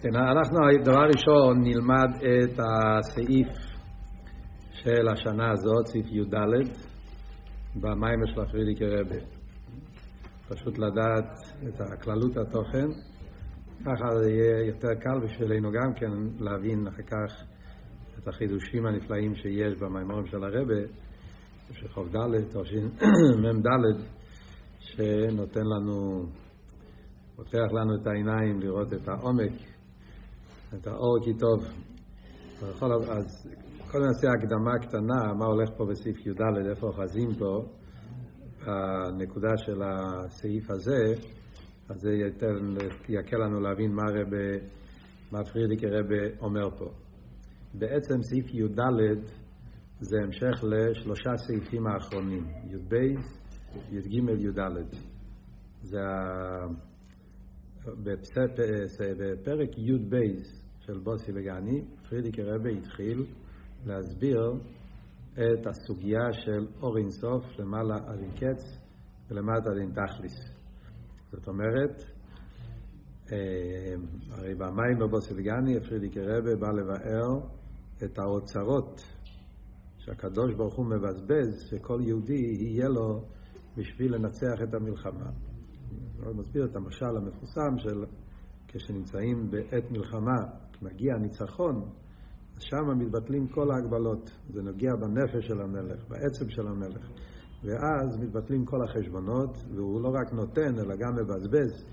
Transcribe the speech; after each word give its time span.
כן, 0.00 0.16
אנחנו 0.16 0.58
דבר 0.84 1.06
ראשון 1.14 1.62
נלמד 1.62 2.10
את 2.16 2.58
הסעיף 2.58 3.48
של 4.72 5.08
השנה 5.08 5.50
הזאת, 5.50 5.86
סעיף 5.86 6.06
י"ד, 6.06 6.34
במים 7.76 8.26
של 8.26 8.40
הפרידיקי 8.40 8.84
רבה. 8.84 9.16
פשוט 10.48 10.78
לדעת 10.78 11.24
את 11.68 11.80
הכללות 11.80 12.36
התוכן, 12.36 12.86
ככה 13.84 14.22
זה 14.22 14.30
יהיה 14.30 14.66
יותר 14.66 14.94
קל 15.00 15.20
בשבילנו 15.24 15.72
גם 15.72 15.94
כן 15.94 16.44
להבין 16.44 16.86
אחר 16.86 17.02
כך 17.02 17.44
את 18.18 18.28
החידושים 18.28 18.86
הנפלאים 18.86 19.34
שיש 19.34 19.74
במימורים 19.80 20.26
של 20.26 20.44
הרבה, 20.44 20.80
שחוב 21.72 22.08
ד' 22.08 22.56
או 22.56 22.62
מ"ד, 23.42 24.00
שנותן 24.78 25.64
לנו, 25.64 26.26
פותח 27.36 27.72
לנו 27.72 27.94
את 28.02 28.06
העיניים 28.06 28.60
לראות 28.60 28.92
את 28.92 29.08
העומק 29.08 29.75
את 30.74 30.86
האור 30.86 31.18
כי 31.24 31.34
טוב. 31.34 31.64
אז 33.10 33.48
קודם 33.90 34.04
נעשה 34.04 34.28
הקדמה 34.38 34.78
קטנה, 34.78 35.34
מה 35.38 35.46
הולך 35.46 35.68
פה 35.76 35.84
בסעיף 35.86 36.26
י"ד, 36.26 36.40
איפה 36.70 36.86
אוחזים 36.86 37.28
פה, 37.38 37.62
הנקודה 38.60 39.56
של 39.56 39.82
הסעיף 39.82 40.70
הזה, 40.70 41.14
אז 41.88 42.00
זה 42.00 42.10
ייתן, 42.10 42.74
יקל 43.08 43.36
לנו 43.36 43.60
להבין 43.60 43.92
מה 43.92 44.02
רב, 44.02 44.32
מה 45.32 45.44
פרידיקי 45.44 45.86
רב 45.86 46.06
אומר 46.40 46.70
פה. 46.78 46.90
בעצם 47.74 48.22
סעיף 48.22 48.54
י"ד 48.54 48.80
זה 50.00 50.16
המשך 50.24 50.64
לשלושה 50.64 51.36
סעיפים 51.36 51.86
האחרונים, 51.86 52.44
י"ב, 52.70 52.94
י"ג, 53.92 54.14
י"ד. 54.14 54.58
זה 55.82 55.98
בפרק 59.18 59.78
י"ב 59.78 60.16
של 60.86 60.98
בוסי 60.98 61.32
וגני, 61.34 61.84
פרידיקי 62.08 62.42
רבי 62.42 62.78
התחיל 62.78 63.26
להסביר 63.86 64.52
את 65.32 65.66
הסוגיה 65.66 66.32
של 66.32 66.66
אור 66.82 66.98
אינסוף 66.98 67.44
למעלה 67.58 67.96
עד 68.06 68.18
אין 68.18 68.30
קץ 68.30 68.62
ולמטה 69.30 69.70
עד 69.70 69.76
אין 69.78 69.90
תכליס. 69.90 70.34
זאת 71.32 71.48
אומרת, 71.48 72.02
הרי 74.30 74.54
במים 74.54 74.98
בבוסי 74.98 75.34
וגני, 75.34 75.80
פרידיקי 75.88 76.20
רבי 76.20 76.56
בא 76.60 76.68
לבאר 76.72 77.48
את 78.04 78.18
האוצרות 78.18 79.00
שהקדוש 79.98 80.54
ברוך 80.54 80.74
הוא 80.74 80.86
מבזבז, 80.86 81.68
שכל 81.70 82.00
יהודי 82.02 82.40
יהיה 82.60 82.88
לו 82.88 83.24
בשביל 83.76 84.14
לנצח 84.14 84.62
את 84.62 84.74
המלחמה. 84.74 85.30
הוא 86.24 86.36
מסביר 86.36 86.64
את 86.64 86.76
המשל 86.76 87.16
המפורסם 87.16 87.78
של 87.78 88.04
כשנמצאים 88.68 89.50
בעת 89.50 89.90
מלחמה, 89.90 90.36
מגיע 90.82 91.14
הניצחון, 91.14 91.90
שם 92.58 92.98
מתבטלים 92.98 93.46
כל 93.48 93.70
ההגבלות. 93.70 94.30
זה 94.48 94.62
נוגע 94.62 94.96
בנפש 94.96 95.46
של 95.46 95.60
המלך, 95.60 96.08
בעצם 96.08 96.50
של 96.50 96.66
המלך. 96.66 97.10
ואז 97.64 98.18
מתבטלים 98.18 98.64
כל 98.64 98.84
החשבונות, 98.84 99.56
והוא 99.74 100.00
לא 100.00 100.08
רק 100.08 100.32
נותן, 100.32 100.78
אלא 100.78 100.96
גם 100.96 101.14
מבזבז 101.14 101.84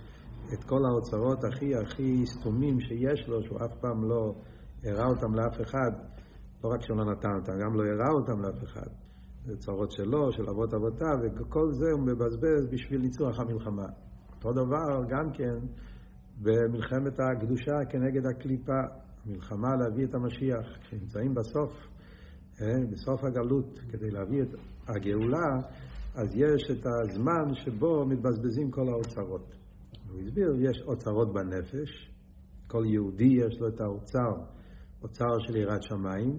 את 0.54 0.64
כל 0.64 0.86
האוצרות 0.86 1.44
הכי 1.44 1.76
הכי 1.76 2.26
סתומים 2.26 2.80
שיש 2.80 3.28
לו, 3.28 3.44
שהוא 3.44 3.58
אף 3.66 3.76
פעם 3.82 4.10
לא 4.10 4.36
הראה 4.84 5.06
אותם 5.06 5.36
לאף 5.36 5.62
אחד. 5.62 5.92
לא 6.64 6.70
רק 6.70 6.82
שלא 6.82 7.06
נתן 7.12 7.36
אותם, 7.36 7.54
גם 7.64 7.76
לא 7.76 7.84
הראה 7.84 8.12
אותם 8.12 8.42
לאף 8.42 8.64
אחד. 8.64 8.88
זה 9.46 9.58
צרות 9.58 9.92
שלו, 9.92 10.32
של 10.32 10.50
אבות 10.50 10.74
אבותיו, 10.74 11.18
וכל 11.36 11.72
זה 11.72 11.92
הוא 11.92 12.02
מבזבז 12.02 12.68
בשביל 12.72 13.02
ניצוח 13.02 13.40
המלחמה. 13.40 13.88
אותו 14.36 14.54
דבר 14.54 15.04
גם 15.10 15.32
כן 15.34 15.56
במלחמת 16.42 17.20
הקדושה 17.20 17.86
כנגד 17.90 18.26
הקליפה, 18.26 18.82
מלחמה 19.26 19.76
להביא 19.76 20.06
את 20.06 20.16
המשיח. 20.16 20.78
כשנמצאים 20.82 21.34
בסוף, 21.34 21.72
אה, 22.62 22.86
בסוף 22.92 23.24
הגלות, 23.24 23.80
כדי 23.92 24.12
להביא 24.12 24.42
את 24.42 24.48
הגאולה, 24.88 25.62
אז 26.16 26.36
יש 26.36 26.64
את 26.72 26.86
הזמן 26.86 27.56
שבו 27.56 28.06
מתבזבזים 28.06 28.72
כל 28.72 28.90
האוצרות. 28.90 29.56
הוא 30.12 30.22
הסביר, 30.22 30.56
יש 30.60 30.82
אוצרות 30.88 31.34
בנפש, 31.34 32.12
כל 32.68 32.86
יהודי 32.86 33.34
יש 33.48 33.60
לו 33.60 33.68
את 33.68 33.82
האוצר, 33.82 34.32
אוצר 35.04 35.40
של 35.40 35.56
יראת 35.56 35.84
שמיים, 35.84 36.38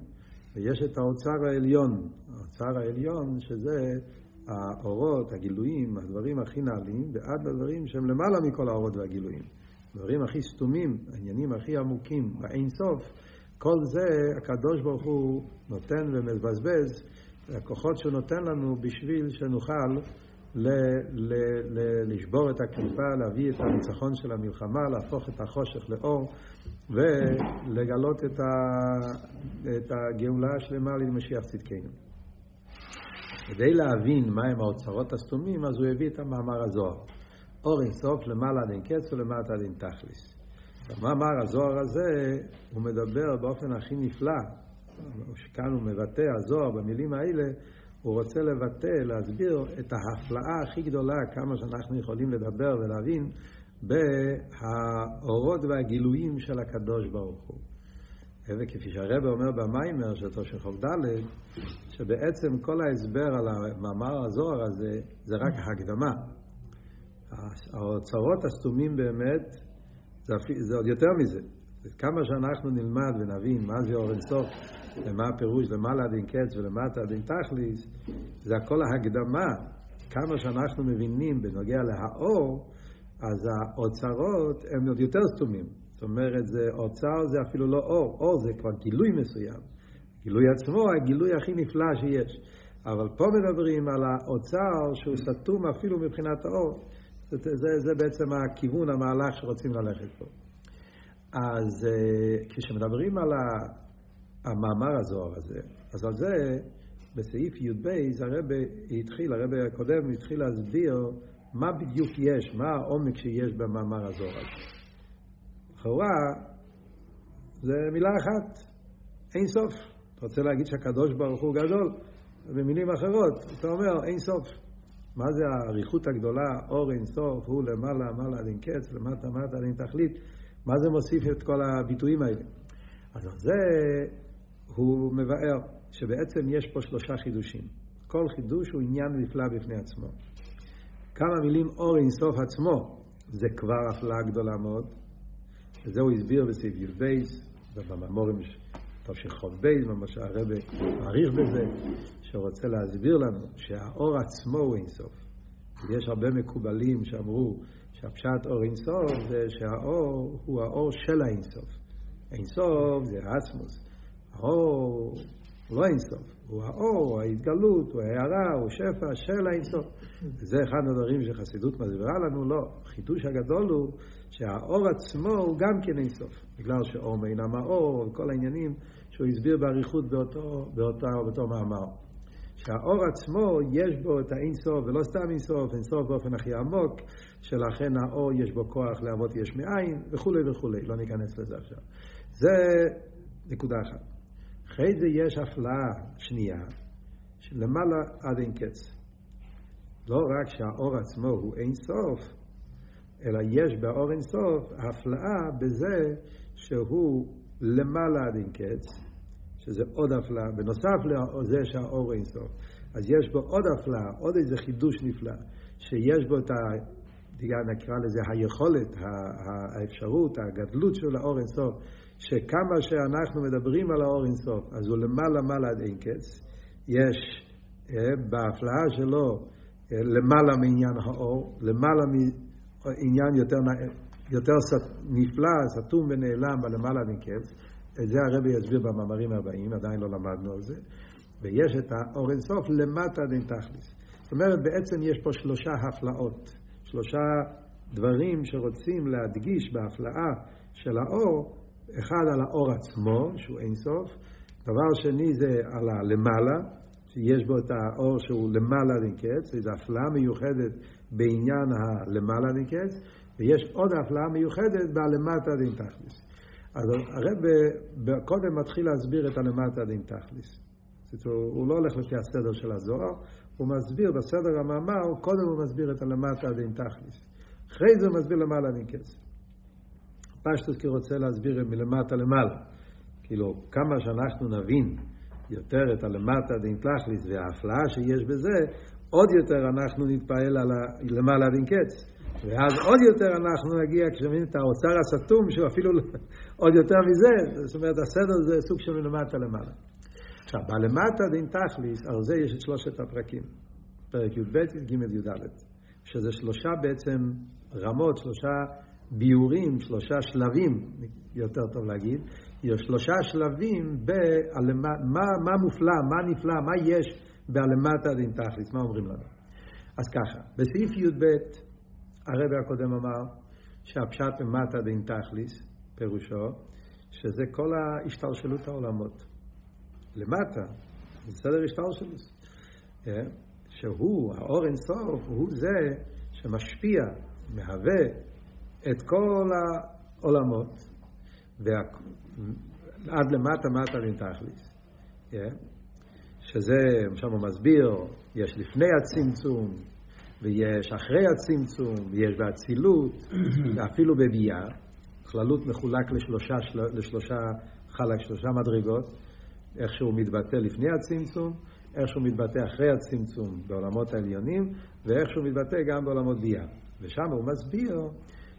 ויש 0.54 0.82
את 0.82 0.98
האוצר 0.98 1.46
העליון, 1.46 2.08
האוצר 2.34 2.78
העליון 2.78 3.40
שזה 3.40 4.00
האורות, 4.48 5.32
הגילויים, 5.32 5.98
הדברים 5.98 6.38
הכי 6.38 6.62
נעלים, 6.62 7.10
ועד 7.12 7.46
לדברים 7.46 7.86
שהם 7.86 8.04
למעלה 8.04 8.40
מכל 8.40 8.68
האורות 8.68 8.96
והגילויים. 8.96 9.42
הדברים 9.94 10.22
הכי 10.22 10.42
סתומים, 10.42 10.98
העניינים 11.14 11.52
הכי 11.52 11.76
עמוקים, 11.76 12.34
באין 12.40 12.70
סוף, 12.70 13.02
כל 13.58 13.84
זה 13.84 14.08
הקדוש 14.36 14.80
ברוך 14.80 15.02
הוא 15.02 15.44
נותן 15.68 16.10
ומבזבז, 16.12 17.04
הכוחות 17.48 17.98
שהוא 17.98 18.12
נותן 18.12 18.44
לנו 18.44 18.76
בשביל 18.76 19.30
שנוכל 19.30 19.96
ל, 20.54 20.68
ל, 21.12 21.34
ל, 21.68 22.12
לשבור 22.12 22.50
את 22.50 22.60
הקליפה, 22.60 23.14
להביא 23.18 23.50
את 23.50 23.60
הניצחון 23.60 24.14
של 24.14 24.32
המלחמה, 24.32 24.88
להפוך 24.88 25.28
את 25.28 25.40
החושך 25.40 25.90
לאור 25.90 26.32
ולגלות 26.90 28.24
את, 28.24 28.40
ה, 28.40 28.44
את 29.76 29.92
הגאולה 29.92 30.56
השלמה 30.56 30.96
למשיח 30.96 31.40
צדקנו. 31.40 31.90
כדי 33.46 33.74
להבין 33.74 34.30
מהם 34.30 34.60
האוצרות 34.60 35.12
הסתומים, 35.12 35.64
אז 35.64 35.78
הוא 35.78 35.86
הביא 35.86 36.08
את 36.08 36.18
המאמר 36.18 36.62
הזוהר. 36.62 37.13
אור 37.64 37.82
אינסוף 37.82 38.26
למעלה 38.26 38.62
עד 38.62 38.70
אין 38.70 38.80
קץ 38.82 39.12
ולמטה 39.12 39.54
אין 39.54 39.74
תכליס. 39.78 40.34
במאמר 40.90 41.42
הזוהר 41.42 41.78
הזה 41.78 42.38
הוא 42.72 42.82
מדבר 42.82 43.36
באופן 43.36 43.72
הכי 43.72 43.96
נפלא, 43.96 44.40
שכאן 45.34 45.72
הוא 45.72 45.82
מבטא, 45.82 46.22
הזוהר, 46.36 46.70
במילים 46.70 47.12
האלה, 47.12 47.44
הוא 48.02 48.20
רוצה 48.20 48.40
לבטא, 48.42 48.86
להסביר 48.86 49.64
את 49.80 49.92
ההפלאה 49.92 50.62
הכי 50.62 50.82
גדולה, 50.82 51.26
כמה 51.34 51.56
שאנחנו 51.56 51.98
יכולים 51.98 52.32
לדבר 52.32 52.78
ולהבין, 52.80 53.30
בהאורות 53.82 55.60
והגילויים 55.68 56.38
של 56.38 56.58
הקדוש 56.58 57.06
ברוך 57.06 57.42
הוא. 57.46 57.58
וכפי 58.48 58.90
שהרבא 58.90 59.28
אומר 59.28 59.52
במיימר 59.52 60.14
של 60.14 60.30
תושכוב 60.30 60.84
ד', 60.84 61.20
שבעצם 61.88 62.58
כל 62.58 62.80
ההסבר 62.80 63.34
על 63.34 63.48
המאמר 63.48 64.24
הזוהר 64.24 64.62
הזה 64.62 65.00
זה 65.24 65.36
רק 65.36 65.54
הקדמה. 65.58 66.33
האוצרות 67.72 68.44
הסתומים 68.44 68.96
באמת, 68.96 69.42
זה, 70.22 70.34
זה 70.58 70.76
עוד 70.76 70.86
יותר 70.86 71.12
מזה. 71.18 71.40
כמה 71.98 72.20
שאנחנו 72.24 72.70
נלמד 72.70 73.12
ונבין 73.20 73.66
מה 73.66 73.82
זה 73.82 73.94
אור 73.94 74.10
אינסוף, 74.10 74.46
ומה 75.06 75.28
הפירוש 75.34 75.70
למעלה 75.70 76.08
דין 76.08 76.26
קץ 76.26 76.56
ולמטה 76.56 77.04
דין 77.08 77.22
תכליס, 77.22 77.86
זה 78.42 78.56
הכל 78.56 78.82
ההקדמה. 78.82 79.74
כמה 80.10 80.38
שאנחנו 80.38 80.84
מבינים 80.84 81.42
בנוגע 81.42 81.82
להאור, 81.82 82.70
אז 83.20 83.46
האוצרות 83.46 84.64
הם 84.70 84.88
עוד 84.88 85.00
יותר 85.00 85.20
סתומים. 85.36 85.66
זאת 85.94 86.02
אומרת, 86.02 86.46
זה 86.46 86.70
אוצר 86.72 87.26
זה 87.26 87.38
אפילו 87.48 87.66
לא 87.66 87.78
אור, 87.78 88.18
אור 88.20 88.40
זה 88.40 88.52
כבר 88.58 88.70
גילוי 88.72 89.12
מסוים. 89.12 89.60
גילוי 90.22 90.44
עצמו, 90.48 90.82
הגילוי 90.92 91.30
הכי 91.34 91.54
נפלא 91.54 91.94
שיש. 92.00 92.40
אבל 92.86 93.08
פה 93.16 93.24
מדברים 93.26 93.88
על 93.88 94.04
האוצר 94.04 94.94
שהוא 94.94 95.16
סתום 95.16 95.66
אפילו 95.66 95.98
מבחינת 95.98 96.44
האור. 96.44 96.88
זה, 97.42 97.78
זה, 97.78 97.94
בעצם 97.94 98.24
הכיוון, 98.32 98.88
המהלך 98.90 99.36
שרוצים 99.40 99.72
ללכת 99.72 100.08
פה. 100.18 100.24
אז 101.32 101.86
כשמדברים 102.48 103.18
על 103.18 103.32
המאמר 104.44 104.98
הזוהר 105.00 105.32
הזה, 105.36 105.60
אז 105.92 106.04
על 106.04 106.14
זה 106.14 106.58
בסעיף 107.16 107.54
י"ב 107.60 107.88
הרבי 108.20 108.64
התחיל, 109.00 109.32
הרבי 109.32 109.60
הקודם 109.66 110.10
התחיל 110.10 110.38
להסביר 110.40 110.94
מה 111.54 111.72
בדיוק 111.72 112.10
יש, 112.18 112.54
מה 112.54 112.70
העומק 112.70 113.16
שיש 113.16 113.52
במאמר 113.52 114.06
הזוהר 114.06 114.30
הזה. 114.30 114.74
לכאורה 115.74 116.14
זה 117.62 117.74
מילה 117.92 118.08
אחת, 118.20 118.58
אין 119.34 119.46
סוף. 119.46 119.72
אתה 120.14 120.26
רוצה 120.26 120.42
להגיד 120.42 120.66
שהקדוש 120.66 121.12
ברוך 121.12 121.42
הוא 121.42 121.54
גדול? 121.54 121.94
במילים 122.46 122.90
אחרות, 122.90 123.44
אתה 123.60 123.68
אומר 123.68 124.04
אין 124.04 124.18
סוף. 124.18 124.63
מה 125.16 125.32
זה 125.32 125.44
האריכות 125.46 126.06
הגדולה, 126.06 126.60
אור 126.68 126.92
אין 126.92 127.06
סוף, 127.06 127.48
הוא 127.48 127.62
למעלה, 127.62 128.12
מעלה 128.12 128.38
עד 128.38 128.46
אין 128.46 128.58
קץ, 128.58 128.92
למטה, 128.92 129.28
מטה 129.28 129.56
עד 129.56 129.62
אין 129.64 129.74
תכלית, 129.74 130.12
מה 130.66 130.78
זה 130.78 130.88
מוסיף 130.90 131.22
את 131.32 131.42
כל 131.42 131.62
הביטויים 131.62 132.22
האלה? 132.22 132.42
אז 133.14 133.26
על 133.26 133.38
זה 133.38 133.54
הוא 134.74 135.14
מבאר 135.14 135.58
שבעצם 135.90 136.40
יש 136.48 136.66
פה 136.72 136.80
שלושה 136.80 137.16
חידושים. 137.24 137.62
כל 138.06 138.28
חידוש 138.36 138.70
הוא 138.70 138.82
עניין 138.82 139.12
נפלא 139.12 139.44
בפני 139.56 139.74
עצמו. 139.74 140.08
כמה 141.14 141.40
מילים 141.42 141.68
אור 141.78 141.96
אין 141.96 142.10
סוף 142.10 142.36
עצמו, 142.38 143.00
זה 143.28 143.46
כבר 143.56 143.88
הפלאה 143.90 144.22
גדולה 144.22 144.56
מאוד. 144.56 144.86
וזה 145.86 146.00
הוא 146.00 146.12
הסביר 146.12 146.44
בסעיף 146.44 146.74
י"ב, 146.76 147.04
ובממורים 147.74 148.42
תשכ"ב, 149.06 149.66
ממש 149.86 150.18
הרבי 150.18 150.60
מעריך 151.00 151.32
בזה, 151.32 151.64
שרוצה 152.22 152.68
להסביר 152.68 153.16
לנו 153.16 153.46
שהאור 153.56 154.16
עצמו 154.16 154.58
הוא 154.58 154.76
אינסוף. 154.76 155.12
יש 155.90 156.08
הרבה 156.08 156.30
מקובלים 156.30 157.04
שאמרו 157.04 157.56
שהפשט 157.92 158.46
אור 158.46 158.62
אינסוף 158.62 159.28
זה 159.28 159.46
שהאור 159.48 160.40
הוא 160.44 160.62
האור 160.62 160.90
של 160.92 161.22
האינסוף. 161.22 161.68
אינסוף 162.32 163.04
זה 163.04 163.18
עצמוס. 163.18 163.86
האור 164.32 165.16
הוא 165.68 165.78
לא 165.78 165.86
אינסוף, 165.86 166.34
הוא 166.48 166.64
האור, 166.64 167.20
ההתגלות, 167.20 167.92
הוא 167.92 168.02
ההערה, 168.02 168.54
הוא 168.60 168.70
שפע 168.70 169.14
של 169.14 169.46
האינסוף. 169.46 169.86
וזה 170.22 170.56
אחד 170.64 170.88
הדברים 170.88 171.22
שחסידות 171.24 171.74
מסבירה 171.80 172.18
לנו, 172.18 172.44
לא. 172.44 172.68
החידוש 172.84 173.24
הגדול 173.24 173.70
הוא 173.70 173.92
שהאור 174.36 174.88
עצמו 174.88 175.28
הוא 175.28 175.58
גם 175.58 175.80
כן 175.82 175.98
אינסוף. 175.98 176.44
בגלל 176.58 176.84
שאור 176.84 177.18
מינם 177.18 177.54
האור, 177.54 178.08
וכל 178.08 178.30
העניינים 178.30 178.74
שהוא 179.10 179.26
הסביר 179.26 179.56
באריכות 179.56 180.10
באותו, 180.10 180.70
באותו, 180.74 181.06
באותו 181.24 181.46
מאמר. 181.46 181.86
שהאור 182.56 183.04
עצמו 183.04 183.58
יש 183.72 183.96
בו 184.02 184.20
את 184.20 184.32
האינסוף, 184.32 184.84
ולא 184.86 185.02
סתם 185.02 185.30
אינסוף, 185.30 185.74
אינסוף 185.74 186.08
באופן 186.08 186.34
הכי 186.34 186.54
עמוק, 186.54 187.00
שלכן 187.40 187.96
האור 187.96 188.32
יש 188.32 188.52
בו 188.52 188.68
כוח 188.68 189.02
להוות 189.02 189.36
יש 189.36 189.56
מאין, 189.56 190.02
וכולי 190.10 190.50
וכולי, 190.50 190.82
לא 190.82 190.96
ניכנס 190.96 191.38
לזה 191.38 191.56
עכשיו. 191.56 191.78
זה 192.32 192.48
נקודה 193.46 193.76
אחת. 193.82 194.02
אחרי 194.66 194.92
זה 195.00 195.06
יש 195.08 195.38
הפלאה 195.38 195.92
שנייה, 196.18 196.60
שלמעלה 197.38 198.00
עד 198.20 198.38
אין 198.38 198.52
קץ. 198.52 198.96
לא 200.08 200.16
רק 200.16 200.48
שהאור 200.48 200.96
עצמו 200.96 201.28
הוא 201.28 201.54
אין 201.56 201.74
סוף, 201.74 202.20
אלא 203.24 203.38
יש 203.42 203.76
באור 203.80 204.12
אין 204.12 204.20
סוף 204.20 204.72
הפלאה 204.78 205.50
בזה 205.60 206.14
שהוא 206.54 207.26
למעלה 207.60 208.26
עד 208.26 208.36
אין 208.36 208.52
קץ, 208.52 208.86
שזה 209.60 209.84
עוד 209.94 210.12
הפלאה, 210.12 210.50
בנוסף 210.56 211.04
לזה 211.04 211.64
שהאור 211.64 212.12
אין 212.12 212.24
סוף. 212.24 212.50
אז 212.94 213.10
יש 213.10 213.28
בו 213.32 213.38
עוד 213.38 213.64
הפלאה, 213.66 214.10
עוד 214.18 214.36
איזה 214.36 214.56
חידוש 214.56 215.02
נפלא, 215.02 215.34
שיש 215.78 216.24
בו 216.28 216.38
את 216.38 216.50
ה... 216.50 216.54
נקרא 217.42 217.94
לזה 218.04 218.20
היכולת, 218.28 218.96
האפשרות, 218.96 220.38
הגדלות 220.38 220.94
של 220.94 221.16
האור 221.16 221.38
אין 221.38 221.46
סוף, 221.46 221.74
שכמה 222.18 222.80
שאנחנו 222.80 223.42
מדברים 223.42 223.90
על 223.90 224.02
האור 224.02 224.24
אין 224.24 224.34
סוף, 224.34 224.72
אז 224.72 224.86
הוא 224.88 224.98
למעלה 224.98 225.42
מעלה 225.42 225.68
עד 225.70 225.80
אין 225.80 225.96
קץ, 225.96 226.40
יש 226.88 227.44
אה, 227.90 228.16
בהפלאה 228.16 228.84
שלו 228.96 229.48
אה, 229.92 230.02
למעלה 230.02 230.56
מעניין 230.56 230.96
האור, 231.04 231.58
למעלה 231.60 232.06
מעניין 232.84 233.34
יותר, 233.34 233.56
יותר 234.30 234.52
נפלא, 235.08 235.68
סתום 235.68 236.06
ונעלם 236.10 236.60
בלמעלה 236.62 237.00
עד 237.00 237.08
אין 237.08 237.20
קץ, 237.20 237.54
את 238.02 238.08
זה 238.08 238.18
הרבי 238.20 238.50
יסביר 238.58 238.80
במאמרים 238.80 239.32
הבאים, 239.32 239.72
עדיין 239.72 240.00
לא 240.00 240.08
למדנו 240.10 240.52
על 240.52 240.60
זה, 240.60 240.74
ויש 241.42 241.76
את 241.78 241.92
האור 241.92 242.30
אין 242.30 242.40
סוף 242.40 242.68
למטה 242.70 243.22
עד 243.22 243.32
אין 243.32 243.42
תכלס. 243.42 243.94
זאת 244.22 244.32
אומרת, 244.32 244.62
בעצם 244.62 245.02
יש 245.02 245.18
פה 245.22 245.32
שלושה 245.32 245.70
הפלאות, 245.72 246.56
שלושה 246.84 247.18
דברים 247.94 248.44
שרוצים 248.44 249.06
להדגיש 249.06 249.72
בהפלאה 249.72 250.30
של 250.72 250.98
האור, 250.98 251.56
אחד 251.98 252.24
על 252.32 252.40
האור 252.40 252.72
עצמו, 252.72 253.32
שהוא 253.36 253.60
אין 253.60 253.74
סוף, 253.74 254.10
דבר 254.62 254.94
שני 255.02 255.34
זה 255.34 255.60
על 255.72 255.88
הלמעלה, 255.88 256.83
שיש 257.14 257.44
בו 257.46 257.58
את 257.58 257.70
האור 257.70 258.18
שהוא 258.18 258.50
למעלה 258.52 258.94
אין 259.04 259.16
קץ, 259.16 259.54
זו 259.54 259.70
הפלאה 259.70 260.10
מיוחדת 260.10 260.72
בעניין 261.10 261.68
הלמעלה 261.72 262.48
אין 262.56 262.64
קץ, 262.64 263.00
ויש 263.38 263.62
עוד 263.72 263.92
הפלאה 263.92 264.28
מיוחדת 264.28 264.90
בלמטה 264.94 265.56
דין 265.56 265.70
תכלס. 265.70 266.26
אז 266.74 266.84
הרב 266.90 267.38
קודם 268.24 268.58
מתחיל 268.58 268.84
להסביר 268.86 269.28
את 269.28 269.38
הלמטה 269.38 269.84
דין 269.84 270.02
תכלס. 270.02 270.60
הוא 271.24 271.68
לא 271.68 271.74
הולך 271.74 271.96
לפי 271.96 272.16
הסדר 272.16 272.52
של 272.52 272.72
הזוהר, 272.72 273.14
הוא 273.56 273.68
מסביר 273.68 274.12
בסדר 274.12 274.58
המאמר, 274.58 275.14
קודם 275.20 275.48
הוא 275.48 275.64
מסביר 275.64 275.92
את 275.92 276.02
הלמטה 276.02 276.52
דין 276.52 276.72
תכלס. 276.72 277.24
אחרי 277.70 277.98
זה 278.00 278.06
הוא 278.06 278.18
מסביר 278.18 278.38
למעלה 278.38 278.70
דין 278.72 278.86
קץ. 278.86 279.16
פשטוס 280.42 280.78
כי 280.78 280.86
רוצה 280.86 281.18
להסביר 281.18 281.64
מלמטה 281.64 282.16
למעלה. 282.16 282.56
כאילו, 283.22 283.54
כמה 283.70 284.00
שאנחנו 284.00 284.48
נבין 284.48 284.96
יותר 285.54 285.84
את 285.94 286.04
הלמטה 286.04 286.54
דין 286.62 286.76
תכלס 286.76 287.26
וההפלאה 287.28 287.84
שיש 287.88 288.22
בזה, 288.30 288.56
עוד 289.10 289.28
יותר 289.40 289.60
אנחנו 289.72 290.06
נתפעל 290.06 290.56
על 290.56 290.70
למעלה 291.16 291.46
דין 291.54 291.64
קץ. 291.72 292.14
ואז 292.46 292.72
עוד 292.88 293.00
יותר 293.10 293.30
אנחנו 293.40 293.70
נגיע, 293.82 294.04
כשמבין 294.12 294.42
את 294.42 294.56
האוצר 294.56 294.94
הסתום, 295.00 295.50
שהוא 295.50 295.66
אפילו 295.66 295.90
עוד 296.56 296.74
יותר 296.74 297.00
מזה, 297.08 297.64
זאת 297.66 297.76
אומרת, 297.76 297.98
הסדר 297.98 298.38
זה 298.48 298.60
סוג 298.68 298.78
של 298.80 298.92
מלמטה 298.92 299.38
למעלה. 299.38 299.72
עכשיו, 300.44 300.60
בלמטה 300.68 301.24
דין 301.32 301.46
תכליס, 301.46 302.06
על 302.06 302.22
זה 302.22 302.34
יש 302.44 302.54
את 302.54 302.60
שלושת 302.60 303.00
הפרקים, 303.00 303.42
פרק 304.10 304.36
י"ב, 304.36 304.58
ג' 304.58 304.92
י"ד, 304.92 305.48
שזה 306.04 306.32
שלושה 306.32 306.68
בעצם 306.82 307.18
רמות, 307.74 308.16
שלושה 308.18 308.56
ביורים, 309.10 309.80
שלושה 309.80 310.22
שלבים, 310.22 310.90
יותר 311.34 311.66
טוב 311.72 311.84
להגיד, 311.84 312.20
יש 312.64 312.80
שלושה 312.86 313.12
שלבים 313.22 313.96
במה, 314.04 314.88
מה, 315.04 315.24
מה 315.44 315.56
מופלא, 315.62 315.92
מה 316.10 316.30
נפלא, 316.30 316.54
מה 316.54 316.72
יש 316.84 317.06
בלמטה 317.48 318.14
דין 318.16 318.30
תכליס, 318.30 318.72
מה 318.72 318.80
אומרים 318.80 319.06
לנו. 319.06 319.24
אז 319.98 320.04
ככה, 320.08 320.38
בסעיף 320.56 320.90
י"ב, 320.96 321.24
הרבי 322.26 322.56
הקודם 322.64 322.92
אמר 322.92 323.24
שהפשט 323.84 324.40
במטה 324.40 324.78
דין 324.84 325.02
תכליס, 325.02 325.52
פירושו, 325.94 326.52
שזה 327.10 327.42
כל 327.50 327.70
ההשתלשלות 327.74 328.68
העולמות. 328.68 329.24
למטה, 330.16 330.66
זה 331.26 331.32
סדר 331.32 331.64
השתלשלות. 331.64 332.20
אה? 333.06 333.22
שהוא, 333.68 334.34
האור 334.34 334.66
אינסוף, 334.66 335.22
הוא 335.26 335.48
זה 335.50 336.02
שמשפיע, 336.32 337.02
מהווה 337.54 338.04
את 338.90 339.02
כל 339.06 339.50
העולמות, 339.54 340.93
ועד 341.60 343.32
למטה 343.32 343.68
מטה 343.68 344.00
דין 344.00 344.16
תכליס. 344.16 344.70
אה? 345.34 345.48
שזה, 346.40 346.78
שם 347.14 347.26
הוא 347.26 347.40
מסביר, 347.42 347.90
יש 348.34 348.58
לפני 348.58 348.86
הצמצום, 348.98 349.74
ויש 350.42 350.92
אחרי 350.92 351.24
הצמצום, 351.26 351.94
ויש 352.10 352.38
באצילות, 352.38 353.12
ואפילו 353.74 354.14
בביאה. 354.16 354.68
כללות 355.30 355.66
מחולק 355.66 356.12
לשלושה, 356.12 356.54
לשלושה 356.74 357.38
חלק, 357.88 358.20
שלושה 358.20 358.48
מדרגות, 358.60 359.04
איך 359.78 359.94
שהוא 359.94 360.14
מתבטא 360.14 360.56
לפני 360.56 360.86
הצמצום, 360.90 361.52
איך 361.96 362.08
שהוא 362.08 362.22
מתבטא 362.22 362.58
אחרי 362.64 362.90
הצמצום 362.90 363.62
בעולמות 363.66 364.14
העליונים, 364.14 364.72
ואיך 365.04 365.30
שהוא 365.30 365.44
מתבטא 365.44 365.76
גם 365.86 366.04
בעולמות 366.04 366.40
ביאה. 366.40 366.66
ושם 367.00 367.30
הוא 367.32 367.44
מסביר 367.44 368.08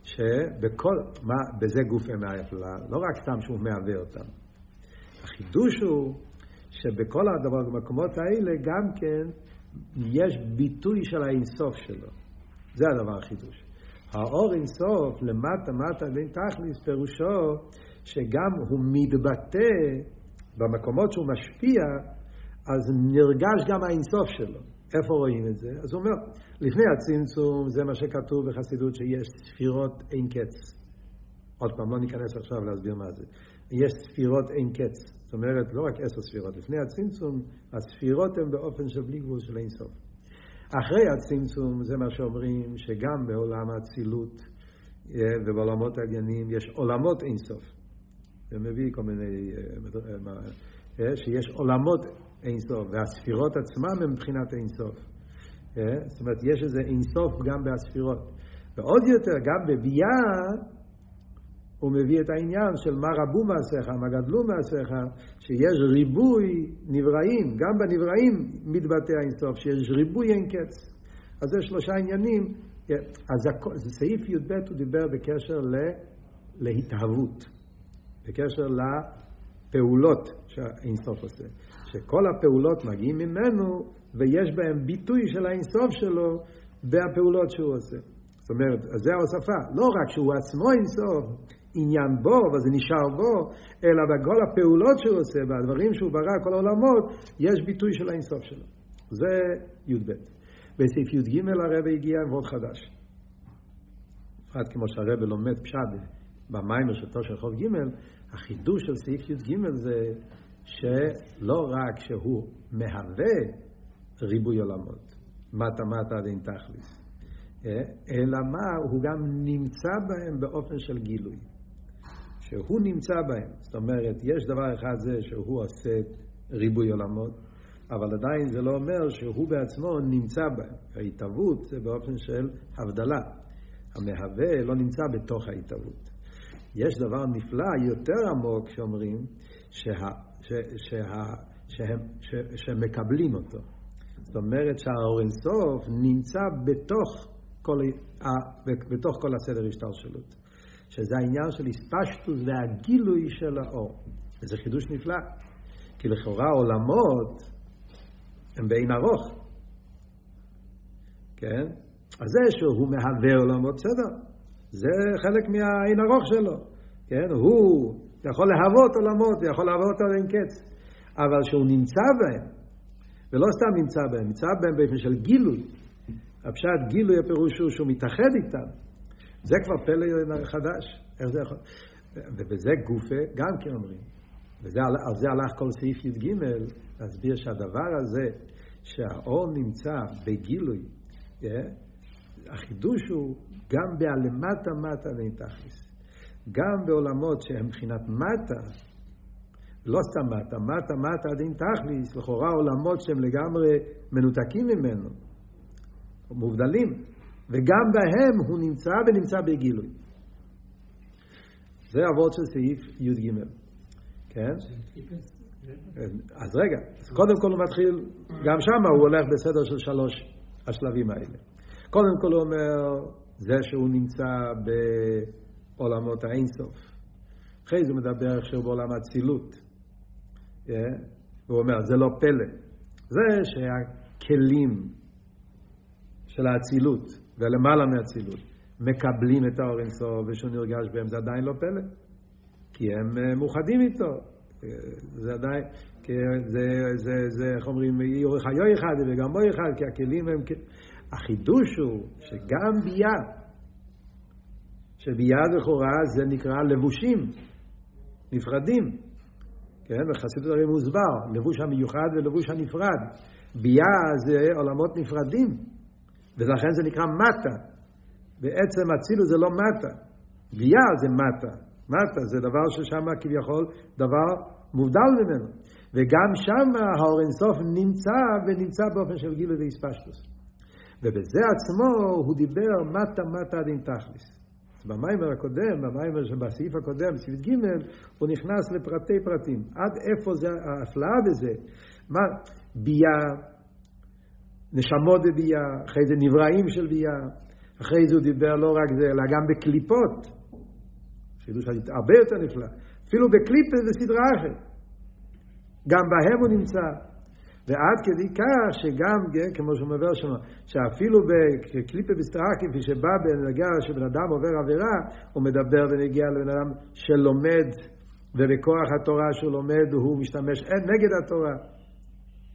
שבכל, 0.06 0.96
מה, 1.24 1.36
בזה 1.60 1.84
גוף 1.84 2.04
יכולה, 2.42 2.78
לא 2.90 2.98
רק 2.98 3.22
סתם 3.22 3.42
שהוא 3.42 3.60
מהווה 3.60 3.96
אותם. 3.96 4.26
החידוש 5.24 5.82
הוא 5.82 6.16
שבכל 6.70 7.24
הדבר, 7.28 7.70
במקומות 7.72 8.12
האלה 8.18 8.52
גם 8.62 8.94
כן 8.96 9.30
יש 9.98 10.38
ביטוי 10.56 11.00
של 11.04 11.24
האינסוף 11.24 11.76
שלו. 11.76 12.08
זה 12.76 12.86
הדבר 12.92 13.18
החידוש. 13.18 13.64
האור 14.12 14.54
אינסוף 14.54 15.22
למטה 15.22 15.72
מטה 15.72 16.06
בין 16.14 16.28
תכליס 16.28 16.84
פירושו 16.84 17.70
שגם 18.04 18.52
הוא 18.70 18.80
מתבטא 18.92 19.70
במקומות 20.58 21.12
שהוא 21.14 21.26
משפיע 21.28 21.82
אז 22.68 22.92
נרגש 23.12 23.66
גם 23.68 23.84
האינסוף 23.84 24.30
שלו. 24.38 24.75
איפה 24.98 25.14
רואים 25.14 25.48
את 25.48 25.58
זה? 25.58 25.70
אז 25.84 25.94
הוא 25.94 26.02
אומר, 26.02 26.16
לפני 26.62 26.84
הצמצום 26.94 27.70
זה 27.70 27.84
מה 27.84 27.96
שכתוב 27.96 28.50
בחסידות 28.50 28.96
שיש 28.96 29.28
ספירות 29.28 30.04
אין 30.12 30.28
קץ. 30.28 30.76
עוד 31.58 31.72
פעם, 31.78 31.92
לא 31.92 32.00
ניכנס 32.00 32.36
עכשיו 32.38 32.66
להסביר 32.66 32.96
מה 32.96 33.12
זה. 33.12 33.24
יש 33.72 33.92
ספירות 33.94 34.52
אין 34.52 34.74
קץ. 34.74 35.14
זאת 35.26 35.34
אומרת, 35.34 35.74
לא 35.74 35.82
רק 35.86 36.02
עשר 36.02 36.22
ספירות. 36.22 36.58
לפני 36.58 36.78
הצמצום, 36.78 37.42
הספירות 37.74 38.38
הן 38.38 38.52
באופן 38.52 38.90
של 38.90 39.02
בלי 39.02 39.20
גבול 39.20 39.40
של 39.40 39.58
אין 39.58 39.70
סוף. 39.70 39.92
אחרי 40.70 41.04
הצמצום, 41.14 41.84
זה 41.84 41.98
מה 41.98 42.10
שאומרים, 42.10 42.78
שגם 42.78 43.28
בעולם 43.28 43.70
האצילות 43.70 44.42
אה, 45.16 45.22
ובעולמות 45.46 45.98
העניינים 45.98 46.52
יש 46.52 46.70
עולמות 46.76 47.24
אין 47.24 47.38
סוף. 47.38 47.64
זה 48.50 48.60
מביא 48.60 48.92
כל 48.92 49.04
מיני, 49.04 49.52
אה, 49.52 50.34
אה, 51.00 51.16
שיש 51.16 51.50
עולמות 51.50 52.06
אין 52.46 52.60
סוף, 52.60 52.88
והספירות 52.92 53.58
עצמם 53.58 54.04
הן 54.04 54.12
מבחינת 54.12 54.54
אין 54.54 54.68
סוף. 54.68 54.96
זאת 56.08 56.22
אומרת, 56.22 56.38
יש 56.44 56.64
איזה 56.64 56.80
אין 56.80 57.02
סוף 57.02 57.34
גם 57.46 57.64
בספירות. 57.64 58.32
ועוד 58.78 59.04
יותר, 59.08 59.38
גם 59.46 59.68
בביאה, 59.68 60.20
הוא 61.80 61.92
מביא 61.92 62.22
את 62.22 62.30
העניין 62.30 62.72
של 62.76 62.96
מה 62.96 63.08
רבו 63.20 63.44
מעשיך, 63.44 63.90
מה 63.90 64.08
גדלו 64.10 64.44
מעשיך, 64.44 64.90
שיש 65.40 65.78
ריבוי 65.94 66.72
נבראים, 66.88 67.58
גם 67.58 67.78
בנבראים 67.80 68.52
מתבטא 68.66 69.14
האינסוף, 69.20 69.58
שיש 69.58 69.90
ריבוי 69.90 70.28
אין 70.34 70.50
קץ. 70.50 70.96
אז 71.42 71.50
זה 71.50 71.62
שלושה 71.62 71.92
עניינים. 72.00 72.54
אז 73.30 73.92
סעיף 74.00 74.30
י"ב 74.30 74.54
הוא 74.70 74.78
דיבר 74.78 75.08
בקשר 75.08 75.60
ל, 75.60 75.76
להתהוות, 76.60 77.50
בקשר 78.28 78.68
לפעולות 78.68 80.30
שהאינסוף 80.48 81.24
עושה. 81.24 81.44
שכל 81.86 82.24
הפעולות 82.28 82.86
מגיעים 82.86 83.18
ממנו 83.18 83.94
ויש 84.14 84.56
בהם 84.56 84.86
ביטוי 84.86 85.22
של 85.28 85.46
האינסוף 85.46 85.92
שלו 85.92 86.44
בפעולות 86.84 87.50
שהוא 87.52 87.76
עושה. 87.76 87.98
זאת 88.42 88.50
אומרת, 88.50 88.86
אז 88.94 89.00
זה 89.04 89.12
ההוספה. 89.14 89.60
לא 89.76 89.86
רק 89.98 90.10
שהוא 90.10 90.34
עצמו 90.34 90.72
אינסוף, 90.72 91.26
עניין 91.76 92.12
בו, 92.24 92.38
וזה 92.54 92.70
נשאר 92.78 93.08
בו, 93.18 93.52
אלא 93.84 94.04
בכל 94.12 94.38
הפעולות 94.44 94.98
שהוא 95.00 95.20
עושה, 95.20 95.40
והדברים 95.50 95.94
שהוא 95.94 96.12
ברא, 96.12 96.36
כל 96.44 96.54
העולמות, 96.54 97.04
יש 97.40 97.62
ביטוי 97.66 97.94
של 97.94 98.10
האינסוף 98.10 98.44
שלו. 98.44 98.66
זה 99.12 99.34
י"ב. 99.88 100.12
בסעיף 100.80 101.14
י"ג 101.14 101.50
הרב 101.50 101.88
הגיע 101.94 102.18
עם 102.22 102.30
עוד 102.30 102.46
חדש. 102.46 102.92
בפרט 104.50 104.74
כמו 104.74 104.86
שהרב 104.88 105.20
לומד 105.20 105.58
פשט 105.64 105.90
במיימר 106.50 106.94
של 106.94 107.38
חוב 107.38 107.54
ג', 107.54 107.66
החידוש 108.34 108.82
של 108.86 108.96
סעיף 108.96 109.30
י"ג 109.30 109.58
זה 109.74 110.14
שלא 110.66 111.70
רק 111.72 112.00
שהוא 112.00 112.48
מהווה 112.72 113.36
ריבוי 114.22 114.60
עולמות, 114.60 115.16
מטה 115.54 115.84
מטה 115.86 116.22
דין 116.24 116.40
תכליס, 116.40 117.02
אלא 118.12 118.38
מה, 118.52 118.76
הוא 118.92 119.02
גם 119.02 119.46
נמצא 119.46 119.90
בהם 120.08 120.40
באופן 120.40 120.80
של 120.80 120.98
גילוי. 120.98 121.38
שהוא 122.40 122.82
נמצא 122.82 123.14
בהם, 123.28 123.52
זאת 123.60 123.76
אומרת, 123.76 124.16
יש 124.24 124.46
דבר 124.46 124.74
אחד 124.74 124.96
זה 124.98 125.22
שהוא 125.22 125.62
עושה 125.62 126.00
ריבוי 126.52 126.90
עולמות, 126.90 127.40
אבל 127.92 128.14
עדיין 128.14 128.48
זה 128.48 128.62
לא 128.62 128.76
אומר 128.76 129.10
שהוא 129.10 129.50
בעצמו 129.50 130.00
נמצא 130.00 130.42
בהם. 130.58 130.76
ההתהוות 130.96 131.66
זה 131.66 131.80
באופן 131.80 132.18
של 132.18 132.50
הבדלה. 132.78 133.22
המהווה 133.96 134.62
לא 134.64 134.76
נמצא 134.76 135.04
בתוך 135.14 135.48
ההתהוות. 135.48 136.10
יש 136.76 136.98
דבר 136.98 137.26
נפלא 137.26 137.66
יותר 137.88 138.30
עמוק 138.32 138.70
שאומרים 138.70 139.26
שה, 139.70 140.10
ש, 140.48 140.54
שה, 140.78 141.34
שהם, 141.68 142.00
ש, 142.22 142.36
שמקבלים 142.56 143.36
אותו. 143.36 143.58
זאת 144.24 144.36
אומרת 144.36 144.80
שהאור 144.80 145.20
אינסוף 145.20 145.90
נמצא 145.90 146.40
בתוך 146.66 147.28
כל, 147.62 147.80
בתוך 148.90 149.18
כל 149.22 149.36
הסדר 149.36 149.68
השתלשלות. 149.68 150.36
שזה 150.90 151.16
העניין 151.18 151.52
של 151.52 151.66
הספשטוס 151.68 152.40
והגילוי 152.46 153.30
של 153.30 153.58
האור. 153.58 154.04
וזה 154.44 154.58
חידוש 154.64 154.84
נפלא. 154.90 155.18
כי 156.00 156.08
לכאורה 156.08 156.50
עולמות 156.50 157.44
הם 158.58 158.68
בעין 158.68 158.92
ארוך. 158.92 159.46
כן? 161.38 161.66
אז 162.20 162.28
זה 162.28 162.58
שהוא 162.58 162.90
מהווה 162.90 163.36
עולמות, 163.40 163.76
בסדר. 163.76 164.18
זה 164.72 164.90
חלק 165.24 165.50
מהעין 165.50 166.00
ארוך 166.00 166.24
שלו. 166.26 166.58
כן? 167.08 167.30
הוא 167.32 168.05
יכול 168.24 168.48
להוות 168.54 168.96
עולמות, 168.96 169.38
יכול 169.52 169.66
להוות 169.66 170.02
על 170.02 170.12
אין 170.18 170.28
קץ. 170.28 170.54
אבל 171.18 171.44
שהוא 171.44 171.66
נמצא 171.66 172.08
בהם, 172.20 172.48
ולא 173.34 173.48
סתם 173.58 173.82
נמצא 173.82 174.02
בהם, 174.12 174.28
נמצא 174.28 174.48
בהם 174.62 174.76
באופן 174.78 174.98
של 174.98 175.16
גילוי. 175.16 175.64
הפשט 176.46 176.82
גילוי 176.90 177.20
הפירוש 177.20 177.60
הוא 177.60 177.70
שהוא 177.70 177.88
מתאחד 177.88 178.32
איתם. 178.44 178.68
זה 179.44 179.56
כבר 179.64 179.86
פלא 179.86 180.46
חדש. 180.46 180.86
איך 181.20 181.30
זה 181.30 181.40
יכול? 181.42 181.58
ובזה 182.16 182.72
גופה 182.88 183.22
גם 183.36 183.58
כן 183.62 183.74
אומרים. 183.74 184.00
ועל 184.64 185.16
זה 185.16 185.28
הלך 185.30 185.52
כל 185.58 185.72
סעיף 185.72 186.06
י"ג, 186.06 186.28
להסביר 187.00 187.36
שהדבר 187.36 187.90
הזה, 188.02 188.46
שהאור 188.84 189.52
נמצא 189.52 189.96
בגילוי, 190.26 190.82
yeah, 191.42 191.46
החידוש 192.50 193.02
הוא 193.10 193.36
גם 193.70 193.98
בהלמטה 194.00 194.72
מטה 194.74 195.10
נתכלס. 195.18 195.85
גם 196.52 196.86
בעולמות 196.86 197.42
שהם 197.42 197.66
מבחינת 197.66 198.02
מטה, 198.02 198.70
לא 199.86 200.00
סתם 200.10 200.26
מטה, 200.26 200.58
מטה 200.60 200.96
מטה 200.96 201.36
דין 201.38 201.54
תכליס, 201.54 202.16
לכאורה 202.16 202.50
עולמות 202.50 203.02
שהם 203.02 203.20
לגמרי 203.20 203.80
מנותקים 204.12 204.68
ממנו, 204.68 205.10
מובדלים, 206.32 207.04
וגם 207.50 207.86
בהם 207.94 208.48
הוא 208.48 208.60
נמצא 208.60 208.90
ונמצא 209.08 209.42
בגילוי. 209.42 209.90
זה 211.92 212.02
אבות 212.14 212.34
של 212.34 212.46
סעיף 212.46 212.80
י"ג. 213.00 213.32
כן? 214.30 214.56
אז 216.36 216.56
רגע, 216.56 216.78
אז 217.00 217.10
קודם 217.10 217.36
כל 217.42 217.52
הוא 217.52 217.60
מתחיל, 217.64 218.10
גם 218.30 218.58
שם 218.60 218.92
הוא 218.92 219.02
הולך 219.02 219.26
בסדר 219.34 219.64
של 219.64 219.78
שלוש 219.78 220.14
השלבים 220.68 221.12
האלה. 221.12 221.38
קודם 221.90 222.16
כל 222.22 222.34
הוא 222.34 222.42
אומר, 222.42 223.06
זה 223.40 223.54
שהוא 223.62 223.90
נמצא 223.90 224.24
בעולמות 225.78 226.24
האינסוף. 226.24 226.76
אחרי 227.66 227.86
זה 227.86 227.92
הוא 227.92 228.00
מדבר 228.00 228.38
עכשיו 228.38 228.64
בעולם 228.64 228.92
האצילות. 228.92 229.56
הוא 231.48 231.60
אומר, 231.60 231.82
זה 231.82 231.96
לא 231.96 232.10
פלא. 232.20 232.46
זה 233.10 233.42
שהכלים 233.44 234.90
של 236.28 236.48
האצילות, 236.48 237.08
ולמעלה 237.38 237.86
מהאצילות, 237.86 238.40
מקבלים 238.80 239.48
את 239.48 239.60
האור 239.60 239.80
אינסוף 239.80 240.28
ושהוא 240.28 240.52
נרגש 240.52 240.90
בהם, 240.94 241.08
זה 241.08 241.18
עדיין 241.18 241.44
לא 241.44 241.54
פלא. 241.60 241.82
כי 242.74 242.94
הם 242.94 243.18
אה, 243.18 243.36
מאוחדים 243.36 243.82
איתו. 243.82 244.14
אה, 244.64 244.70
זה 245.16 245.34
עדיין, 245.34 245.64
זה, 246.52 246.68
זה, 246.96 247.30
זה, 247.30 247.56
איך 247.56 247.68
אומרים, 247.68 248.02
יורך 248.02 248.44
היו 248.46 248.74
אחד 248.74 248.96
וגם 249.08 249.34
בו 249.34 249.40
אחד, 249.50 249.78
כי 249.78 249.86
הכלים 249.86 250.28
הם, 250.28 250.42
החידוש 251.14 251.78
הוא 251.78 252.08
שגם 252.20 252.82
ביה, 252.84 253.45
שביה 255.06 255.42
לכאורה 255.56 255.98
זה 256.16 256.24
נקרא 256.26 256.62
לבושים, 256.70 257.20
נפרדים, 258.32 258.84
כן, 259.86 260.04
בחסידות 260.10 260.52
הרי 260.52 260.66
מוסבר, 260.66 261.14
לבוש 261.34 261.58
המיוחד 261.60 262.10
ולבוש 262.16 262.50
הנפרד. 262.50 263.00
ביה 263.62 263.96
זה 264.26 264.38
עולמות 264.56 264.98
נפרדים, 264.98 265.50
ולכן 266.38 266.72
זה 266.78 266.84
נקרא 266.84 267.06
מטה. 267.06 267.56
בעצם 268.42 268.86
אצילוס 268.96 269.28
זה 269.32 269.38
לא 269.38 269.50
מטה, 269.50 269.92
ביה 270.58 270.86
זה 271.02 271.08
מטה. 271.22 271.54
מטה 271.90 272.22
זה 272.32 272.40
דבר 272.40 272.66
ששם 272.70 273.06
כביכול 273.22 273.66
דבר 273.98 274.30
מובדל 274.74 275.12
ממנו. 275.20 275.48
וגם 275.94 276.30
שם 276.46 276.68
האור 276.76 277.18
אינסוף 277.22 277.58
נמצא 277.80 278.20
ונמצא 278.46 278.84
באופן 278.96 279.18
של 279.18 279.36
גילוי 279.36 279.58
ואיספשטוס. 279.58 280.20
ובזה 281.04 281.42
עצמו 281.54 281.92
הוא 282.26 282.36
דיבר 282.36 282.76
מטה 282.96 283.24
מטה 283.24 283.58
עד 283.58 283.68
אין 283.68 283.80
תכליס. 283.80 284.45
במיימר 284.86 285.32
הקודם, 285.32 285.82
במיימר 285.82 286.24
שבסעיף 286.24 286.76
הקודם, 286.76 287.14
בסעיף 287.14 287.40
ג', 287.42 287.52
הוא 288.18 288.30
נכנס 288.30 288.72
לפרטי 288.72 289.20
פרטים. 289.24 289.60
עד 289.76 289.94
איפה 290.10 290.34
זה 290.34 290.48
ההפלאה 290.50 291.18
בזה? 291.26 291.54
מה, 292.10 292.22
ביה, 292.76 293.18
נשמות 294.74 295.22
בביה, 295.26 295.66
אחרי 295.86 296.06
זה 296.06 296.16
נבראים 296.26 296.70
של 296.70 296.88
ביה, 296.88 297.18
אחרי 297.82 298.08
זה 298.08 298.16
הוא 298.16 298.24
דיבר 298.24 298.56
לא 298.56 298.72
רק 298.72 298.90
זה, 299.00 299.06
אלא 299.06 299.24
גם 299.34 299.44
בקליפות. 299.50 300.36
חידוש 301.46 301.66
הרבה 301.68 302.14
יותר 302.20 302.38
נפלא. 302.46 302.68
אפילו 303.08 303.28
בקליפה 303.28 303.78
זה 303.86 303.92
סדרה 304.00 304.26
אחרת. 304.38 304.76
גם 305.88 306.04
בהם 306.10 306.40
הוא 306.40 306.50
נמצא. 306.58 307.15
ועד 307.68 307.98
כדי 308.04 308.30
כך 308.40 308.80
שגם, 308.82 309.20
כמו 309.56 309.76
שהוא 309.76 309.90
מביא 309.90 310.14
שם, 310.14 310.34
שאפילו 310.66 311.20
בקליפה 311.30 312.14
בסתרה, 312.20 312.52
כפי 312.60 312.82
שבא 312.82 313.14
בנגע 313.24 313.72
שבן 313.88 314.04
אדם 314.04 314.28
עובר 314.30 314.54
עבירה, 314.64 314.96
הוא 315.34 315.44
מדבר 315.44 315.84
ונגיע 315.90 316.26
לבן 316.36 316.50
אדם 316.50 316.70
שלומד, 316.94 317.68
ובכוח 318.36 318.88
התורה 318.96 319.30
שהוא 319.34 319.52
לומד 319.52 319.88
הוא 319.94 320.20
משתמש 320.20 320.58
נגד 320.92 321.12
התורה, 321.24 321.56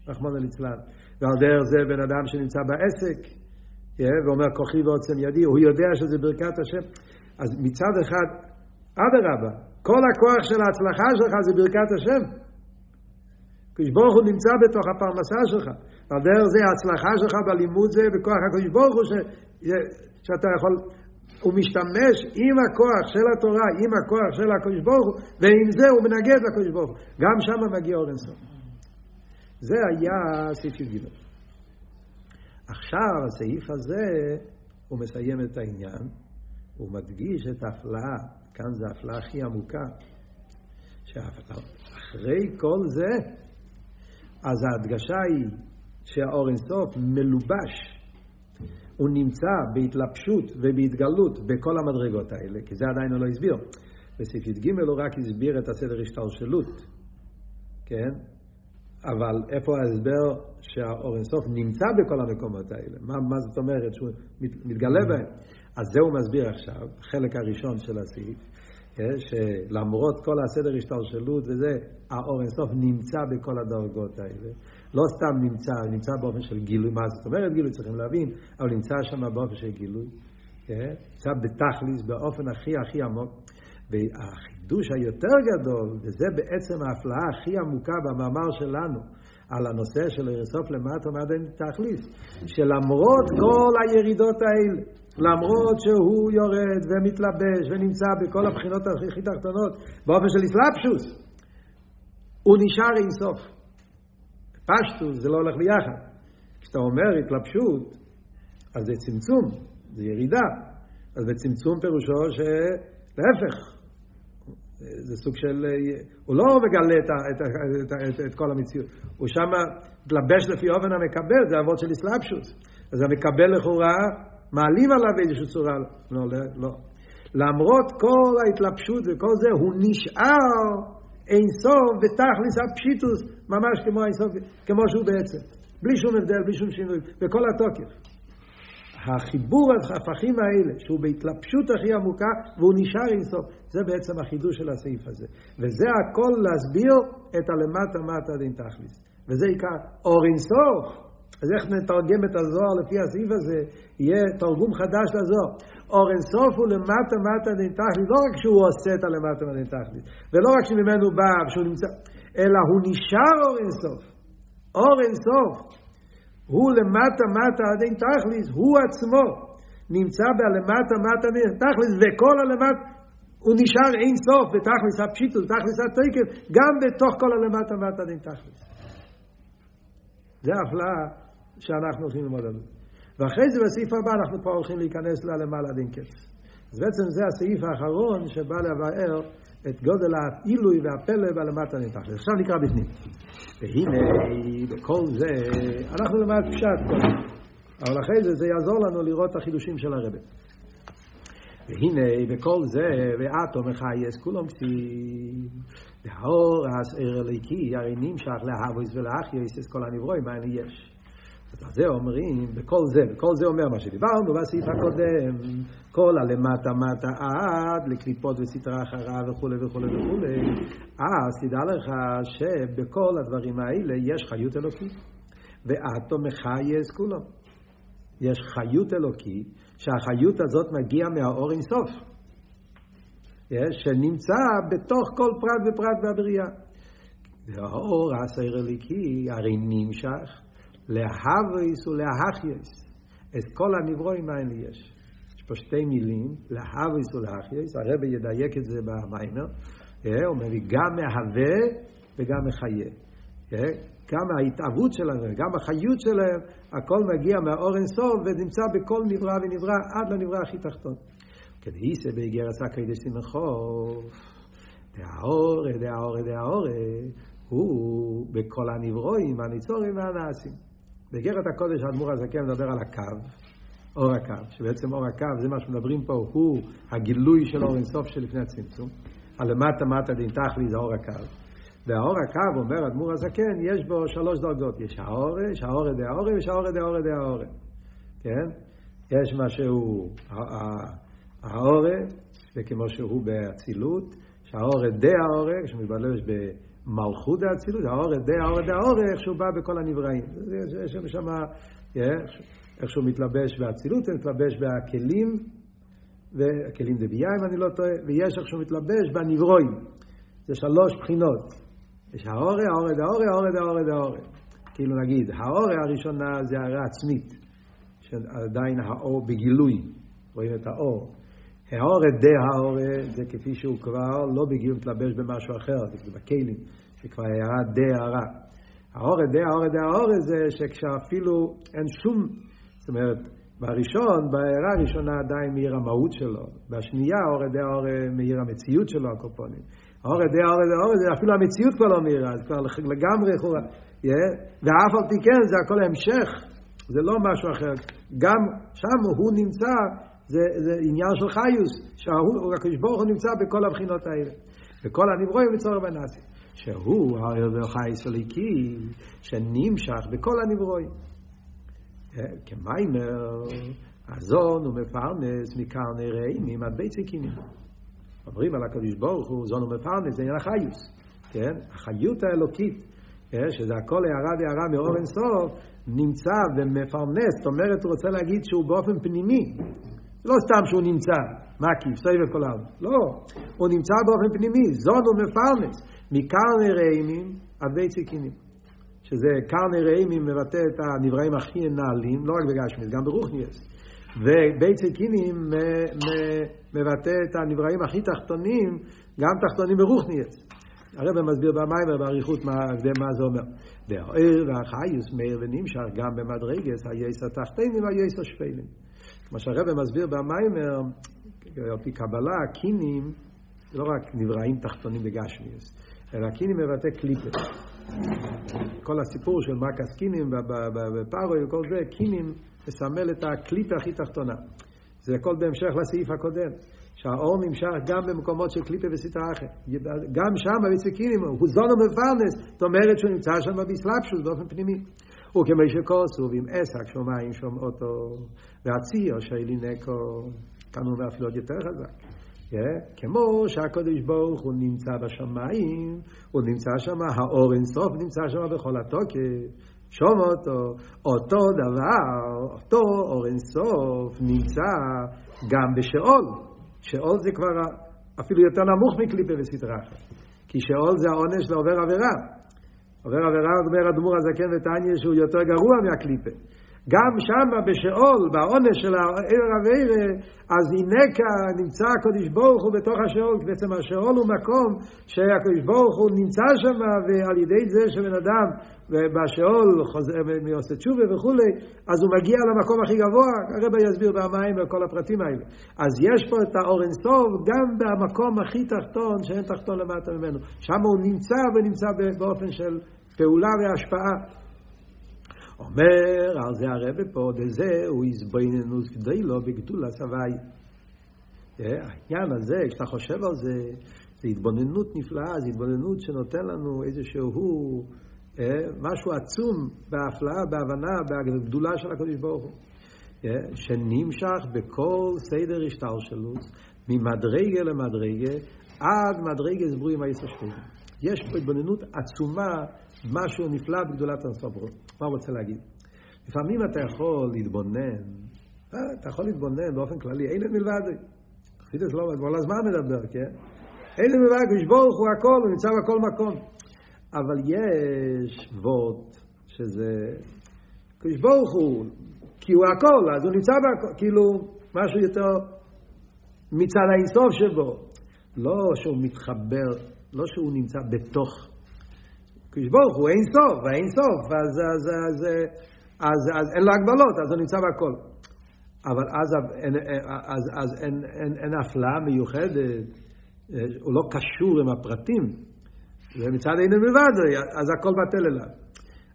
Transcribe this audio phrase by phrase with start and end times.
[0.08, 0.78] רחמנא ליצלן.
[1.20, 3.20] ועל דרך זה בן אדם שנמצא בעסק,
[4.24, 6.84] ואומר כוחי ועוצם ידי, הוא יודע שזה ברכת השם.
[7.38, 8.28] אז מצד אחד,
[9.04, 9.52] אדרבה,
[9.82, 12.39] כל הכוח של ההצלחה שלך זה ברכת השם.
[13.72, 15.66] הקדוש ברוך הוא נמצא בתוך הפרנסה שלך.
[16.10, 19.12] על דרך זה ההצלחה שלך בלימוד זה בכוח הקדוש ברוך הוא ש...
[20.26, 20.74] שאתה יכול,
[21.44, 26.00] הוא משתמש עם הכוח של התורה, עם הכוח של הקדוש ברוך הוא, ועם זה הוא
[26.06, 26.98] מנגד לקדוש ברוך הוא.
[27.20, 28.38] גם שם מגיע אור אינסוף.
[29.60, 31.06] זה היה סעיף י"ג.
[32.68, 34.04] עכשיו הסעיף הזה,
[34.88, 36.08] הוא מסיים את העניין,
[36.76, 38.16] הוא מדגיש את ההפלאה
[38.54, 39.86] כאן זה ההפלאה הכי עמוקה.
[41.04, 43.30] שאחרי כל זה,
[44.44, 45.46] אז ההדגשה היא
[46.04, 48.00] שהאור אינסוף מלובש,
[48.96, 53.56] הוא נמצא בהתלבשות ובהתגלות בכל המדרגות האלה, כי זה עדיין הוא לא הסביר.
[54.18, 56.82] בסעיף י"ג הוא רק הסביר את הסדר השתלשלות,
[57.86, 58.10] כן?
[59.04, 62.98] אבל איפה ההסבר שהאור אינסוף נמצא בכל המקומות האלה?
[63.00, 65.26] מה, מה זאת אומרת שהוא מת, מתגלה בהם?
[65.76, 68.38] אז זה הוא מסביר עכשיו, חלק הראשון של הסעיף,
[68.98, 71.72] אה, שלמרות כל הסדר השתלשלות וזה,
[72.10, 74.50] האור אינסוף נמצא בכל הדרגות האלה.
[74.94, 77.70] לא סתם נמצא, נמצא באופן של גילוי, מה זאת אומרת גילוי?
[77.70, 78.28] צריכים להבין,
[78.60, 80.06] אבל נמצא שם באופן של גילוי.
[80.70, 80.74] אה,
[81.12, 83.30] נמצא בתכליס, באופן הכי הכי עמוק.
[83.90, 89.00] והחידוש היותר גדול, וזה בעצם ההפלאה הכי עמוקה במאמר שלנו,
[89.48, 92.02] על הנושא של לרסוף למטה מעדן תכליס,
[92.46, 94.82] שלמרות כל הירידות האלה,
[95.26, 99.72] למרות שהוא יורד ומתלבש ונמצא בכל הבחינות הכי תחתונות
[100.06, 101.04] באופן של אסלאפשוס,
[102.42, 103.40] הוא נשאר אינסוף.
[104.70, 105.98] פשטוס זה לא הולך ביחד.
[106.60, 107.82] כשאתה אומר התלבשות,
[108.76, 109.44] אז זה צמצום,
[109.92, 110.46] זה ירידה.
[111.16, 113.54] אז בצמצום פירושו שלהפך,
[114.78, 115.66] זה סוג של,
[116.26, 117.40] הוא לא מגלה את, את,
[117.82, 118.86] את, את, את כל המציאות,
[119.16, 119.50] הוא שם
[120.06, 122.48] מתלבש לפי אופן המקבל, זה אבות של אסלאפשוס.
[122.92, 123.96] אז המקבל לכאורה,
[124.52, 125.74] מעלים עליו איזושהי צורה,
[126.10, 126.72] לא, לא, לא.
[127.34, 130.62] למרות כל ההתלבשות וכל זה, הוא נשאר
[131.28, 134.32] אין סוף בתכלס הפשיטוס, ממש כמו אינסוף,
[134.66, 135.42] כמו שהוא בעצם.
[135.82, 137.90] בלי שום הבדל, בלי שום שינוי, בכל התוקף.
[139.06, 145.08] החיבור ההפכים האלה, שהוא בהתלבשות הכי עמוקה, והוא נשאר אינסוף, זה בעצם החידוש של הסעיף
[145.08, 145.26] הזה.
[145.58, 146.94] וזה הכל להסביר
[147.38, 148.94] את הלמטה מטה דין תכליס.
[149.28, 151.09] וזה עיקר אור אינסוף.
[151.42, 153.58] אז איך נתרגם את הזוהר לפי הסעיף הזה,
[154.02, 155.50] יהיה תרגום חדש לזוהר.
[155.94, 159.68] אור אינסוף הוא למטה מטה דין תכליס, לא רק שהוא עושה את הלמטה מטה דין
[159.76, 161.88] תכליס, ולא רק שממנו בא, שהוא נמצא,
[162.40, 164.00] אלא הוא נשאר אור אינסוף.
[164.80, 165.52] אור אינסוף.
[166.54, 169.24] הוא למטה מטה עד אין תכליס, הוא עצמו
[169.96, 171.28] נמצא בלמטה מטה
[171.64, 172.82] תכליס, וכל הלמטה,
[173.44, 178.69] הוא נשאר אין סוף בתכליס הפשיטוס, בתכליס התקף, גם בתוך כל הלמטה מטה אין.
[180.42, 181.00] זה ההפלאה
[181.58, 182.60] שאנחנו הולכים ללמוד עליו.
[183.18, 186.08] ואחרי זה בסעיף הבא אנחנו פה הולכים להיכנס ללמעלה עד אין.
[186.72, 189.20] אז בעצם זה הסעיף האחרון שבא לבאר
[189.68, 191.28] את גודל העילוי והפלא
[191.82, 192.18] אין תכליס.
[192.20, 192.86] עכשיו נקרא בפנים.
[193.60, 194.02] והנה,
[194.70, 195.32] בכל זה,
[196.00, 196.98] אנחנו למד פשט כל
[197.82, 200.18] אבל אחרי זה, זה יעזור לנו לראות את החידושים של הרבי.
[201.68, 202.86] והנה, בכל זה,
[203.18, 205.50] ואתו מחייס, כולם כתיב,
[206.04, 210.90] והאור הסער הליקי, הרי נמשך להבויס ולאחייס, את כל הנברואים, מה יש.
[211.66, 217.08] אז זה אומרים, בכל זה, בכל זה אומר מה שדיברנו בסעיף הקודם, כל הלמטה מטה
[217.08, 220.40] עד לקליפות וסתרה אחרה וכולי וכולי וכולי,
[220.98, 221.86] אז תדע לך
[222.22, 224.92] שבכל הדברים האלה יש חיות אלוקית,
[225.66, 227.18] ואתו מחייס כולו.
[228.20, 232.09] יש חיות אלוקית, שהחיות הזאת מגיעה מהאור אינסוף,
[233.50, 236.48] שנמצא בתוך כל פרט ופרט בבריאה.
[237.46, 240.40] והאור הסעיר אליקי הרי נמשך
[240.88, 242.90] להבויס ולהחייס.
[243.38, 244.94] את כל הנברואים האלה יש.
[245.36, 249.46] יש פה שתי מילים, להבויס ולהחייס, הרב ידייק את זה במיימר,
[250.04, 251.54] הוא אומר לי, גם מהווה
[252.18, 252.90] וגם מחיה.
[254.12, 256.40] גם ההתאבות שלהם, גם החיות שלהם,
[256.72, 260.94] הכל מגיע מהאור אינסוף ונמצא בכל נברא ונברא עד לנברא הכי תחתון.
[261.62, 264.04] כדאיסא באיגרס הקדש סמכות,
[264.96, 266.66] דהאור, דהאור, דהאור,
[267.48, 270.52] הוא בכל הנברואים, הניצורים והנעשים.
[271.12, 273.16] באגרת הקודש האדמו"ר הזקן מדבר על הקו,
[273.96, 276.58] אור הקו, שבעצם אור הקו, זה מה שמדברים פה, הוא
[276.90, 278.88] הגילוי של אור אינסוף שלפני הצמצום.
[279.38, 281.24] הלמטה מטה עד אין תכלית זה אור הקו.
[281.86, 284.80] והאור הקו, אומר אדמו"ר הזקן, יש בו שלוש דרגות.
[284.80, 287.46] יש האורה, יש האורה דה האורה, ויש האורה דה האורה דה האורה.
[288.22, 288.46] כן?
[289.10, 290.10] יש מה שהוא
[291.42, 291.98] הארה,
[292.56, 296.32] וכמו שהוא באצילות, שהארה דהארה, שמתלבש ב...
[296.86, 300.24] מלכות האצילות, הארה דהארה דהארה, איך שהוא בא בכל הנבראים.
[300.84, 301.26] יש שם,
[302.80, 305.28] איך שהוא מתלבש באצילות, הוא מתלבש בכלים,
[306.32, 309.72] והכלים דבי"ע אם אני לא טועה, ויש איך שהוא מתלבש בנבראים.
[310.46, 311.54] זה שלוש בחינות.
[312.14, 314.16] יש האור, האור דה האור, האור דה האור דה האור.
[314.74, 317.32] כאילו נגיד, הארה הראשונה זה הארה עצמית,
[318.00, 319.82] שעדיין האור בגילוי,
[320.34, 321.14] רואים את האור.
[321.72, 322.76] הארה דהארה
[323.14, 326.56] זה כפי שהוא כבר לא בגילוי מתלבש במשהו אחר, זה בכלים.
[327.02, 328.26] שכבר הערה די הערה.
[328.94, 331.34] האורה די האורה די האורה זה שכשאפילו
[331.74, 332.18] אין שום,
[332.80, 333.18] זאת אומרת,
[333.60, 339.62] בראשון, בהערה הראשונה עדיין מאיר המהות שלו, בשנייה האורה די האורה מאיר המציאות שלו, הקופונים.
[340.04, 342.60] האורה די האורה די האורה זה אפילו המציאות כבר לא מאירה, זה כבר
[342.94, 343.62] לגמרי חורה.
[344.64, 346.28] ואף על פי כן זה הכל המשך,
[346.94, 347.74] זה לא משהו אחר.
[348.24, 348.40] גם
[348.80, 349.74] שם הוא נמצא,
[350.30, 354.30] זה, זה עניין של חיוס, שהקדוש ברוך הוא נמצא בכל הבחינות האלה.
[354.84, 356.20] וכל הנברואים מצורר בנאסי.
[356.54, 358.76] שהוא העבר חייס הליקי
[359.22, 360.90] שנמשך בכל הנברואים.
[362.46, 363.42] כמיימר,
[364.08, 367.32] הזון הוא מפרנס מקרני רעימים עד בית סיקינים.
[368.26, 370.92] אומרים על הקדוש ברוך הוא, זון הוא מפרנס, זה עניין החיוס,
[371.32, 371.54] כן?
[371.70, 372.86] החיות האלוקית,
[373.50, 378.98] שזה הכל הערה והערה מאור אינסוף, נמצא ומפרנס, זאת אומרת, הוא רוצה להגיד שהוא באופן
[378.98, 379.56] פנימי,
[380.24, 381.18] לא סתם שהוא נמצא,
[381.60, 382.98] מקיף, סבב כל העם, לא,
[383.56, 385.76] הוא נמצא באופן פנימי, זון הוא מפרנס,
[386.12, 388.32] מקרני רעימים עד בית סיקינים.
[389.02, 393.68] שזה קרני רעימים מבטא את הנבראים הכי נעלים, לא רק בגשמיס, גם ברוכניאס.
[394.16, 395.36] ובית סיקינים
[396.74, 398.78] מבטא את הנבראים הכי תחתונים,
[399.20, 400.46] גם תחתונים ברוכניאס.
[400.96, 402.52] הרב מסביר במיימר באריכות מה,
[403.00, 403.42] מה זה אומר.
[403.88, 408.66] והעיר והחיוס מאיר ונמשך גם במדרגס היסר תחתינים והיסר השפלים.
[409.30, 410.80] כמו שהרב מסביר במיימר,
[411.70, 413.12] על פי קבלה, קינים,
[413.74, 415.74] לא רק נבראים תחתונים בגשמיאס,
[416.14, 417.30] אלא קינים מבטא קליפר.
[418.82, 420.30] כל הסיפור של מקס קינים
[420.94, 422.34] בפארוי וכל זה, קינים
[422.68, 424.34] מסמל את הקליפה הכי תחתונה.
[425.00, 426.50] זה הכל בהמשך לסעיף הקודם.
[426.94, 429.46] שהאור נמשך גם במקומות של קליפה וסטרה אחר.
[430.12, 434.78] גם שם בביצקינים הוא זונו מפרנס, זאת אומרת שהוא נמצא שם בסלאפשוס באופן פנימי.
[435.30, 438.16] וכמי שכוסו ועם עסק שומעים שומעותו
[438.64, 440.30] והציר שלי נקו,
[440.72, 441.92] כאן הוא אומר אפילו עוד יותר חזק.
[442.96, 449.70] כמו שהקדוש ברוך הוא נמצא בשמיים, הוא נמצא שם, האור אינסוף נמצא שם בכל התוקף,
[449.90, 450.74] שום אותו,
[451.06, 454.70] אותו דבר, אותו אור אינסוף נמצא
[455.50, 456.50] גם בשאול.
[456.80, 457.54] שאול זה כבר
[458.20, 459.78] אפילו יותר נמוך מקליפה וסדרה
[460.48, 462.39] כי שאול זה העונש לעובר עבירה.
[463.02, 466.30] עובר עבירה, אומר הדמור הזקן ותניא שהוא יותר גרוע מהקליפה.
[466.88, 470.06] גם שם בשאול, בעונש של העיר הווירה,
[470.56, 471.02] אז הנה
[471.60, 474.68] נמצא הקדוש ברוך הוא בתוך השאול, בעצם השאול הוא מקום
[475.12, 478.46] שהקדוש ברוך הוא נמצא שם, ועל ידי זה שבן אדם
[479.14, 479.68] בשאול
[480.54, 481.50] עושה תשובה וכולי,
[481.90, 485.44] אז הוא מגיע למקום הכי גבוה, הרב יסביר במים וכל הפרטים האלה.
[485.84, 486.80] אז יש פה את האור
[487.50, 490.38] גם במקום הכי תחתון, שאין תחתון למטה ממנו.
[490.60, 491.86] שם הוא נמצא ונמצא
[492.18, 492.80] באופן של
[493.18, 494.39] פעולה והשפעה.
[495.60, 500.36] אומר על זה הרב פה, דזה הוא יסבויננוס כדי לו בגדול הסבי.
[501.58, 503.70] העניין הזה, כשאתה חושב על זה,
[504.20, 507.84] זה התבוננות נפלאה, זה התבוננות שנותן לנו איזשהו
[508.80, 510.96] משהו עצום בהפלאה, בהבנה,
[511.26, 512.52] בגדולה של הקדוש ברוך הוא.
[513.54, 516.44] שנמשך בכל סדר השתלשלות,
[516.88, 518.32] ממדרגה למדרגה,
[518.80, 520.52] עד מדרגה סבורים היסושבים.
[521.02, 522.64] יש פה התבוננות עצומה
[523.04, 524.70] משהו נפלא בגדולת הסברות.
[525.00, 525.58] מה הוא רוצה להגיד?
[526.28, 528.02] לפעמים אתה יכול להתבונן,
[528.74, 531.02] אה, אתה יכול להתבונן באופן כללי, אין מלבד,
[531.60, 533.30] חסידס לא, כל הזמן מדבר, כן?
[533.98, 536.34] אין מלבד, קדוש ברוך הוא הכל, הוא נמצא בכל מקום.
[537.14, 540.16] אבל יש וורט שזה,
[540.98, 541.84] קדוש ברוך הוא,
[542.40, 544.22] כי הוא הכל, אז הוא נמצא בכל, כאילו,
[544.74, 545.60] משהו יותר
[546.52, 547.90] מצד האינסוף שבו.
[548.36, 549.70] לא שהוא מתחבר,
[550.12, 551.49] לא שהוא נמצא בתוך
[552.50, 555.18] קדוש ברוך הוא אין סוף, ואין סוף, אז, אז, אז,
[556.00, 557.94] אז, אז אין לו הגבלות, אז הוא נמצא בהכל.
[558.86, 559.30] אבל אז,
[559.62, 559.74] אין,
[560.34, 562.86] אז, אז אין, אין, אין הפלאה מיוחדת,
[563.80, 565.24] הוא לא קשור עם הפרטים,
[566.18, 567.14] ומצד אין מלבד,
[567.60, 568.50] אז הכל בטל אליו.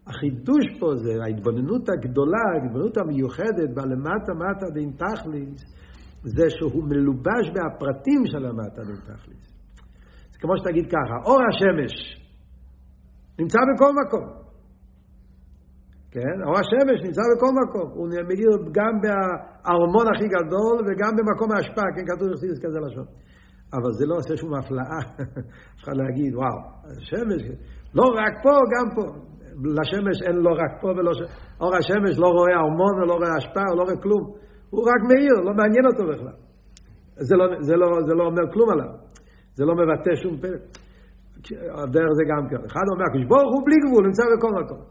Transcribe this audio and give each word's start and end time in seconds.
החידוש 0.07 0.65
פה 0.79 0.95
זה 0.95 1.11
ההתבוננות 1.23 1.89
הגדולה, 1.89 2.43
ההתבוננות 2.53 2.97
המיוחדת 2.97 3.69
בלמטה 3.75 4.33
מטה 4.33 4.67
דין 4.73 4.91
תכליס, 4.91 5.59
זה 6.23 6.49
שהוא 6.49 6.83
מלובש 6.83 7.45
בהפרטים 7.53 8.21
של 8.25 8.45
המטה 8.45 8.81
דין 8.83 8.95
תכליס. 8.95 9.55
זה 10.31 10.39
כמו 10.39 10.57
שתגיד 10.57 10.85
ככה, 10.85 11.15
אור 11.25 11.39
השמש, 11.49 12.24
נמצא 13.39 13.59
בכל 13.69 13.91
מקום. 14.01 14.25
כן? 16.11 16.35
אור 16.45 16.57
השמש 16.59 16.97
נמצא 17.07 17.21
בכל 17.31 17.51
מקום. 17.61 17.87
הוא 17.97 18.07
מאיר 18.29 18.51
גם 18.77 18.93
בארמון 19.03 20.05
הכי 20.15 20.27
גדול 20.35 20.77
וגם 20.85 21.11
במקום 21.17 21.51
ההשפעה, 21.51 21.87
כן? 21.95 22.05
כתוב 22.09 22.27
יחסיס 22.31 22.57
כזה 22.65 22.79
לשון. 22.85 23.05
אבל 23.73 23.91
זה 23.91 24.05
לא 24.05 24.15
עושה 24.15 24.37
שום 24.37 24.53
הפלאה. 24.53 25.01
אפשר 25.75 25.91
להגיד, 26.01 26.35
וואו, 26.35 26.57
השמש, 26.97 27.41
לא 27.93 28.05
רק 28.19 28.33
פה, 28.43 28.53
גם 28.73 28.95
פה. 28.95 29.05
לשמש 29.63 30.21
אין 30.27 30.35
לא 30.35 30.51
רק 30.51 30.81
פה 30.81 30.87
ולא 30.87 31.13
ש... 31.13 31.19
אור 31.61 31.75
השמש 31.75 32.17
לא 32.17 32.27
רואה 32.27 32.53
ארמון 32.61 32.93
ולא 33.01 33.13
רואה 33.13 33.35
השפעה, 33.37 33.63
הוא 33.69 33.77
לא 33.77 33.83
רואה 33.83 33.97
כלום. 34.03 34.23
הוא 34.69 34.81
רק 34.81 35.01
מאיר, 35.09 35.33
לא 35.33 35.53
מעניין 35.53 35.85
אותו 35.85 36.03
בכלל. 36.11 36.37
זה 37.15 37.35
לא, 37.35 37.45
זה 37.61 37.75
לא, 37.75 37.87
זה 38.07 38.13
לא 38.13 38.23
אומר 38.23 38.53
כלום 38.53 38.69
עליו. 38.69 38.91
זה 39.53 39.65
לא 39.65 39.73
מבטא 39.75 40.15
שום 40.15 40.37
פרק. 40.37 40.61
דרך 41.93 42.11
זה 42.19 42.23
גם 42.31 42.43
כן. 42.49 42.61
אחד 42.65 42.85
אומר, 42.91 43.05
הקדוש 43.09 43.25
ברוך 43.31 43.51
הוא 43.53 43.63
בלי 43.65 43.77
גבול, 43.85 44.05
נמצא 44.05 44.23
בכל 44.37 44.51
מקום. 44.59 44.81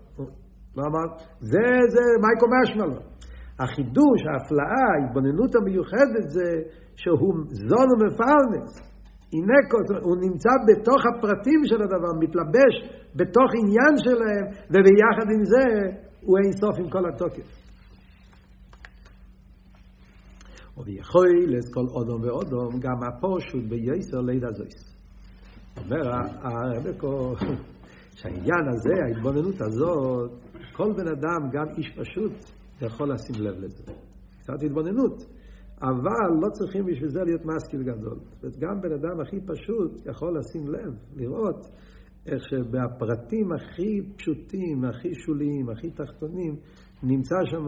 לא 0.76 0.82
אמר? 0.90 1.06
זה, 1.40 1.66
זה 1.94 2.02
מייקו 2.24 2.46
משמע 2.54 2.86
לו. 2.92 3.00
החידוש, 3.60 4.20
ההפלאה, 4.28 4.84
ההתבוננות 4.92 5.54
המיוחדת 5.54 6.26
זה 6.36 6.48
שהוא 6.96 7.34
זון 7.48 7.88
ומפרנס. 7.92 8.70
הנה, 9.34 9.58
הוא 10.02 10.16
נמצא 10.16 10.52
בתוך 10.68 11.00
הפרטים 11.06 11.60
של 11.64 11.82
הדבר, 11.82 12.12
מתלבש 12.20 12.74
בתוך 13.14 13.50
עניין 13.60 13.94
שלהם, 14.04 14.44
וביחד 14.70 15.28
עם 15.34 15.44
זה 15.44 15.64
הוא 16.22 16.38
אין 16.38 16.52
סוף 16.52 16.78
עם 16.78 16.90
כל 16.90 17.08
התוקף. 17.08 17.64
וביכול 20.78 21.28
לכל 21.46 21.86
אודום 21.94 22.22
ואודום, 22.22 22.80
גם 22.80 22.98
הפושוט 23.08 23.64
בייסר 23.68 24.20
לידה 24.20 24.50
זויס. 24.50 24.93
אומר 25.78 26.10
הרב 26.42 26.98
פה, 27.00 27.34
שהעניין 28.10 28.68
הזה, 28.68 28.92
ההתבוננות 29.06 29.60
הזאת, 29.60 30.30
כל 30.72 30.92
בן 30.92 31.08
אדם, 31.08 31.50
גם 31.52 31.66
איש 31.76 31.98
פשוט, 31.98 32.32
יכול 32.82 33.12
לשים 33.12 33.44
לב 33.44 33.54
לזה. 33.58 33.92
קצת 34.40 34.62
התבוננות. 34.66 35.22
אבל 35.82 36.30
לא 36.42 36.48
צריכים 36.52 36.86
בשביל 36.86 37.08
זה 37.08 37.20
להיות 37.24 37.44
מסקיל 37.44 37.82
גדול. 37.82 38.18
גם 38.58 38.80
בן 38.80 38.92
אדם 38.92 39.20
הכי 39.20 39.40
פשוט 39.40 40.06
יכול 40.06 40.38
לשים 40.38 40.68
לב, 40.68 40.94
לראות 41.16 41.66
איך 42.26 42.42
שבפרטים 42.48 43.52
הכי 43.52 44.02
פשוטים, 44.16 44.84
הכי 44.84 45.14
שוליים, 45.14 45.70
הכי 45.70 45.90
תחתונים, 45.90 46.56
נמצא 47.02 47.36
שם 47.44 47.66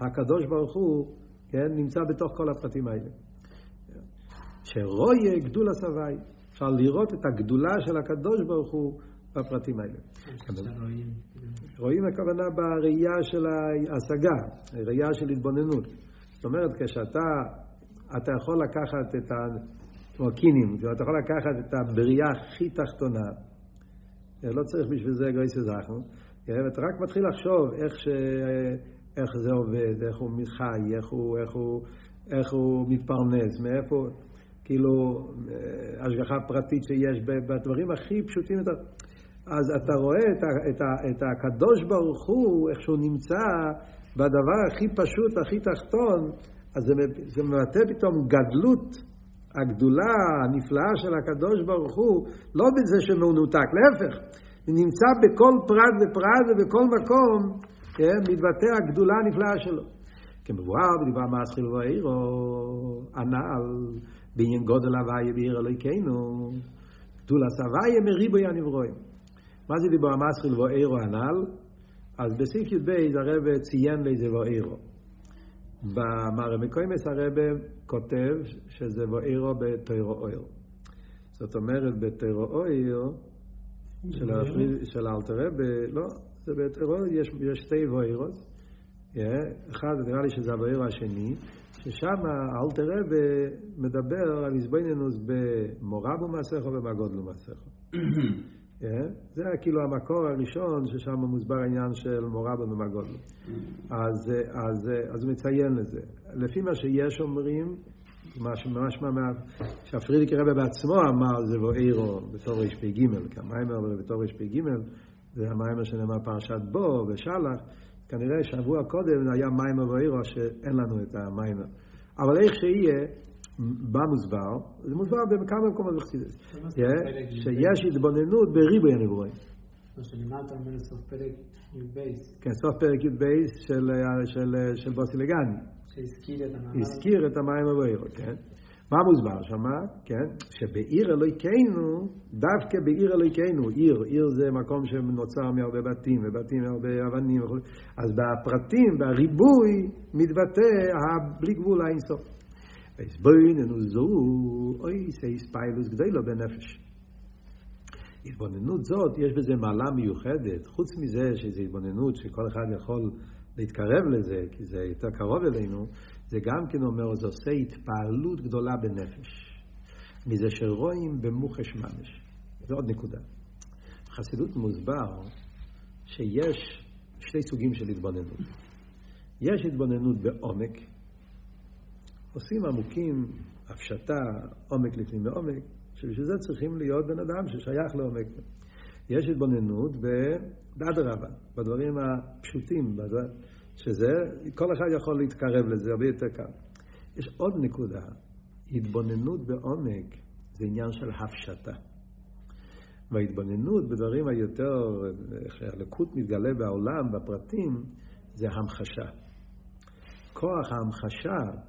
הקדוש 0.00 0.46
ברוך 0.46 0.74
הוא, 0.74 1.06
כן, 1.48 1.68
נמצא 1.76 2.00
בתוך 2.08 2.32
כל 2.36 2.50
הפרטים 2.50 2.88
האלה. 2.88 3.10
שרויה 4.64 5.38
גדול 5.38 5.68
הסבי, 5.68 6.22
אפשר 6.60 6.70
לראות 6.70 7.14
את 7.14 7.24
הגדולה 7.24 7.80
של 7.80 7.96
הקדוש 7.96 8.40
ברוך 8.46 8.72
הוא 8.72 9.00
בפרטים 9.36 9.80
האלה. 9.80 9.98
רואים 11.78 12.04
הכוונה 12.04 12.50
בראייה 12.50 13.22
של 13.22 13.46
ההשגה, 13.46 14.56
ראייה 14.86 15.14
של 15.14 15.28
התבוננות. 15.28 15.86
זאת 16.32 16.44
אומרת, 16.44 16.70
כשאתה 16.82 17.20
אתה 18.16 18.32
יכול 18.40 18.62
לקחת 18.64 19.14
את 19.16 19.30
ה... 19.30 19.34
כמו 20.16 20.26
קינים, 20.34 20.76
אתה 20.76 21.02
יכול 21.02 21.18
לקחת 21.18 21.66
את 21.66 21.74
הבריאה 21.74 22.30
הכי 22.30 22.70
תחתונה, 22.70 23.28
לא 24.42 24.62
צריך 24.62 24.86
בשביל 24.88 25.12
זה 25.12 25.30
גויס 25.32 25.56
וזכנו, 25.56 26.02
ואתה 26.48 26.80
רק 26.80 27.00
מתחיל 27.00 27.22
לחשוב 27.28 27.72
איך, 27.82 27.98
ש... 27.98 28.08
איך 29.16 29.36
זה 29.42 29.50
עובד, 29.52 30.02
איך 30.02 30.16
הוא 30.18 30.30
חי, 30.46 30.94
איך 30.96 31.08
הוא, 31.08 31.38
איך 31.38 31.52
הוא, 31.52 31.82
איך 32.30 32.52
הוא 32.52 32.86
מתפרנס, 32.88 33.60
מאיפה, 33.60 34.08
כאילו, 34.70 34.94
אה, 35.48 36.06
השגחה 36.06 36.34
פרטית 36.48 36.84
שיש 36.84 37.18
בדברים 37.48 37.90
הכי 37.90 38.22
פשוטים. 38.28 38.58
אז 39.56 39.66
אתה 39.76 39.94
רואה 40.02 40.24
את, 40.32 40.42
ה, 40.42 40.50
את, 40.70 40.80
ה, 40.80 40.90
את 41.10 41.22
הקדוש 41.22 41.78
ברוך 41.88 42.26
הוא, 42.26 42.70
איך 42.70 42.80
שהוא 42.80 42.98
נמצא 42.98 43.44
בדבר 44.16 44.60
הכי 44.68 44.88
פשוט, 44.88 45.32
הכי 45.42 45.58
תחתון, 45.60 46.20
אז 46.76 46.82
זה, 46.86 46.92
זה 47.34 47.42
מבטא 47.42 47.80
פתאום 47.88 48.14
גדלות, 48.34 48.88
הגדולה, 49.58 50.14
הנפלאה 50.44 50.92
של 51.02 51.12
הקדוש 51.14 51.58
ברוך 51.66 51.94
הוא, 51.96 52.26
לא 52.54 52.66
בזה 52.74 52.98
שמנותק, 53.06 53.68
להפך, 53.76 54.14
הוא 54.66 54.74
נמצא 54.80 55.08
בכל 55.22 55.54
פרט 55.68 55.94
ופרט 56.00 56.44
ובכל 56.48 56.84
מקום, 56.96 57.60
כן, 57.96 58.18
מתבטא 58.30 58.70
הגדולה 58.78 59.14
הנפלאה 59.24 59.58
שלו. 59.58 59.82
כמבואר 60.44 60.92
בדבר 61.00 61.26
מסחיל 61.42 61.66
ואירו, 61.66 62.10
הנעל, 63.14 63.66
בעניין 64.36 64.64
גודל 64.64 64.88
הוויה 64.94 65.32
בעיר 65.34 65.60
אלוהיכנו, 65.60 66.50
גדול 67.24 67.40
הסוויה 67.46 68.00
מריבוי 68.04 68.46
הנברואים. 68.46 68.94
מה 69.68 69.78
זה 69.78 69.88
דיבר 69.88 70.08
המסחיל 70.08 70.60
ואירו 70.60 70.98
הנ"ל? 70.98 71.44
אז 72.18 72.34
בסעיף 72.34 72.72
י"ב 72.72 72.90
הרב 72.90 73.58
ציין 73.58 74.02
לאיזה 74.04 74.32
ואירו. 74.32 74.76
במראה 75.82 76.58
מקוימס 76.60 77.06
הרב 77.06 77.58
כותב 77.86 78.34
שזה 78.68 79.02
ואירו 79.10 79.54
בתוירו 79.54 80.12
אויר. 80.12 80.42
זאת 81.32 81.56
אומרת 81.56 82.00
בתוירו 82.00 82.44
אויר 82.44 83.12
של, 84.10 84.84
של 84.84 85.06
אלתר 85.08 85.34
רב, 85.34 85.60
לא, 85.92 86.06
זה 86.46 86.52
בתוירו 86.54 87.06
יש, 87.06 87.28
יש 87.28 87.58
שתי 87.58 87.86
ואירות. 87.86 88.34
אחד 89.70 89.94
נראה 90.06 90.22
לי 90.22 90.30
שזה 90.30 90.52
הוואירו 90.52 90.84
השני, 90.84 91.34
ששם 91.80 92.26
אלתר 92.62 92.82
רב 92.82 93.06
מדבר 93.78 94.44
על 94.44 94.54
איזבנינוס 94.54 95.18
במורבו 95.26 96.28
מסכו 96.28 96.68
ובגודלו 96.68 97.22
מסכו. 97.22 97.70
כן? 98.80 99.06
זה 99.34 99.42
כאילו 99.60 99.82
המקור 99.82 100.26
הראשון 100.26 100.86
ששם 100.86 101.14
מוסבר 101.14 101.54
העניין 101.54 101.94
של 101.94 102.20
מורבו 102.20 102.62
ומגודלו. 102.62 103.18
אז, 103.90 104.32
אז, 104.50 104.90
אז 105.14 105.24
הוא 105.24 105.32
מציין 105.32 105.72
לזה. 105.72 106.00
לפי 106.34 106.60
מה 106.60 106.74
שיש 106.74 107.20
אומרים, 107.20 107.76
מה 108.40 108.56
שממש 108.56 109.02
מה... 109.02 109.32
שהפרידיקער 109.84 110.32
רבי 110.32 110.54
בעצמו 110.54 110.94
אמר 110.94 111.44
זה 111.44 111.60
וארא 111.62 112.20
בתרפ"ג, 112.20 113.06
כמאמר 113.30 113.80
בתרפ"ג, 113.98 114.60
זה 115.34 115.50
המאמר 115.50 115.84
שנאמר 115.84 116.18
פרשת 116.24 116.60
בא 116.72 117.06
ושלח, 117.08 117.60
כנראה 118.10 118.44
שבוע 118.44 118.84
קודם 118.84 119.30
היה 119.32 119.48
מאמר 119.58 119.90
וארא 119.90 120.24
שאין 120.24 120.76
לנו 120.76 121.02
את 121.02 121.14
המאמר. 121.14 121.66
אבל 122.18 122.36
איך 122.42 122.52
שיהיה, 122.60 123.06
במוסבר, 123.92 124.52
זה 124.82 124.94
מוסבר 124.94 125.24
בכמה 125.42 125.68
מקומות 125.70 125.94
בחסידות, 125.96 126.38
שיש 127.42 127.84
התבוננות 127.88 128.48
בריבוי 128.52 128.92
הנבראים. 128.92 129.32
כן, 132.40 132.50
סוף 132.52 132.74
פרק 132.80 133.04
י"ב 133.04 133.24
של 134.76 134.90
באתי 134.94 135.16
לגני. 135.16 135.56
שהזכיר 136.72 137.26
את 137.26 137.36
המים 137.36 137.66
הבוירו, 137.68 138.04
כן. 138.14 138.34
מה 138.92 138.98
מוסבר 139.04 139.42
שם? 139.42 139.64
כן? 140.04 140.26
שבעיר 140.50 141.06
אלוהיכנו, 141.10 142.08
דווקא 142.32 142.78
בעיר 142.84 143.12
אלוהיכנו, 143.14 143.68
עיר, 143.68 144.02
עיר 144.02 144.28
זה 144.28 144.50
מקום 144.50 144.86
שנוצר 144.86 145.50
מהרבה 145.50 145.80
בתים, 145.90 146.20
ובתים 146.24 146.62
מהרבה 146.62 146.88
אבנים 147.06 147.42
וכו', 147.42 147.56
אז 147.96 148.12
בפרטים, 148.12 148.98
בריבוי, 148.98 149.90
מתבטא 150.14 150.70
בלי 151.40 151.54
גבול 151.54 151.82
האינסוף. 151.86 152.20
Boinen 153.22 153.72
und 153.72 153.88
so, 153.94 154.04
oi, 154.86 155.10
sei 155.18 155.38
spielus 155.38 155.88
gdeilo 155.88 156.22
benefesh. 156.22 156.80
התבוננות 158.26 158.84
זאת, 158.84 159.18
יש 159.18 159.32
בזה 159.32 159.56
מעלה 159.56 159.90
מיוחדת, 159.96 160.66
חוץ 160.66 160.88
מזה 160.98 161.36
שזה 161.36 161.60
התבוננות 161.60 162.16
שכל 162.16 162.46
אחד 162.48 162.66
יכול 162.76 163.10
להתקרב 163.58 164.04
לזה, 164.10 164.44
כי 164.52 164.64
זה 164.64 164.84
יותר 164.84 165.10
קרוב 165.10 165.44
אלינו, 165.44 165.86
זה 166.30 166.38
גם 166.40 166.66
כן 166.70 166.82
אומר, 166.82 167.14
זה 167.14 167.26
עושה 167.26 167.50
התפעלות 167.50 168.40
גדולה 168.40 168.76
בנפש. 168.76 169.60
מזה 170.26 170.46
שרואים 170.50 171.20
במוחש 171.22 171.74
ממש. 171.76 172.20
זה 172.66 172.74
עוד 172.74 172.90
נקודה. 172.90 173.18
חסידות 174.06 174.56
מוסבר 174.56 175.22
שיש 176.06 176.84
שתי 177.20 177.42
סוגים 177.42 177.74
של 177.74 177.88
התבוננות. 177.88 178.40
יש 179.40 179.64
התבוננות 179.64 180.16
בעומק, 180.22 180.78
עושים 182.32 182.64
עמוקים, 182.64 183.26
הפשטה, 183.68 184.20
עומק 184.68 184.96
לפנים 184.96 185.22
מעומק, 185.22 185.62
שבשביל 185.94 186.26
זה 186.26 186.38
צריכים 186.38 186.76
להיות 186.76 187.06
בן 187.06 187.18
אדם 187.18 187.48
ששייך 187.48 187.94
לעומק. 187.94 188.26
יש 189.08 189.28
התבוננות 189.28 189.92
באדרבה, 190.76 191.28
בדברים 191.56 191.94
הפשוטים, 191.98 192.96
שזה, 193.84 194.12
כל 194.54 194.72
אחד 194.72 194.84
יכול 194.96 195.18
להתקרב 195.18 195.66
לזה 195.68 195.90
הרבה 195.90 196.06
יותר 196.06 196.28
קל. 196.28 196.52
יש 197.16 197.28
עוד 197.36 197.54
נקודה, 197.56 198.02
התבוננות 198.72 199.46
בעומק 199.46 200.16
זה 200.58 200.64
עניין 200.64 200.92
של 200.92 201.10
הפשטה. 201.10 201.72
וההתבוננות 203.10 203.88
בדברים 203.88 204.28
היותר, 204.28 204.76
איך 205.44 205.56
שהלקות 205.56 206.16
מתגלה 206.16 206.54
בעולם, 206.54 207.12
בפרטים, 207.12 207.84
זה 208.34 208.46
המחשה. 208.50 209.10
כוח 210.32 210.72
ההמחשה 210.72 211.60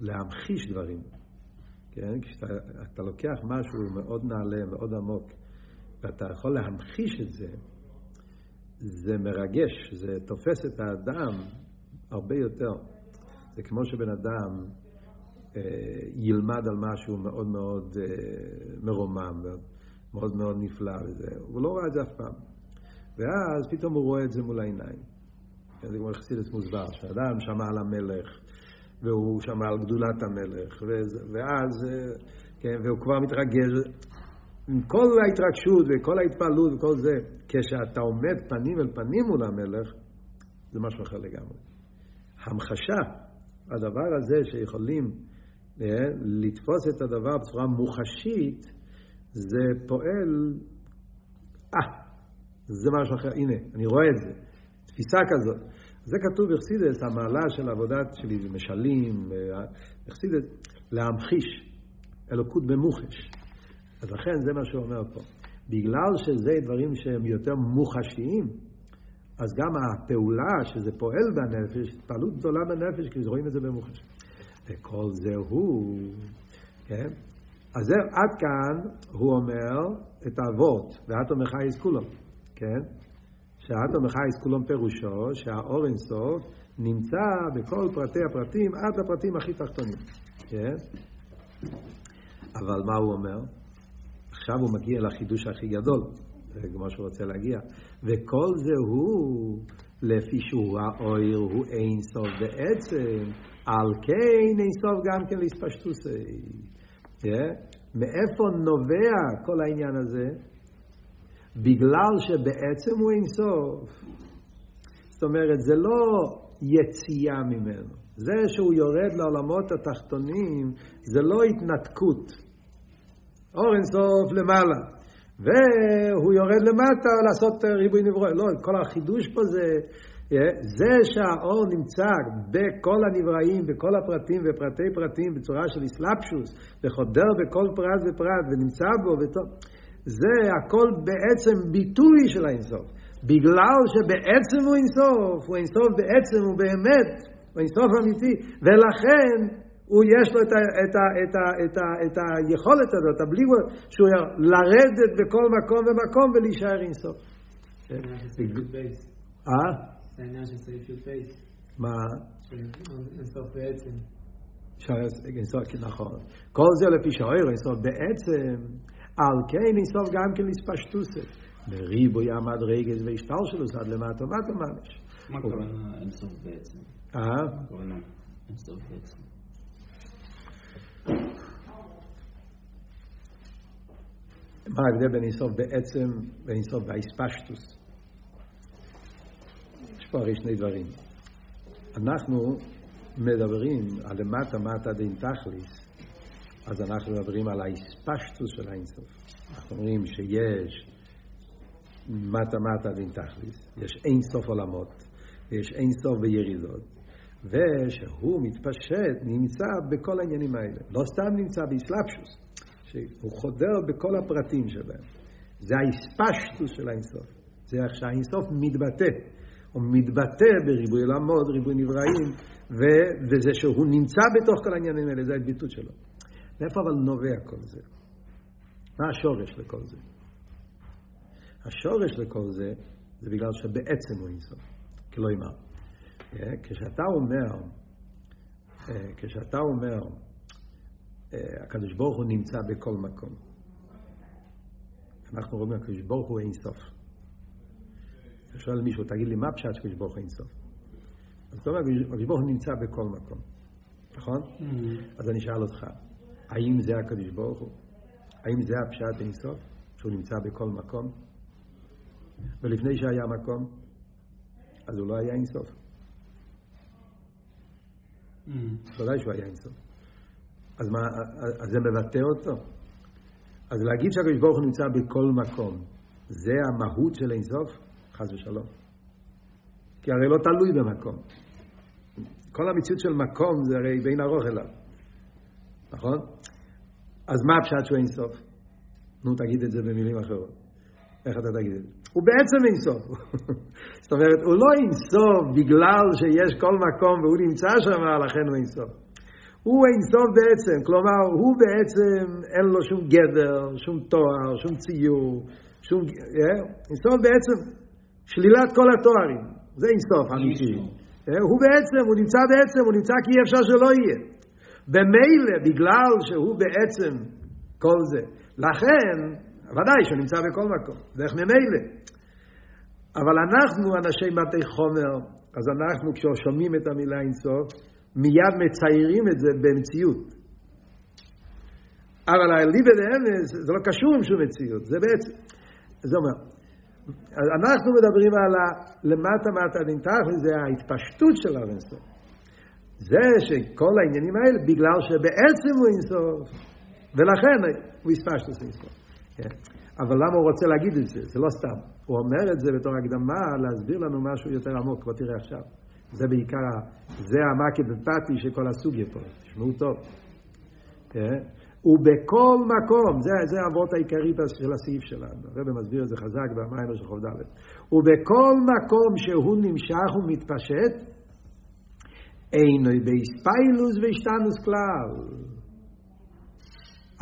להמחיש 0.00 0.70
דברים. 0.70 1.02
כן? 1.90 2.20
כשאתה 2.20 3.02
לוקח 3.02 3.38
משהו 3.44 3.94
מאוד 3.94 4.24
נעלה, 4.24 4.66
מאוד 4.66 4.94
עמוק, 4.94 5.30
ואתה 6.02 6.24
יכול 6.32 6.54
להמחיש 6.54 7.20
את 7.20 7.32
זה, 7.32 7.48
זה 8.84 9.18
מרגש, 9.18 9.94
זה 9.94 10.18
תופס 10.26 10.66
את 10.66 10.80
האדם 10.80 11.32
הרבה 12.10 12.34
יותר. 12.36 12.72
זה 13.56 13.62
כמו 13.62 13.84
שבן 13.84 14.08
אדם 14.08 14.64
אה, 15.56 15.62
ילמד 16.14 16.68
על 16.68 16.76
משהו 16.76 17.16
מאוד 17.16 17.46
מאוד 17.46 17.96
אה, 18.00 18.04
מרומם, 18.82 19.42
מאוד 20.14 20.36
מאוד 20.36 20.56
נפלא 20.60 20.96
וזה, 21.04 21.28
הוא 21.40 21.62
לא 21.62 21.68
רואה 21.68 21.86
את 21.86 21.92
זה 21.92 22.02
אף 22.02 22.16
פעם. 22.16 22.32
ואז 23.18 23.68
פתאום 23.70 23.94
הוא 23.94 24.04
רואה 24.04 24.24
את 24.24 24.32
זה 24.32 24.42
מול 24.42 24.60
העיניים. 24.60 25.02
זה 25.82 25.98
כמו 25.98 26.10
חסידס 26.14 26.50
מוסבר, 26.52 26.92
שאדם 26.92 27.40
שמע 27.40 27.64
על 27.68 27.78
המלך, 27.78 28.28
והוא 29.02 29.40
שמע 29.40 29.68
על 29.68 29.78
גדולת 29.78 30.22
המלך, 30.22 30.82
ואז, 31.32 31.86
כן, 32.60 32.76
והוא 32.84 32.98
כבר 33.00 33.20
מתרגש. 33.20 33.88
עם 34.68 34.82
כל 34.82 35.06
ההתרגשות 35.24 35.86
וכל 35.88 36.18
ההתפעלות 36.18 36.72
וכל 36.72 36.98
זה, 36.98 37.12
כשאתה 37.48 38.00
עומד 38.00 38.36
פנים 38.48 38.80
אל 38.80 38.88
פנים 38.94 39.24
מול 39.28 39.44
המלך, 39.44 39.92
זה 40.72 40.80
משהו 40.80 41.02
אחר 41.02 41.16
לגמרי. 41.16 41.58
המחשה, 42.44 43.00
הדבר 43.70 44.14
הזה 44.18 44.36
שיכולים 44.50 45.10
אה, 45.80 45.86
לתפוס 46.20 46.88
את 46.96 47.02
הדבר 47.02 47.38
בצורה 47.38 47.66
מוחשית, 47.66 48.72
זה 49.32 49.86
פועל, 49.88 50.54
אה, 51.74 52.04
זה 52.66 52.90
משהו 53.00 53.16
אחר, 53.16 53.28
הנה, 53.36 53.56
אני 53.74 53.86
רואה 53.86 54.04
את 54.10 54.16
זה, 54.16 54.40
תפיסה 54.86 55.18
כזאת. 55.30 55.60
זה 56.04 56.16
כתוב 56.18 56.46
בחסידס, 56.52 57.02
המעלה 57.02 57.40
של 57.48 57.68
עבודת 57.68 58.14
שלי, 58.14 58.48
משלים, 58.50 59.28
בחסידס, 60.06 60.44
להמחיש 60.92 61.70
אלוקות 62.32 62.66
במוחש. 62.66 63.30
אז 64.04 64.12
לכן 64.12 64.40
זה 64.44 64.52
מה 64.52 64.64
שהוא 64.64 64.82
אומר 64.82 65.04
פה. 65.14 65.20
בגלל 65.70 66.16
שזה 66.16 66.52
דברים 66.64 66.94
שהם 66.94 67.26
יותר 67.26 67.54
מוחשיים, 67.54 68.46
אז 69.38 69.54
גם 69.54 69.72
הפעולה 69.76 70.64
שזה 70.64 70.90
פועל 70.98 71.30
בנפש, 71.34 71.94
התפעלות 71.94 72.36
גדולה 72.36 72.60
בנפש, 72.68 73.08
כי 73.08 73.26
רואים 73.26 73.46
את 73.46 73.52
זה 73.52 73.60
במוחש. 73.60 74.02
וכל 74.66 75.08
זה 75.12 75.34
הוא, 75.48 75.98
כן? 76.86 77.08
אז 77.74 77.86
זה, 77.86 77.94
עד 77.94 78.38
כאן 78.38 78.90
הוא 79.12 79.32
אומר 79.32 79.96
את 80.26 80.38
האבות, 80.38 80.98
ואטום 81.08 81.44
חייס 81.44 81.78
כולם, 81.82 82.04
כן? 82.54 82.80
שאטום 83.58 84.08
חייס 84.08 84.42
כולם 84.42 84.64
פירושו 84.64 85.34
שהאור 85.34 85.86
אינסוף 85.86 86.42
נמצא 86.78 87.26
בכל 87.54 87.88
פרטי 87.94 88.18
הפרטים 88.30 88.74
עד 88.74 89.00
לפרטים 89.00 89.36
הכי 89.36 89.52
תחתונים, 89.54 89.98
כן? 90.48 90.74
אבל 92.54 92.82
מה 92.86 92.96
הוא 92.96 93.12
אומר? 93.12 93.63
עכשיו 94.44 94.60
הוא 94.60 94.70
מגיע 94.72 95.00
לחידוש 95.00 95.46
הכי 95.46 95.66
גדול, 95.68 96.02
כמו 96.72 96.90
שהוא 96.90 97.06
רוצה 97.06 97.24
להגיע, 97.24 97.58
וכל 98.02 98.52
זה 98.56 98.72
הוא 98.88 99.58
לפי 100.02 100.36
שהוא 100.40 100.78
האויר 100.80 101.38
הוא 101.38 101.64
אין 101.64 102.00
סוף 102.00 102.28
בעצם, 102.40 103.30
על 103.66 103.90
כן 104.02 104.60
אין 104.60 104.72
סוף 104.80 105.04
גם 105.04 105.26
כן 105.28 105.38
להספשטוסי. 105.38 106.40
Yeah. 107.18 107.54
מאיפה 107.94 108.44
נובע 108.58 109.44
כל 109.46 109.60
העניין 109.60 109.96
הזה? 109.96 110.28
בגלל 111.56 112.14
שבעצם 112.18 113.00
הוא 113.00 113.10
אין 113.10 113.24
סוף. 113.24 113.90
זאת 115.10 115.22
אומרת, 115.22 115.60
זה 115.60 115.74
לא 115.74 116.00
יציאה 116.62 117.42
ממנו. 117.42 117.94
זה 118.16 118.48
שהוא 118.48 118.74
יורד 118.74 119.14
לעולמות 119.14 119.72
התחתונים, 119.72 120.72
זה 121.02 121.20
לא 121.22 121.42
התנתקות. 121.42 122.43
אור 123.54 123.74
אין 123.74 123.84
סוף 123.84 124.32
למעלה. 124.32 124.80
והוא 125.44 126.32
יורד 126.38 126.62
למטה 126.68 127.12
לעשות 127.26 127.64
ריבוי 127.64 128.02
נברוא. 128.02 128.28
לא, 128.28 128.44
כל 128.62 128.76
החידוש 128.80 129.28
פה 129.34 129.40
זה 129.44 129.66
זה 130.78 130.94
שהאור 131.12 131.64
נמצא 131.74 132.12
בכל 132.50 133.00
הנבראים, 133.06 133.66
בכל 133.66 133.94
הפרטים 133.96 134.40
ופרטי 134.44 134.88
פרטים 134.94 135.34
בצורה 135.34 135.62
של 135.68 135.84
אסלאפשוס, 135.84 136.48
וחודר 136.84 137.30
בכל 137.40 137.66
פרט 137.76 138.00
ופרט 138.06 138.44
ונמצא 138.50 138.90
בו, 139.02 139.10
וטוב, 139.20 139.46
זה 140.04 140.36
הכל 140.56 140.88
בעצם 141.08 141.72
ביטוי 141.72 142.20
של 142.26 142.46
האינסוף. 142.46 142.86
בגלל 143.24 143.80
שבעצם 143.94 144.60
הוא 144.66 144.76
אינסוף, 144.80 145.48
הוא 145.48 145.56
אינסוף 145.56 145.90
בעצם, 146.00 146.40
הוא 146.48 146.58
באמת, 146.58 147.10
הוא 147.52 147.60
אינסוף 147.60 147.90
אמיתי, 148.02 148.32
ולכן 148.64 149.63
הוא 149.94 150.04
יש 150.14 150.28
לו 150.34 150.40
את, 150.44 150.52
ה, 150.58 150.60
את, 150.84 150.94
ה, 151.00 151.04
את, 151.22 151.34
ה, 151.40 151.44
את, 151.64 151.76
ה, 151.82 151.86
את 152.04 152.16
היכולת 152.24 152.90
הזאת, 152.96 153.18
הבלי 153.20 153.44
שהוא 153.92 154.08
לרדת 154.52 155.12
בכל 155.18 155.46
מקום 155.56 155.80
ומקום 155.86 156.26
ולהישאר 156.34 156.80
אינסוף. 156.80 157.16
אה? 159.48 159.70
זה 160.14 160.22
העניין 160.22 160.46
של 160.46 160.56
סעיף 160.56 160.88
י"ב. 160.88 161.08
מה? 161.78 161.96
אינסוף 163.18 163.46
בעצם. 163.54 163.90
אינסוף, 165.24 165.74
נכון. 165.80 166.18
כל 166.52 166.72
זה 166.80 166.86
לפי 166.98 167.10
שאויר, 167.10 167.48
אינסוף 167.48 167.78
בעצם, 167.86 168.54
על 169.16 169.36
כן 169.48 169.76
אינסוף 169.76 170.06
גם 170.12 170.34
כן 170.36 170.44
לספשטוסה. 170.46 171.20
בריבוי 171.68 172.26
המדרגת 172.32 173.02
והשטר 173.06 173.44
שלו, 173.44 173.64
עד 173.80 173.88
למטה 173.88 174.24
ומטה 174.24 174.52
ממש. 174.52 175.00
מה 175.30 175.38
הכוונה 175.38 176.00
אינסוף 176.00 176.32
בעצם? 176.44 176.78
אה? 177.16 177.20
מה 177.20 177.62
הכוונה 177.64 177.98
אינסוף 178.48 178.78
בעצם? 178.90 179.33
מה 184.68 184.82
ההבדל 184.86 185.08
בין 185.12 185.22
אינסוף 185.22 185.52
בעצם 185.52 186.10
ואינסוף 186.44 186.82
באספשטוס? 186.84 187.84
פה 190.14 190.20
הרי 190.20 190.36
שני 190.36 190.54
דברים. 190.54 190.86
אנחנו 191.96 192.56
מדברים 193.18 193.80
על 194.04 194.16
למטה 194.18 194.58
מטה 194.58 194.92
דין 194.92 195.14
תכליס, 195.14 195.88
אז 196.66 196.80
אנחנו 196.80 197.12
מדברים 197.12 197.48
על 197.48 197.60
האספשטוס 197.60 198.50
של 198.56 198.68
האינסוף. 198.68 199.04
אנחנו 199.54 199.76
אומרים 199.76 200.06
שיש 200.06 200.90
מטה 202.08 202.58
מטה 202.58 202.92
דין 202.92 203.08
תכליס, 203.10 203.68
יש 203.76 203.92
אינסוף 204.04 204.46
עולמות, 204.46 205.04
ויש 205.50 205.72
אינסוף 205.72 206.18
בירידות, 206.20 206.82
ושהוא 207.44 208.42
מתפשט, 208.42 209.16
נמצא 209.22 209.64
בכל 209.90 210.20
העניינים 210.20 210.54
האלה. 210.56 210.80
לא 210.90 211.04
סתם 211.04 211.36
נמצא 211.36 211.62
באסלאפשוס, 211.70 212.38
שהוא 212.84 213.30
חודר 213.30 213.80
בכל 213.88 214.16
הפרטים 214.16 214.68
שבהם. 214.68 215.04
זה 215.60 215.74
האספשטוס 215.76 216.70
של 216.76 216.88
האינסוף. 216.88 217.26
זה 217.66 217.76
איך 217.84 217.94
שהאינסוף 217.94 218.44
מתבטא. 218.50 219.12
הוא 219.72 219.82
מתבטא 219.92 220.52
בריבוי 220.66 221.00
עולמות, 221.00 221.46
ריבוי 221.52 221.74
נבראים, 221.74 222.28
ו- 222.70 223.12
וזה 223.30 223.50
שהוא 223.54 223.86
נמצא 223.86 224.22
בתוך 224.34 224.64
כל 224.64 224.72
העניינים 224.74 225.08
האלה, 225.08 225.24
זה 225.24 225.32
ההתביטות 225.32 225.70
שלו. 225.70 225.90
מאיפה 226.60 226.80
אבל 226.80 226.92
נובע 226.92 227.40
כל 227.44 227.62
זה? 227.64 227.80
מה 228.98 229.08
השורש 229.08 229.58
לכל 229.58 229.86
זה? 229.86 229.96
השורש 231.64 232.18
לכל 232.18 232.50
זה, 232.50 232.72
זה 233.20 233.30
בגלל 233.30 233.52
שבעצם 233.52 234.14
הוא 234.20 234.28
אינסוף, 234.28 234.58
כלומר, 235.14 235.63
כשאתה 236.62 237.02
אומר, 237.04 237.46
אה, 238.88 239.10
כשאתה 239.16 239.58
אומר, 239.58 240.08
אה, 241.32 241.38
הקדוש 241.62 241.92
ברוך 241.92 242.16
הוא 242.16 242.24
נמצא 242.24 242.62
בכל 242.62 242.96
מקום, 242.96 243.34
אנחנו 245.34 245.58
רואים 245.58 245.72
הקדוש 245.72 246.00
ברוך 246.00 246.28
הוא 246.28 246.40
אינסוף. 246.40 246.76
אתה 248.46 248.58
שואל 248.58 248.80
מישהו, 248.80 249.04
תגיד 249.04 249.28
לי, 249.28 249.34
מה 249.36 249.52
פשט 249.52 249.74
שקדוש 249.74 249.94
ברוך 249.94 250.12
הוא 250.12 250.20
אינסוף? 250.20 250.48
אז 251.52 251.58
אתה 251.58 251.70
אומר, 251.70 251.80
הקדוש 251.80 252.24
ברוך 252.24 252.40
הוא 252.40 252.50
נמצא 252.50 252.74
בכל 252.74 253.04
מקום, 253.04 253.38
נכון? 254.16 254.40
Mm-hmm. 254.42 255.18
אז 255.18 255.28
אני 255.28 255.38
אשאל 255.38 255.62
אותך, 255.62 255.86
האם 256.48 256.80
זה 256.80 256.92
הקדוש 256.98 257.30
ברוך 257.30 257.58
הוא? 257.58 257.70
האם 258.44 258.62
זה 258.62 258.74
הפשט 258.78 259.20
אינסוף? 259.20 259.58
שהוא 259.96 260.12
נמצא 260.12 260.38
בכל 260.44 260.68
מקום? 260.68 261.12
ולפני 262.60 262.96
שהיה 262.96 263.26
מקום, 263.26 263.70
אז 264.86 264.98
הוא 264.98 265.08
לא 265.08 265.16
היה 265.16 265.34
אינסוף. 265.34 265.83
Mm-hmm. 268.48 269.02
ודאי 269.02 269.18
שהוא 269.18 269.32
היה 269.32 269.46
אינסוף. 269.46 269.72
אז 270.78 270.88
מה, 270.88 270.98
אז 271.60 271.70
זה 271.70 271.78
מבטא 271.80 272.18
אותו? 272.18 272.62
אז 273.70 273.78
להגיד 273.82 274.12
שהקדוש 274.12 274.40
ברוך 274.40 274.56
הוא 274.56 274.64
נמצא 274.64 274.84
בכל 274.88 275.24
מקום, 275.24 275.84
זה 276.28 276.52
המהות 276.68 277.14
של 277.14 277.32
אינסוף? 277.32 277.70
חס 278.12 278.32
ושלום. 278.32 278.66
כי 280.02 280.10
הרי 280.12 280.28
לא 280.28 280.36
תלוי 280.38 280.72
במקום. 280.72 281.16
כל 282.52 282.68
המציאות 282.68 283.00
של 283.00 283.12
מקום 283.12 283.64
זה 283.64 283.76
הרי 283.76 284.00
בין 284.00 284.20
ארוך 284.20 284.44
אליו. 284.46 284.66
נכון? 285.92 286.18
אז 287.26 287.42
מה 287.46 287.54
הפשט 287.58 287.86
שהוא 287.86 287.98
אין 287.98 288.06
סוף? 288.06 288.32
נו, 289.24 289.34
תגיד 289.34 289.62
את 289.62 289.72
זה 289.72 289.82
במילים 289.82 290.18
אחרות. 290.18 290.50
איך 291.26 291.36
אתה 291.38 291.48
תגיד 291.58 291.72
את 291.72 291.82
זה? 291.82 292.03
הוא 292.14 292.22
בעצם 292.28 292.60
אין 292.66 292.76
סוף. 292.86 293.02
זאת 294.02 294.12
אומרת, 294.12 294.40
הוא 294.46 294.54
לא 294.62 294.68
אין 294.78 294.92
סוף 295.12 295.44
בגלל 295.56 296.06
שיש 296.18 296.50
כל 296.62 296.74
מקום 296.86 297.16
והוא 297.22 297.38
נמצא 297.46 297.70
שם, 297.84 298.00
לכן 298.24 298.44
הוא 298.48 298.56
אין 298.56 298.68
סוף. 298.76 298.90
הוא 299.62 299.80
אין 299.88 300.00
סוף 300.12 300.28
בעצם, 300.38 300.76
כלומר, 300.86 301.20
הוא 301.40 301.52
בעצם 301.62 302.24
אין 302.54 302.66
לו 302.72 302.80
שום 302.88 303.00
גדר, 303.14 303.76
שום 303.84 303.96
תואר, 304.12 304.50
שום 304.62 304.74
ציור, 304.82 305.46
שום... 305.82 306.00
אה? 306.38 306.58
אין 306.88 306.98
סוף 307.04 307.16
בעצם. 307.26 307.56
שלילת 308.26 308.70
כל 308.78 308.88
התוארים, 308.94 309.44
זה 309.76 309.86
אינסוף 309.92 310.26
אמיתי. 310.32 310.72
אה, 311.28 311.40
הוא 311.50 311.58
בעצם, 311.64 312.00
הוא 312.08 312.16
נמצא 312.20 312.40
בעצם, 312.52 312.80
הוא 312.86 312.94
נמצא 312.98 313.14
כי 313.24 313.30
אי 313.34 313.42
אפשר 313.44 313.62
שלא 313.68 313.90
יהיה. 313.98 314.18
במילא, 314.88 315.56
בגלל 315.66 316.12
שהוא 316.26 316.54
בעצם 316.62 317.12
כל 317.78 318.00
זה. 318.12 318.20
לכן, 318.58 319.16
ודאי 319.70 320.04
שהוא 320.04 320.18
נמצא 320.18 320.36
בכל 320.46 320.66
מקום, 320.74 320.96
איך 321.22 321.32
ממילא. 321.34 321.82
אבל 323.16 323.36
אנחנו 323.46 323.96
אנשי 323.96 324.30
מתי 324.40 324.66
חומר, 324.66 325.12
אז 325.56 325.64
אנחנו 325.74 326.12
כששומעים 326.14 326.74
את 326.74 326.86
המילה 326.86 327.20
אינסוף, 327.20 327.66
מיד 328.16 328.54
מציירים 328.64 329.24
את 329.28 329.38
זה 329.38 329.50
במציאות. 329.62 330.26
אבל 332.28 332.48
הליבד 332.52 332.98
אמס, 333.12 333.48
זה 333.66 333.72
לא 333.72 333.80
קשור 333.84 334.14
עם 334.14 334.22
שום 334.22 334.42
מציאות, 334.42 334.84
זה 334.84 334.96
בעצם, 335.04 335.32
זה 336.02 336.16
אומר, 336.16 336.36
אנחנו 337.58 337.90
מדברים 337.96 338.32
על 338.40 338.52
למטה 339.04 339.50
מטה 339.58 339.80
נמתח, 339.86 340.24
זה 340.44 340.52
ההתפשטות 340.56 341.36
של 341.42 341.56
הרנסוף. 341.56 342.02
זה 342.98 343.24
שכל 343.46 343.94
העניינים 344.00 344.34
האלה, 344.36 344.58
בגלל 344.68 344.98
שבעצם 345.08 345.74
הוא 345.78 345.86
אינסוף, 345.92 346.48
ולכן 347.16 347.58
הוא 348.02 348.12
הספשטוס 348.12 348.62
אינסוף. 348.62 349.03
כן? 349.36 349.48
אבל 349.98 350.16
למה 350.16 350.36
הוא 350.36 350.50
רוצה 350.50 350.66
להגיד 350.66 350.96
את 350.96 351.08
זה? 351.08 351.20
זה 351.24 351.40
לא 351.40 351.48
סתם. 351.50 351.78
הוא 352.06 352.18
אומר 352.18 352.52
את 352.52 352.60
זה 352.60 352.72
בתור 352.72 352.92
הקדמה 352.96 353.56
להסביר 353.62 353.98
לנו 353.98 354.20
משהו 354.20 354.50
יותר 354.50 354.70
עמוק, 354.70 355.04
בוא 355.04 355.12
תראה 355.12 355.36
עכשיו. 355.36 355.62
זה 356.12 356.28
בעיקר, 356.28 356.58
זה 357.08 357.38
המקד 357.50 357.90
ופתי 357.90 358.38
של 358.38 358.50
כל 358.54 358.66
הסוגיה 358.68 359.06
פה, 359.12 359.20
תשמעו 359.42 359.72
טוב. 359.72 359.96
כן? 361.10 361.38
ובכל 361.86 362.56
מקום, 362.74 363.22
זה, 363.22 363.30
זה 363.46 363.56
האבות 363.60 363.94
העיקרית 363.94 364.36
של 364.58 364.72
הסעיף 364.72 365.02
שלנו, 365.02 365.48
הרב 365.56 365.70
מסביר 365.80 366.02
את 366.02 366.08
זה 366.08 366.16
חזק 366.16 366.50
במיימר 366.56 366.96
של 366.96 367.04
חוב 367.04 367.18
ד', 367.18 367.44
ובכל 367.92 368.54
מקום 368.72 369.16
שהוא 369.16 369.56
נמשך 369.56 370.16
ומתפשט, 370.16 370.94
אינו 372.52 372.90
באספיילוס 373.04 373.96
והשתנוס 374.02 374.64
כלל. 374.64 375.10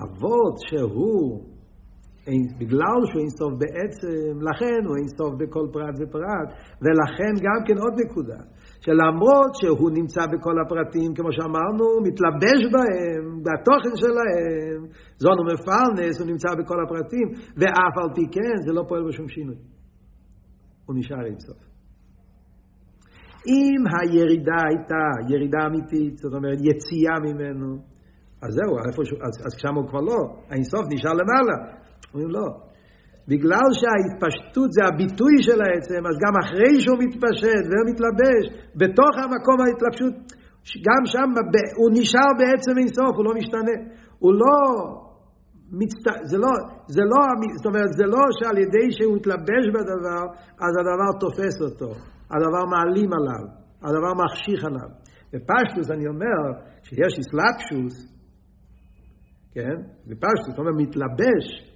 אבות 0.02 0.58
שהוא, 0.58 1.51
אין, 2.26 2.42
בגלל 2.60 3.00
שהוא 3.08 3.20
אינסוף 3.24 3.52
בעצם, 3.62 4.32
לכן 4.48 4.80
הוא 4.88 4.96
אינסוף 5.00 5.32
בכל 5.40 5.66
פרט 5.72 5.94
ופרט, 6.00 6.48
ולכן 6.82 7.32
גם 7.46 7.58
כן 7.66 7.76
עוד 7.84 7.94
נקודה, 8.04 8.40
שלמרות 8.84 9.52
שהוא 9.60 9.90
נמצא 9.98 10.22
בכל 10.32 10.56
הפרטים, 10.60 11.14
כמו 11.16 11.32
שאמרנו, 11.32 11.86
מתלבש 12.06 12.60
בהם, 12.74 13.24
בתוכן 13.46 13.94
שלהם, 14.02 14.78
זון 15.22 15.36
ומפרנס, 15.40 16.20
הוא 16.20 16.28
נמצא 16.32 16.50
בכל 16.58 16.78
הפרטים, 16.84 17.26
ואף 17.58 17.94
על 18.02 18.10
פי 18.14 18.24
כן, 18.34 18.56
זה 18.66 18.72
לא 18.72 18.82
פועל 18.88 19.02
בשום 19.08 19.28
שינוי. 19.28 19.56
הוא 20.86 20.96
נשאר 20.98 21.24
אינסוף. 21.26 21.58
אם 23.46 23.80
הירידה 23.92 24.60
הייתה 24.68 25.04
ירידה 25.34 25.58
אמיתית, 25.66 26.16
זאת 26.18 26.34
אומרת 26.34 26.58
יציאה 26.58 27.16
ממנו, 27.26 27.68
אז 28.42 28.50
זהו, 28.54 28.78
אז, 28.78 29.34
אז 29.46 29.52
שם 29.62 29.74
הוא 29.74 29.88
כבר 29.88 30.00
לא, 30.00 30.18
האינסוף 30.50 30.84
נשאר 30.90 31.12
למעלה. 31.12 31.81
אומרים 32.10 32.30
לא. 32.30 32.46
בגלל 33.28 33.68
שההתפשטות 33.80 34.68
זה 34.76 34.82
הביטוי 34.88 35.34
של 35.46 35.58
העצם, 35.64 36.02
אז 36.10 36.16
גם 36.24 36.34
אחרי 36.42 36.74
שהוא 36.82 36.98
מתפשט 37.04 37.64
ומתלבש, 37.70 38.44
בתוך 38.80 39.12
המקום 39.22 39.58
ההתלבשות, 39.64 40.14
גם 40.86 41.02
שם 41.12 41.28
הוא 41.78 41.90
נשאר 41.98 42.30
בעצם 42.40 42.74
אינסוף, 42.78 43.12
הוא 43.16 43.24
לא 43.24 43.32
משתנה. 43.38 43.76
הוא 44.18 44.32
לא, 44.42 44.58
מצט... 45.80 46.06
זה 46.30 46.38
לא, 46.44 46.52
זה 46.96 47.02
לא, 47.12 47.22
זאת 47.56 47.66
אומרת, 47.66 47.92
זה 48.00 48.06
לא 48.14 48.22
שעל 48.38 48.58
ידי 48.58 48.86
שהוא 48.96 49.16
מתלבש 49.16 49.64
בדבר, 49.74 50.22
אז 50.64 50.72
הדבר 50.80 51.10
תופס 51.20 51.56
אותו, 51.66 51.90
הדבר 52.32 52.64
מעלים 52.74 53.10
עליו, 53.18 53.44
הדבר 53.82 54.12
מחשיך 54.22 54.64
עליו. 54.64 54.90
בפשטוס 55.32 55.90
אני 55.90 56.06
אומר, 56.06 56.40
שיש 56.82 57.12
אסלאפשוס, 57.20 57.94
כן? 59.54 59.76
בפשטוס, 60.06 60.48
זאת 60.48 60.58
אומרת, 60.58 60.74
מתלבש, 60.76 61.71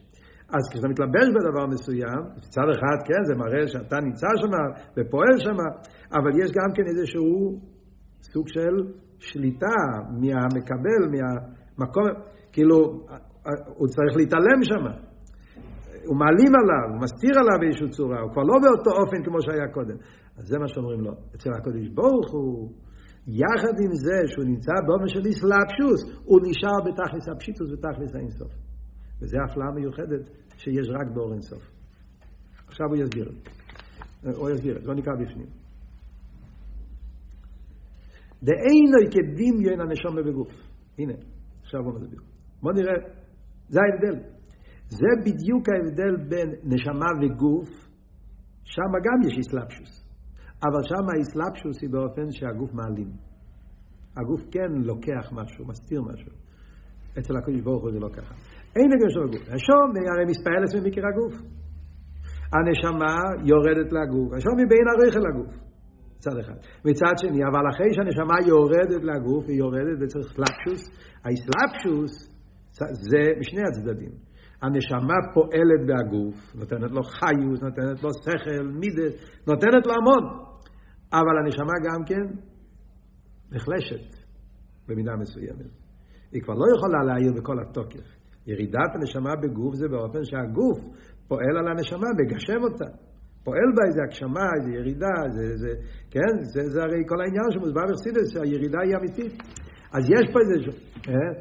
אז 0.55 0.63
כשאתה 0.71 0.89
מתלבש 0.89 1.29
בדבר 1.37 1.67
מסוים, 1.67 2.21
מצד 2.37 2.69
אחד, 2.75 2.97
כן, 3.09 3.23
זה 3.29 3.35
מראה 3.35 3.69
שאתה 3.69 3.97
נמצא 4.01 4.27
שם 4.41 4.53
ופועל 4.97 5.37
שם, 5.39 5.59
אבל 6.17 6.31
יש 6.43 6.51
גם 6.59 6.71
כן 6.75 6.87
איזשהו 6.91 7.61
סוג 8.23 8.49
של 8.49 8.75
שליטה 9.19 9.79
מהמקבל, 10.21 11.03
מהמקום, 11.13 12.05
כאילו, 12.53 12.77
הוא 13.79 13.89
צריך 13.89 14.17
להתעלם 14.17 14.61
שם. 14.63 14.85
הוא 16.09 16.17
מעלים 16.23 16.53
עליו, 16.61 16.87
הוא 16.93 17.01
מסתיר 17.03 17.35
עליו 17.41 17.57
באיזושהי 17.61 17.91
צורה, 17.97 18.21
הוא 18.21 18.31
כבר 18.33 18.43
לא 18.43 18.57
באותו 18.63 18.91
אופן 19.01 19.21
כמו 19.25 19.39
שהיה 19.41 19.69
קודם. 19.77 19.97
אז 20.39 20.45
זה 20.51 20.59
מה 20.59 20.69
שאומרים 20.69 21.01
לו. 21.01 21.13
אצל 21.35 21.51
הקודש 21.59 21.89
ברוך 21.89 22.33
הוא, 22.33 22.71
יחד 23.27 23.77
עם 23.85 23.93
זה 24.05 24.19
שהוא 24.27 24.45
נמצא 24.45 24.73
באופן 24.87 25.09
של 25.15 25.23
איסלאפשוס, 25.31 26.01
הוא 26.25 26.41
נשאר 26.47 26.79
בתכלס 26.87 27.29
הפשיטוס 27.29 27.69
ותכלס 27.73 28.15
האינסוף. 28.15 28.66
וזו 29.21 29.39
הפלאה 29.51 29.71
מיוחדת 29.71 30.31
שיש 30.57 30.89
רק 30.89 31.15
באור 31.15 31.33
אינסוף. 31.33 31.63
עכשיו 32.67 32.87
הוא 32.87 32.97
יסביר. 32.97 33.33
הוא 34.37 34.51
יסביר, 34.51 34.79
לא 34.83 34.95
נקרא 34.95 35.13
בפנים. 35.15 35.47
דאינו 38.43 38.99
כדמיון 39.13 39.81
הנשום 39.81 40.17
בגוף. 40.17 40.53
הנה, 40.99 41.13
עכשיו 41.63 41.81
הוא 41.81 41.95
מסביר. 41.95 42.21
בוא 42.63 42.73
נראה, 42.73 42.95
זה 43.69 43.81
ההבדל. 43.81 44.23
זה 44.89 45.07
בדיוק 45.25 45.69
ההבדל 45.69 46.17
בין 46.29 46.51
נשמה 46.65 47.07
וגוף, 47.23 47.69
שם 48.65 48.93
גם 49.05 49.29
יש 49.29 49.37
איסלאפשוס. 49.39 50.07
אבל 50.63 50.83
שם 50.89 51.09
האיסלאפשוס 51.15 51.83
היא 51.83 51.91
באופן 51.91 52.31
שהגוף 52.31 52.73
מעלים. 52.73 53.11
הגוף 54.17 54.41
כן 54.51 54.73
לוקח 54.73 55.33
משהו, 55.33 55.67
מסתיר 55.67 56.03
משהו. 56.03 56.33
אצל 57.19 57.37
הקדוש 57.37 57.61
ברוך 57.61 57.83
הוא 57.83 57.93
זה 57.93 57.99
לא 57.99 58.09
ככה. 58.09 58.35
אין 58.77 58.89
הגר 58.95 59.09
של 59.15 59.23
הגוף. 59.27 59.45
השום 59.55 59.89
הרי 60.13 60.25
מספעלת 60.33 60.71
ממקר 60.75 61.05
הגוף. 61.11 61.35
הנשמה 62.55 63.15
יורדת 63.51 63.89
לגוף. 63.99 64.29
השום 64.37 64.55
היא 64.59 64.67
בין 64.73 64.87
הריכל 64.93 65.23
לגוף. 65.29 65.67
מצד 66.17 66.39
אחד. 66.41 66.59
מצד 66.85 67.15
שני, 67.21 67.41
אבל 67.49 67.65
אחרי 67.71 67.95
שהנשמה 67.95 68.37
יורדת 68.47 69.03
לגוף, 69.11 69.45
היא 69.49 69.59
יורדת 69.59 69.97
וצריך 70.01 70.27
סלאפשוס. 70.35 70.83
האסלאפשוס 71.25 72.13
זה 73.11 73.23
משני 73.41 73.63
הצדדים. 73.69 74.13
הנשמה 74.63 75.15
פועלת 75.35 75.83
בהגוף, 75.87 76.55
נותנת 76.55 76.91
לו 76.91 77.03
חיוס, 77.03 77.63
נותנת 77.63 78.03
לו 78.03 78.11
שכל, 78.25 78.67
מידס, 78.81 79.13
נותנת 79.47 79.87
לו 79.87 79.93
המון. 79.93 80.25
אבל 81.13 81.35
הנשמה 81.45 81.73
גם 81.87 82.05
כן 82.05 82.25
נחלשת 83.53 84.27
במידה 84.89 85.13
מסוימת. 85.17 85.86
היא 86.33 86.43
כבר 86.43 86.55
לא 86.55 86.67
יכולה 86.77 87.05
להעיר 87.05 87.33
בכל 87.33 87.57
התוקף. 87.61 88.07
ירידת 88.47 88.91
הנשמה 88.95 89.37
בגוף 89.43 89.75
זה 89.75 89.89
באופן 89.89 90.25
שהגוף 90.25 90.79
פועל 91.29 91.57
על 91.59 91.69
הנשמה, 91.69 92.09
מגשם 92.19 92.63
אותה. 92.63 92.91
פועל 93.45 93.71
בה 93.77 93.83
איזה 93.89 94.01
הגשמה, 94.03 94.47
איזה 94.57 94.71
ירידה, 94.79 95.17
זה, 95.31 95.57
זה, 95.57 95.69
כן? 96.11 96.43
זה, 96.43 96.61
זה 96.69 96.83
הרי 96.83 97.03
כל 97.09 97.21
העניין 97.21 97.49
שמוסבר 97.51 97.83
בחסידס, 97.91 98.33
שהירידה 98.33 98.79
היא 98.85 98.97
אמיתית. 98.97 99.43
אז 99.93 100.05
יש 100.15 100.33
פה 100.33 100.39
איזה... 100.41 100.55
אה? 101.09 101.33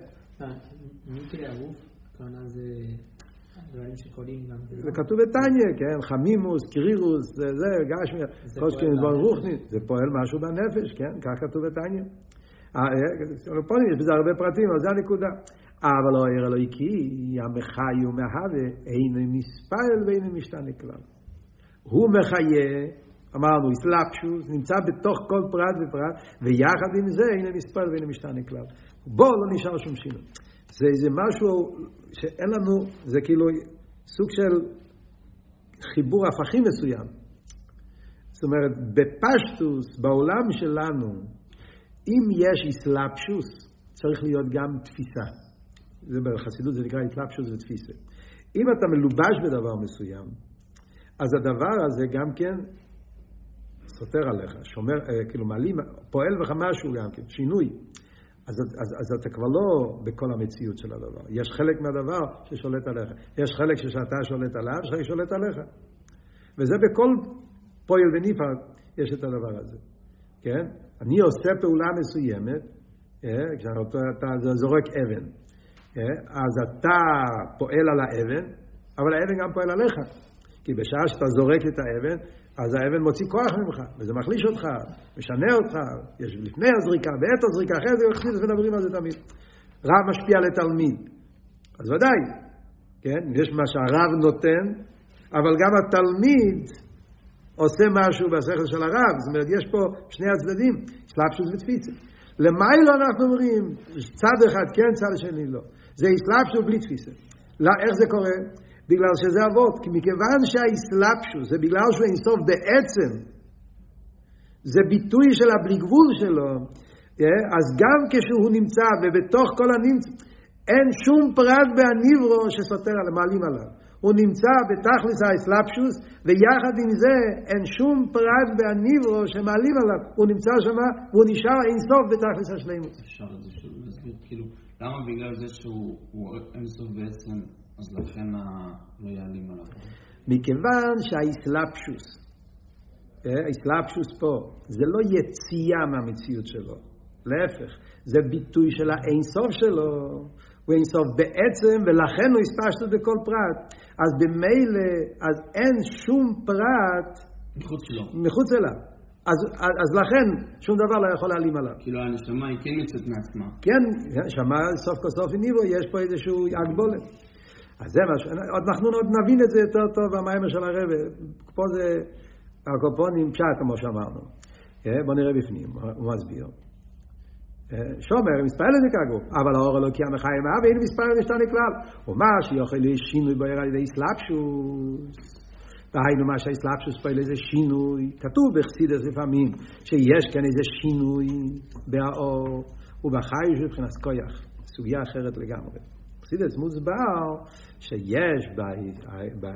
הגוף, 1.45 1.75
כוונה 2.17 2.47
זה... 2.47 2.61
כתוב 4.93 5.17
בתניא, 5.21 5.69
כן? 5.79 6.01
חמימוס, 6.01 6.63
קרירוס, 6.73 7.35
זה, 7.35 7.47
זה, 7.61 7.69
גשמי, 7.91 8.19
חושקין, 8.59 8.89
דברים 8.99 9.21
רוחני, 9.21 9.57
זה 9.69 9.79
פועל 9.87 10.09
משהו 10.21 10.39
בנפש, 10.39 10.93
כן? 10.93 11.19
כך 11.21 11.39
כתוב 11.41 11.61
בתניא. 11.65 12.03
פה 13.67 13.75
יש 13.89 13.95
בזה 13.99 14.11
הרבה 14.17 14.31
פרטים, 14.37 14.69
אבל 14.69 14.79
זה 14.79 14.89
הנקודה. 14.89 15.31
אבל 15.83 16.11
לא 16.13 16.25
העיר 16.25 16.47
אלוהיקי, 16.47 17.37
המחי 17.43 18.05
ומהווה, 18.07 18.65
אינו 18.87 19.21
מספל 19.37 19.97
ואינו 20.07 20.33
משתנה 20.33 20.73
כלל. 20.81 21.01
הוא 21.83 22.09
מחיה, 22.09 22.69
אמרנו, 23.35 23.71
אסלאפשוס, 23.71 24.49
נמצא 24.49 24.75
בתוך 24.87 25.17
כל 25.29 25.41
פרט 25.51 25.75
ופרט, 25.81 26.15
ויחד 26.41 26.91
עם 26.99 27.07
זה 27.07 27.23
אינו 27.37 27.49
מספל 27.57 27.89
ואינו 27.89 28.07
משתנה 28.07 28.43
כלל. 28.49 28.65
בו 29.07 29.23
לא 29.23 29.55
נשאר 29.55 29.77
שום 29.77 29.95
שינוי. 29.95 30.21
זה 30.77 30.87
איזה 30.87 31.09
משהו 31.09 31.49
שאין 32.13 32.49
לנו, 32.49 32.85
זה 33.05 33.21
כאילו 33.21 33.45
סוג 34.07 34.27
של 34.31 34.53
חיבור 35.93 36.23
הפכים 36.27 36.63
מסוים. 36.67 37.07
זאת 38.31 38.43
אומרת, 38.43 38.71
בפשטוס, 38.93 39.99
בעולם 39.99 40.51
שלנו, 40.51 41.34
אם 42.07 42.31
יש 42.31 42.59
אסלאפשוס, 42.69 43.49
צריך 43.93 44.23
להיות 44.23 44.45
גם 44.49 44.77
תפיסה. 44.83 45.25
זה 46.01 46.19
בחסידות 46.21 46.73
זה 46.73 46.81
נקרא 46.85 46.99
אסלאפשוס 47.11 47.49
ותפיסה. 47.51 47.93
אם 48.55 48.65
אתה 48.77 48.87
מלובש 48.87 49.35
בדבר 49.43 49.75
מסוים, 49.75 50.25
אז 51.19 51.29
הדבר 51.39 51.85
הזה 51.85 52.07
גם 52.07 52.33
כן 52.35 52.55
סותר 53.87 54.29
עליך, 54.29 54.55
שומר, 54.63 54.93
אה, 54.93 55.25
כאילו 55.29 55.45
מעלים, 55.45 55.75
פועל 56.11 56.37
בך 56.41 56.51
משהו 56.51 56.93
גם 56.93 57.11
כן, 57.11 57.23
שינוי. 57.27 57.69
אז, 58.47 58.55
אז, 58.81 58.89
אז 58.99 59.19
אתה 59.19 59.29
כבר 59.29 59.47
לא 59.47 59.99
בכל 60.03 60.33
המציאות 60.33 60.77
של 60.77 60.93
הדבר. 60.93 61.21
יש 61.29 61.47
חלק 61.51 61.81
מהדבר 61.81 62.45
ששולט 62.45 62.87
עליך. 62.87 63.09
יש 63.37 63.51
חלק 63.57 63.75
שאתה 63.75 64.15
שולט 64.23 64.55
עליו, 64.55 64.79
יש 64.83 64.89
חלק 64.89 65.03
ששולט 65.03 65.31
עליך. 65.31 65.57
וזה 66.57 66.75
בכל 66.77 67.09
פועל 67.85 68.15
ונפרד 68.15 68.57
יש 68.97 69.13
את 69.13 69.23
הדבר 69.23 69.57
הזה. 69.59 69.77
כן? 70.41 70.84
אני 71.01 71.19
עושה 71.19 71.51
פעולה 71.61 71.89
מסוימת, 71.99 72.63
אה, 73.25 73.57
כשאתה 73.57 74.51
זורק 74.61 74.85
אבן, 75.01 75.25
אה, 75.97 76.03
אז 76.41 76.53
אתה 76.63 76.97
פועל 77.59 77.85
על 77.91 77.99
האבן, 77.99 78.45
אבל 78.99 79.11
האבן 79.13 79.37
גם 79.41 79.53
פועל 79.53 79.69
עליך. 79.71 79.95
כי 80.63 80.73
בשעה 80.73 81.07
שאתה 81.07 81.25
זורק 81.37 81.61
את 81.69 81.77
האבן, 81.83 82.17
אז 82.61 82.69
האבן 82.75 83.01
מוציא 83.07 83.27
כוח 83.29 83.51
ממך, 83.59 83.77
וזה 83.97 84.13
מחליש 84.19 84.41
אותך, 84.49 84.63
משנה 85.17 85.49
אותך, 85.59 85.75
יש 86.23 86.31
לפני 86.47 86.69
הזריקה, 86.77 87.11
בעת 87.21 87.41
הזריקה, 87.47 87.73
אחרי 87.79 87.93
זה 87.99 88.05
יחסיד 88.11 88.33
ומדברים 88.35 88.73
על 88.73 88.81
זה 88.81 88.89
תמיד. 88.97 89.15
רב 89.89 90.03
משפיע 90.09 90.37
לתלמיד, 90.45 90.97
אז 91.79 91.85
ודאי, 91.91 92.19
כן, 93.01 93.21
יש 93.39 93.49
מה 93.59 93.65
שהרב 93.71 94.11
נותן, 94.25 94.63
אבל 95.37 95.53
גם 95.61 95.71
התלמיד 95.79 96.57
עושה 97.63 97.85
משהו 97.99 98.25
בשכל 98.33 98.65
של 98.71 98.81
הרב, 98.87 99.15
זאת 99.21 99.29
אומרת, 99.31 99.47
יש 99.57 99.63
פה 99.71 99.79
שני 100.15 100.29
הצדדים, 100.33 100.73
סלאפשוס 101.13 101.47
ותפיסה. 101.53 101.91
למיילו 102.43 102.91
אנחנו 102.99 103.21
אומרים, 103.27 103.63
צד 104.21 104.39
אחד 104.47 104.67
כן, 104.75 104.91
צד 104.99 105.13
שני 105.23 105.45
לא. 105.53 105.61
זה 105.99 106.07
סלאפשוס 106.25 106.63
בלי 106.67 106.79
תפיסה. 106.79 107.11
לא, 107.59 107.71
איך 107.83 107.93
זה 107.99 108.05
קורה? 108.13 108.37
בגלל 108.89 109.13
שזה 109.21 109.39
אבות, 109.49 109.75
כי 109.81 109.89
מכיוון 109.97 110.39
שהאסלאפשוס 110.51 111.45
זה 111.51 111.57
בגלל 111.63 111.87
שהוא 111.93 112.05
אינסוף 112.09 112.39
בעצם, 112.49 113.09
זה 114.73 114.81
ביטוי 114.89 115.27
של 115.37 115.49
הבלי 115.53 115.77
גבול 115.83 116.07
שלו, 116.19 116.51
אז 117.55 117.65
גם 117.81 117.99
כשהוא 118.11 118.49
נמצא 118.57 118.87
ובתוך 119.01 119.47
כל 119.57 119.69
הנמצא, 119.75 120.09
אין 120.71 120.87
שום 121.03 121.23
פרט 121.35 121.69
בהניברו 121.75 122.41
שסותר 122.55 122.95
על 123.01 123.09
מעלים 123.17 123.43
עליו. 123.43 123.69
הוא 124.05 124.13
נמצא 124.23 124.53
בתכלס 124.69 125.19
האסלאפשוס, 125.25 125.95
ויחד 126.25 126.75
עם 126.83 126.91
זה 127.03 127.15
אין 127.49 127.63
שום 127.77 127.97
פרט 128.15 128.49
בהניברו 128.57 129.21
שמעלים 129.33 129.75
עליו. 129.81 130.01
הוא 130.17 130.25
נמצא 130.31 130.53
שם, 130.65 130.79
והוא 131.11 131.25
נשאר 131.31 131.59
אינסוף 131.69 132.03
בתכלס 132.11 132.49
השלימות. 132.55 132.93
אפשר 133.05 133.29
להסביר, 133.85 134.15
כאילו, 134.25 134.45
למה 134.81 134.97
בגלל 135.07 135.33
זה 135.41 135.47
שהוא 135.57 135.97
הוא 136.11 136.25
אינסוף 136.55 136.89
בעצם, 136.97 137.37
אז 137.79 137.85
לכן 137.97 138.27
לא 139.01 139.09
יעלים 139.09 139.51
עליו? 139.51 139.65
מכיוון 140.27 140.95
שהאסלאפשוס, 141.07 142.05
אה, 143.25 143.31
האסלאפשוס 143.45 144.09
פה, 144.19 144.33
זה 144.67 144.85
לא 144.93 144.99
יציאה 145.15 145.83
מהמציאות 145.91 146.47
שלו, 146.47 146.75
להפך, 147.25 147.71
זה 148.05 148.19
ביטוי 148.29 148.67
של 148.77 148.89
האינסוף 148.89 149.51
שלו, 149.61 149.89
הוא 150.65 150.73
אינסוף 150.77 151.07
בעצם, 151.19 151.77
ולכן 151.85 152.29
הוא 152.33 152.41
הספשטות 152.45 152.89
בכל 152.95 153.17
פרט. 153.25 153.74
אז 154.03 154.11
במילא, 154.19 154.89
אז 155.27 155.35
אין 155.55 155.75
שום 156.03 156.25
פרט 156.45 157.11
מחוץ 158.23 158.49
אליו. 158.57 158.77
אז, 159.31 159.39
אז, 159.65 159.73
אז 159.83 159.89
לכן, 160.01 160.27
שום 160.61 160.75
דבר 160.83 160.97
לא 161.03 161.07
יכול 161.15 161.29
להעלים 161.29 161.55
עליו. 161.57 161.75
כאילו 161.79 161.99
הנשמה 161.99 162.47
היא 162.47 162.57
כן 162.63 162.75
יוצאת 162.81 163.07
מעצמה. 163.07 163.47
כן, 163.65 163.83
שמע 164.35 164.59
סוף 164.85 164.97
כל 165.03 165.09
סוף 165.09 165.29
הניבו, 165.33 165.61
יש 165.75 165.85
פה 165.91 165.99
איזשהו 165.99 166.37
הגבולת. 166.61 167.03
אז 167.79 167.89
זה 167.95 168.01
מה 168.09 168.15
ש... 168.19 168.23
אנחנו 168.71 168.87
עוד 168.97 169.07
נבין 169.17 169.39
את 169.43 169.49
זה 169.53 169.59
יותר 169.65 169.85
טוב 169.97 170.07
במיימר 170.13 170.49
של 170.49 170.63
הרב. 170.63 170.89
פה 171.55 171.63
זה 171.75 171.85
הקופונים 172.67 173.31
פשט, 173.31 173.55
כמו 173.59 173.77
שאמרנו. 173.77 174.21
אה, 174.85 175.03
בוא 175.05 175.13
נראה 175.15 175.33
בפנים, 175.39 175.69
הוא 175.97 176.13
מסביר. 176.13 176.47
שומר, 178.09 178.43
מספר 178.43 178.63
לזה 178.73 178.87
גוף, 179.11 179.23
אבל 179.41 179.55
האור 179.55 179.77
אלוקי 179.77 180.03
המחיים 180.07 180.43
מה, 180.43 180.55
ואין 180.63 180.77
מספר 180.77 181.03
משתנה 181.19 181.45
כלל. 181.51 181.73
ומה 182.07 182.31
שיוכל 182.41 182.77
להיות 182.77 182.99
שינוי 183.09 183.35
בעיר 183.35 183.59
על 183.61 183.67
ידי 183.67 183.85
סלאפשוס. 183.85 185.45
דהיינו 185.93 186.25
מה 186.25 186.39
שהאסלאפשוס 186.39 186.97
פה 187.03 187.09
איזה 187.09 187.35
שינוי, 187.35 188.11
כתוב 188.19 188.47
בחסידס 188.55 189.01
לפעמים, 189.09 189.47
שיש 189.83 190.25
כאן 190.33 190.43
איזה 190.49 190.63
שינוי 190.81 191.27
באור 191.87 192.63
ובחיוש 193.03 193.59
מבחינת 193.65 193.95
כויח, 194.03 194.33
סוגיה 194.65 194.99
אחרת 195.03 195.37
לגמרי. 195.37 195.79
בחסידס 196.21 196.57
מוסבר 196.57 197.25
שיש 197.79 198.43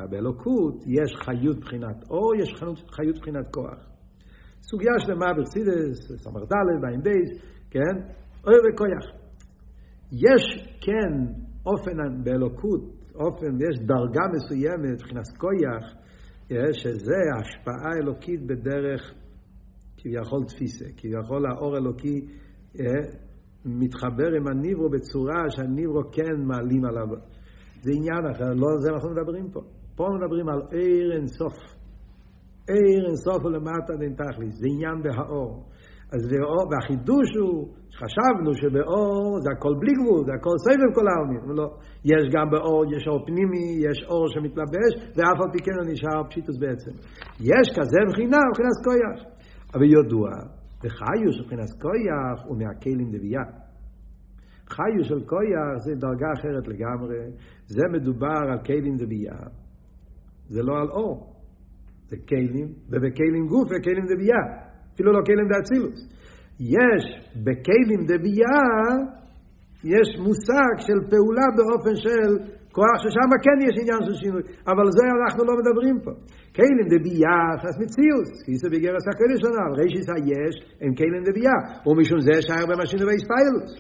באלוקות, 0.10 0.76
יש 0.88 1.12
חיות 1.26 1.58
מבחינת 1.58 2.04
אור, 2.10 2.36
יש 2.42 2.54
חיות- 2.96 3.18
מבחינת 3.18 3.48
כוח. 3.54 3.80
סוגיה 4.62 4.94
שלמה 5.00 5.34
בחסידס, 5.34 6.22
סמ"ר 6.24 6.44
ד', 6.46 6.82
בעין 6.82 7.02
כן? 7.72 7.96
אור 8.48 8.60
וכויח. 8.74 9.06
יש 10.12 10.74
כן 10.82 11.34
אופן 11.66 12.24
באלוקות, 12.24 12.82
אופן, 13.16 13.56
יש 13.56 13.80
דרגה 13.80 14.26
מסוימת 14.36 15.02
מבחינת 15.02 15.28
כויח, 15.38 15.96
אה, 16.52 16.74
שזה 16.74 17.20
השפעה 17.40 17.92
אלוקית 18.04 18.42
בדרך 18.42 19.14
כביכול 19.98 20.46
תפיסה, 20.48 20.86
כביכול 20.98 21.46
האור 21.52 21.78
אלוקי 21.78 22.20
אה, 22.80 22.86
מתחבר 23.66 24.28
עם 24.38 24.48
הניברו 24.48 24.90
בצורה 24.90 25.44
שהניברו 25.50 26.02
כן 26.12 26.42
מעלים 26.48 26.86
עליו. 26.86 27.08
זה 27.82 27.92
עניין 27.96 28.26
אחר, 28.32 28.54
לא 28.54 28.68
זה 28.80 28.90
אנחנו 28.94 29.10
מדברים 29.10 29.52
פה. 29.52 29.62
פה 29.96 30.08
מדברים 30.22 30.50
על 30.50 30.62
עיר 30.72 31.12
אינסוף. 31.16 31.54
עיר 32.68 33.06
אינסוף 33.08 33.46
ולמטה 33.46 33.94
דין 34.00 34.14
תכליס, 34.14 34.56
זה 34.56 34.68
עניין 34.74 35.02
בהאור. 35.04 35.66
אז 36.14 36.22
באור, 36.32 36.64
והחידוש 36.70 37.30
הוא, 37.40 37.68
חשבנו 38.02 38.52
שבאור 38.62 39.40
זה 39.44 39.50
הכל 39.56 39.74
בלי 39.80 39.94
גבול, 40.00 40.22
זה 40.28 40.34
הכל 40.38 40.56
סבב 40.66 40.90
כל 40.98 41.06
העלמין, 41.10 41.42
אבל 41.46 41.56
לא, 41.62 41.68
יש 42.12 42.24
גם 42.36 42.48
באור, 42.54 42.82
יש 42.96 43.04
אור 43.08 43.20
פנימי, 43.28 43.68
יש 43.88 43.98
אור 44.10 44.26
שמתלבש, 44.34 44.92
ואף 45.16 45.38
על 45.44 45.50
פי 45.54 45.60
כן 45.66 45.76
הוא 45.80 45.88
נשאר 45.92 46.20
פשיטוס 46.30 46.58
בעצם. 46.64 46.92
יש 47.52 47.68
כזה 47.78 48.00
מבחינה, 48.08 48.40
מבחינת 48.50 48.78
כויח. 48.86 49.20
אבל 49.74 49.88
ידוע, 49.98 50.30
וחיוש 50.82 51.36
מבחינת 51.42 51.72
כויח 51.84 52.38
הוא 52.48 52.58
מהכלים 52.58 53.10
דבייה. 53.16 53.46
חיוש 54.70 55.08
של 55.08 55.22
כויח 55.32 55.74
זה 55.86 55.92
דרגה 55.96 56.30
אחרת 56.38 56.66
לגמרי, 56.68 57.22
זה 57.66 57.84
מדובר 57.94 58.42
על 58.52 58.60
כלים 58.66 58.96
דבייה. 58.98 59.40
זה 60.48 60.62
לא 60.64 60.74
על 60.82 60.90
אור, 60.90 61.34
זה 62.08 62.18
כלים, 62.30 62.68
ובכלים 62.90 63.48
גוף 63.48 63.68
וכלים 63.72 64.06
דבייה. 64.14 64.69
אפילו 65.00 65.14
לא 65.14 65.22
כלים 65.26 65.48
דאצילוס. 65.54 66.00
יש 66.60 67.04
בכלים 67.46 68.00
דבייה, 68.12 68.62
יש 69.96 70.10
מושג 70.26 70.76
של 70.88 71.00
פעולה 71.12 71.48
באופן 71.58 71.96
של 72.06 72.30
כוח 72.78 72.98
ששם 73.04 73.30
כן 73.46 73.58
יש 73.68 73.76
עניין 73.82 74.02
של 74.08 74.16
שינוי, 74.22 74.44
אבל 74.72 74.88
זה 74.98 75.06
אנחנו 75.20 75.42
לא 75.50 75.54
מדברים 75.60 75.96
פה. 76.06 76.12
כלים 76.56 76.88
דבייה, 76.94 77.40
חס 77.62 77.76
מציאוס, 77.84 78.32
כי 78.46 78.54
זה 78.62 78.68
בגרס 78.74 79.06
הקודש 79.12 79.40
שלנו, 79.44 79.72
רישיס 79.80 80.08
היש 80.16 80.56
הם 80.82 80.92
כלים 81.00 81.24
דבייה, 81.30 81.58
ומשום 81.88 82.20
זה 82.28 82.36
שער 82.48 82.66
במשין 82.70 83.00
ובאספיילוס. 83.04 83.72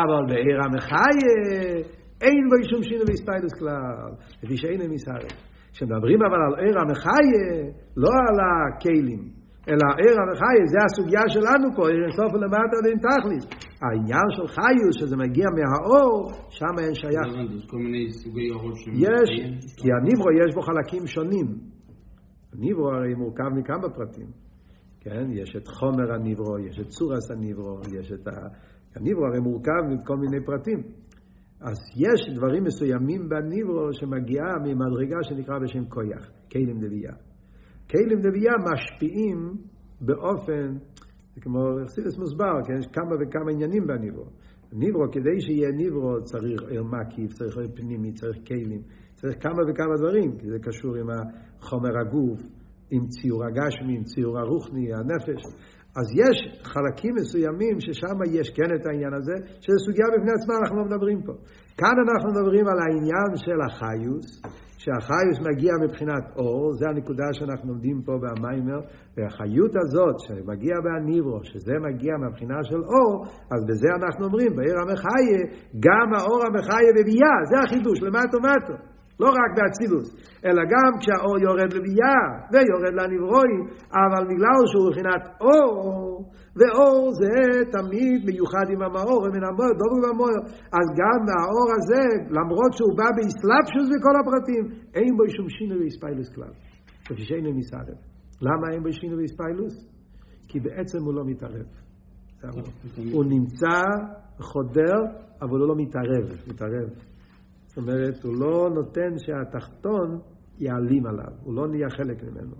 אבל 0.00 0.22
בעיר 0.28 0.58
המחיה 0.64 1.10
אין 2.24 2.42
בו 2.50 2.56
שום 2.70 2.82
שינוי 2.82 3.04
באספיילוס 3.08 3.52
כלל, 3.58 4.10
לפי 4.42 4.56
הם 4.84 4.90
מסערת. 4.90 5.38
כשמדברים 5.72 6.18
אבל 6.22 6.40
על 6.46 6.64
עיר 6.64 6.78
המחיה, 6.78 7.72
לא 7.96 8.10
על 8.28 8.38
הכלים, 8.46 9.43
אלא 9.68 9.86
עיר 10.00 10.16
המחיה, 10.22 10.66
זה 10.72 10.78
הסוגיה 10.86 11.24
שלנו 11.34 11.66
פה, 11.76 11.82
עיר 11.88 12.02
אינסוף 12.06 12.30
ולמטה 12.34 12.78
דין 12.86 12.98
תכליס. 13.06 13.44
העניין 13.82 14.28
של 14.36 14.46
חיוס, 14.46 14.94
שזה 15.00 15.16
מגיע 15.16 15.46
מהאור, 15.56 16.32
שם 16.50 16.74
אין 16.78 16.94
שייך. 16.94 17.28
לא 17.34 17.56
יש 17.56 17.66
כל 17.70 17.76
מיני 17.76 18.12
סוגי 18.12 18.50
אורות. 18.50 18.74
יש, 18.94 19.30
כי 19.78 19.88
הניברו 19.96 20.30
יש 20.40 20.54
בו 20.54 20.62
חלקים 20.62 21.06
שונים. 21.06 21.46
הניברו 22.52 22.88
הרי 22.88 23.14
מורכב 23.14 23.50
מכמה 23.58 23.88
פרטים. 23.96 24.26
כן, 25.00 25.26
יש 25.32 25.56
את 25.56 25.68
חומר 25.68 26.12
הניברו, 26.14 26.58
יש 26.58 26.80
את 26.80 26.88
צורס 26.88 27.30
הניברו, 27.30 27.78
יש 28.00 28.12
את 28.12 28.26
ה... 28.28 28.32
הניברו 28.96 29.26
הרי 29.26 29.40
מורכב 29.40 29.82
מכל 29.90 30.16
מיני 30.16 30.44
פרטים. 30.46 30.78
אז 31.60 31.76
יש 31.96 32.36
דברים 32.36 32.64
מסוימים 32.64 33.28
בניברו 33.28 33.92
שמגיעה 33.92 34.54
ממדרגה 34.64 35.18
שנקרא 35.22 35.58
בשם 35.58 35.84
כויח, 35.84 36.30
כלים 36.52 36.78
דבייה. 36.78 37.12
כלים 37.90 38.20
דבייה 38.20 38.52
משפיעים 38.72 39.56
באופן, 40.00 40.76
זה 41.34 41.40
כמו 41.40 41.60
אכסידס 41.82 42.18
מוסבר, 42.18 42.62
כן, 42.66 42.78
יש 42.78 42.86
כמה 42.86 43.14
וכמה 43.20 43.50
עניינים 43.52 43.86
בניברו. 43.86 44.24
ניברו, 44.72 45.04
כדי 45.12 45.40
שיהיה 45.40 45.70
ניברו 45.70 46.22
צריך 46.22 46.62
עיר 46.70 46.82
מקיף, 46.82 47.32
צריך 47.32 47.58
עיר 47.58 47.68
פנימי, 47.74 48.12
צריך 48.12 48.36
כלים, 48.46 48.82
צריך 49.14 49.42
כמה 49.42 49.62
וכמה 49.68 49.96
דברים, 49.98 50.38
כי 50.38 50.50
זה 50.50 50.58
קשור 50.58 50.94
עם 50.96 51.06
חומר 51.60 51.98
הגוף, 52.00 52.40
עם 52.90 53.06
ציור 53.06 53.44
הגשמי, 53.44 53.96
עם 53.96 54.02
ציור 54.02 54.38
הרוחני, 54.38 54.94
הנפש. 54.94 55.42
אז 55.98 56.06
יש 56.22 56.36
חלקים 56.72 57.14
מסוימים 57.14 57.80
ששם 57.80 58.18
יש 58.38 58.50
כן 58.56 58.70
את 58.76 58.86
העניין 58.86 59.14
הזה, 59.18 59.36
שזה 59.60 59.78
סוגיה 59.86 60.06
בפני 60.14 60.32
עצמה, 60.38 60.54
אנחנו 60.60 60.76
לא 60.78 60.84
מדברים 60.84 61.22
פה. 61.26 61.32
כאן 61.80 61.96
אנחנו 62.04 62.28
מדברים 62.34 62.66
על 62.68 62.78
העניין 62.84 63.30
של 63.44 63.58
החיוס, 63.66 64.28
שהחיוס 64.82 65.38
מגיע 65.48 65.72
מבחינת 65.84 66.24
אור, 66.36 66.72
זה 66.78 66.84
הנקודה 66.88 67.28
שאנחנו 67.32 67.68
לומדים 67.72 68.02
פה 68.06 68.12
במיימר, 68.22 68.80
והחיות 69.16 69.72
הזאת 69.82 70.16
שמגיע 70.24 70.74
בהניברו, 70.84 71.38
שזה 71.44 71.74
מגיע 71.86 72.12
מהבחינה 72.20 72.58
של 72.70 72.80
אור, 72.94 73.14
אז 73.52 73.60
בזה 73.68 73.88
אנחנו 74.00 74.24
אומרים, 74.26 74.56
בעיר 74.56 74.76
המחיה, 74.82 75.40
גם 75.86 76.08
האור 76.16 76.40
המחיה 76.46 76.90
בביאה, 76.96 77.36
זה 77.50 77.56
החידוש, 77.64 77.98
למטו 78.02 78.38
מטו. 78.46 78.93
לא 79.20 79.28
רק 79.28 79.50
באצילוס, 79.56 80.08
אלא 80.46 80.62
גם 80.74 80.90
כשהאור 81.00 81.36
יורד 81.46 81.70
לביאה 81.76 82.22
ויורד 82.50 82.94
לנברואים, 83.00 83.62
אבל 84.04 84.22
בגלל 84.30 84.60
שהוא 84.70 84.86
מבחינת 84.88 85.22
אור, 85.40 85.74
ואור 86.58 87.00
זה 87.20 87.34
תמיד 87.76 88.18
מיוחד 88.28 88.66
עם 88.72 88.80
המאור 88.86 89.18
ומן 89.22 89.44
המאור, 89.48 89.72
דובר 89.80 89.98
במאור, 90.04 90.38
אז 90.78 90.86
גם 91.00 91.18
מהאור 91.28 91.68
הזה, 91.76 92.04
למרות 92.38 92.72
שהוא 92.76 92.94
בא 92.98 93.08
באסלאפשוס 93.16 93.86
וכל 93.92 94.14
הפרטים, 94.20 94.64
אין 94.96 95.10
בו 95.16 95.24
שום 95.36 95.48
שינוי 95.56 95.78
באספיילוס 95.82 96.28
כלל. 96.34 96.52
כפי 97.04 97.22
שאין 97.28 97.46
מסערב. 97.60 97.98
למה 98.42 98.66
אין 98.72 98.82
בו 98.82 98.92
שינוי 98.92 99.16
באספיילוס? 99.22 99.74
כי 100.48 100.60
בעצם 100.60 100.98
הוא 101.04 101.14
לא 101.14 101.22
מתערב. 101.26 101.66
הוא 103.12 103.24
נמצא, 103.24 103.76
חודר, 104.40 104.98
אבל 105.42 105.58
הוא 105.60 105.68
לא 105.68 105.74
מתערב. 105.76 106.26
מתערב. 106.48 106.88
זאת 107.74 107.78
אומרת, 107.78 108.24
הוא 108.24 108.34
לא 108.34 108.70
נותן 108.74 109.18
שהתחתון 109.18 110.20
יעלים 110.58 111.06
עליו, 111.06 111.32
הוא 111.42 111.54
לא 111.54 111.68
נהיה 111.68 111.90
חלק 111.90 112.22
ממנו. 112.22 112.54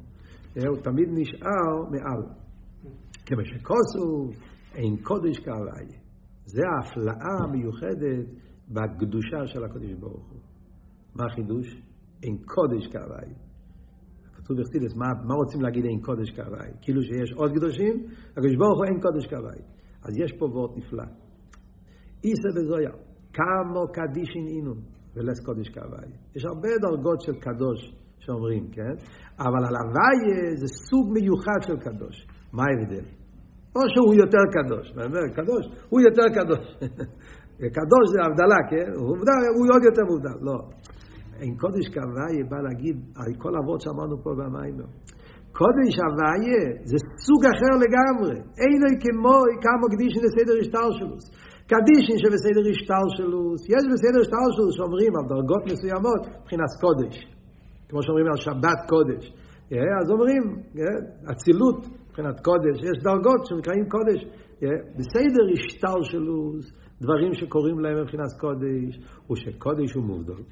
הוא 0.68 0.82
תמיד 0.82 1.08
נשאר 1.12 1.90
מעל. 1.90 2.22
כמו 3.26 3.44
שכוסו, 3.44 4.30
אין 4.74 4.96
קודש 5.02 5.38
כהווי. 5.38 5.86
זה 6.44 6.62
ההפלאה 6.68 7.36
המיוחדת 7.44 8.26
בקדושה 8.68 9.46
של 9.46 9.64
הקודש 9.64 9.92
ברוך 10.00 10.30
הוא. 10.30 10.40
מה 11.14 11.24
החידוש? 11.32 11.82
אין 12.22 12.36
קודש 12.44 12.86
כהווי. 12.92 13.34
כתוב 14.36 14.56
בחסידס, 14.60 14.96
מה, 14.96 15.06
מה 15.24 15.34
רוצים 15.34 15.60
להגיד 15.62 15.84
אין 15.84 16.00
קודש 16.00 16.30
כהווי? 16.36 16.70
כאילו 16.82 17.02
שיש 17.02 17.32
עוד 17.36 17.50
קדושים, 17.50 17.94
הקדוש 18.30 18.56
ברוך 18.56 18.78
הוא 18.78 18.84
אין 18.84 19.00
קודש 19.00 19.26
כהווי. 19.26 19.62
אז 20.02 20.12
יש 20.18 20.32
פה 20.38 20.44
וורט 20.44 20.76
נפלא. 20.76 21.04
איסא 22.24 22.48
וזויה, 22.56 22.90
כמו 23.32 23.82
קדישין 23.92 24.46
אינון. 24.46 24.93
ולס 25.16 25.40
קודש 25.46 25.68
כהווי. 25.68 26.12
יש 26.36 26.44
הרבה 26.44 26.68
דרגות 26.82 27.20
של 27.20 27.34
קדוש 27.40 27.94
שאומרים, 28.18 28.68
כן? 28.72 28.94
אבל 29.38 29.62
על 29.68 29.76
הוויה 29.82 30.56
זה 30.56 30.66
סוג 30.88 31.12
מיוחד 31.12 31.60
של 31.66 31.76
קדוש. 31.76 32.26
מה 32.52 32.62
ההבדל? 32.62 33.04
או 33.76 33.80
שהוא 33.92 34.14
יותר 34.22 34.44
קדוש, 34.56 34.86
קדוש, 35.36 35.64
הוא 35.88 36.00
יותר 36.00 36.26
קדוש. 36.38 36.64
קדוש 37.78 38.04
זה 38.12 38.20
הבדלה, 38.26 38.60
כן? 38.70 38.88
מובדל, 39.08 39.40
הוא 39.56 39.64
עוד 39.74 39.82
יותר 39.88 40.04
מובדל, 40.10 40.38
לא. 40.48 40.58
אין 41.40 41.56
קודש 41.62 41.86
כהוויה 41.94 42.44
בא 42.50 42.58
להגיד 42.66 42.96
על 43.20 43.32
כל 43.42 43.52
אבות 43.60 43.80
שאמרנו 43.80 44.16
פה 44.24 44.30
במים. 44.38 44.76
קודש 45.60 45.94
הוויה 46.04 46.64
זה 46.90 46.98
סוג 47.26 47.42
אחר 47.54 47.72
לגמרי. 47.84 48.36
אין 48.60 48.78
לי 48.82 48.92
כמו 49.04 49.34
כמה 49.64 49.84
קדישין 49.92 50.22
לסדר 50.26 50.56
השטר 50.60 50.88
שלו. 50.98 51.16
קדישין 51.70 52.16
שבסדר 52.22 52.64
השטר 52.70 53.04
שלו, 53.16 53.54
יש 53.54 53.84
בסדר 53.92 54.20
השטר 54.20 54.46
שלו 54.56 54.72
שאומרים 54.72 55.12
על 55.16 55.24
דרגות 55.28 55.62
מסוימות 55.72 56.22
מבחינת 56.40 56.72
קודש. 56.80 57.16
כמו 57.88 58.02
שאומרים 58.02 58.26
על 58.26 58.36
שבת 58.36 58.80
קודש. 58.88 59.32
אז 60.00 60.10
אומרים, 60.10 60.42
אצילות 61.32 61.86
מבחינת 62.08 62.40
קודש, 62.40 62.76
יש 62.88 63.02
דרגות 63.02 63.46
שנקראים 63.46 63.84
קודש. 63.88 64.20
בסדר 64.96 65.44
השטר 65.52 66.02
שלו, 66.02 66.52
דברים 67.00 67.34
שקוראים 67.34 67.78
להם 67.80 68.02
מבחינת 68.02 68.32
קודש, 68.40 68.98
הוא 69.26 69.36
שקודש 69.36 69.92
הוא 69.94 70.04
מובדל. 70.04 70.42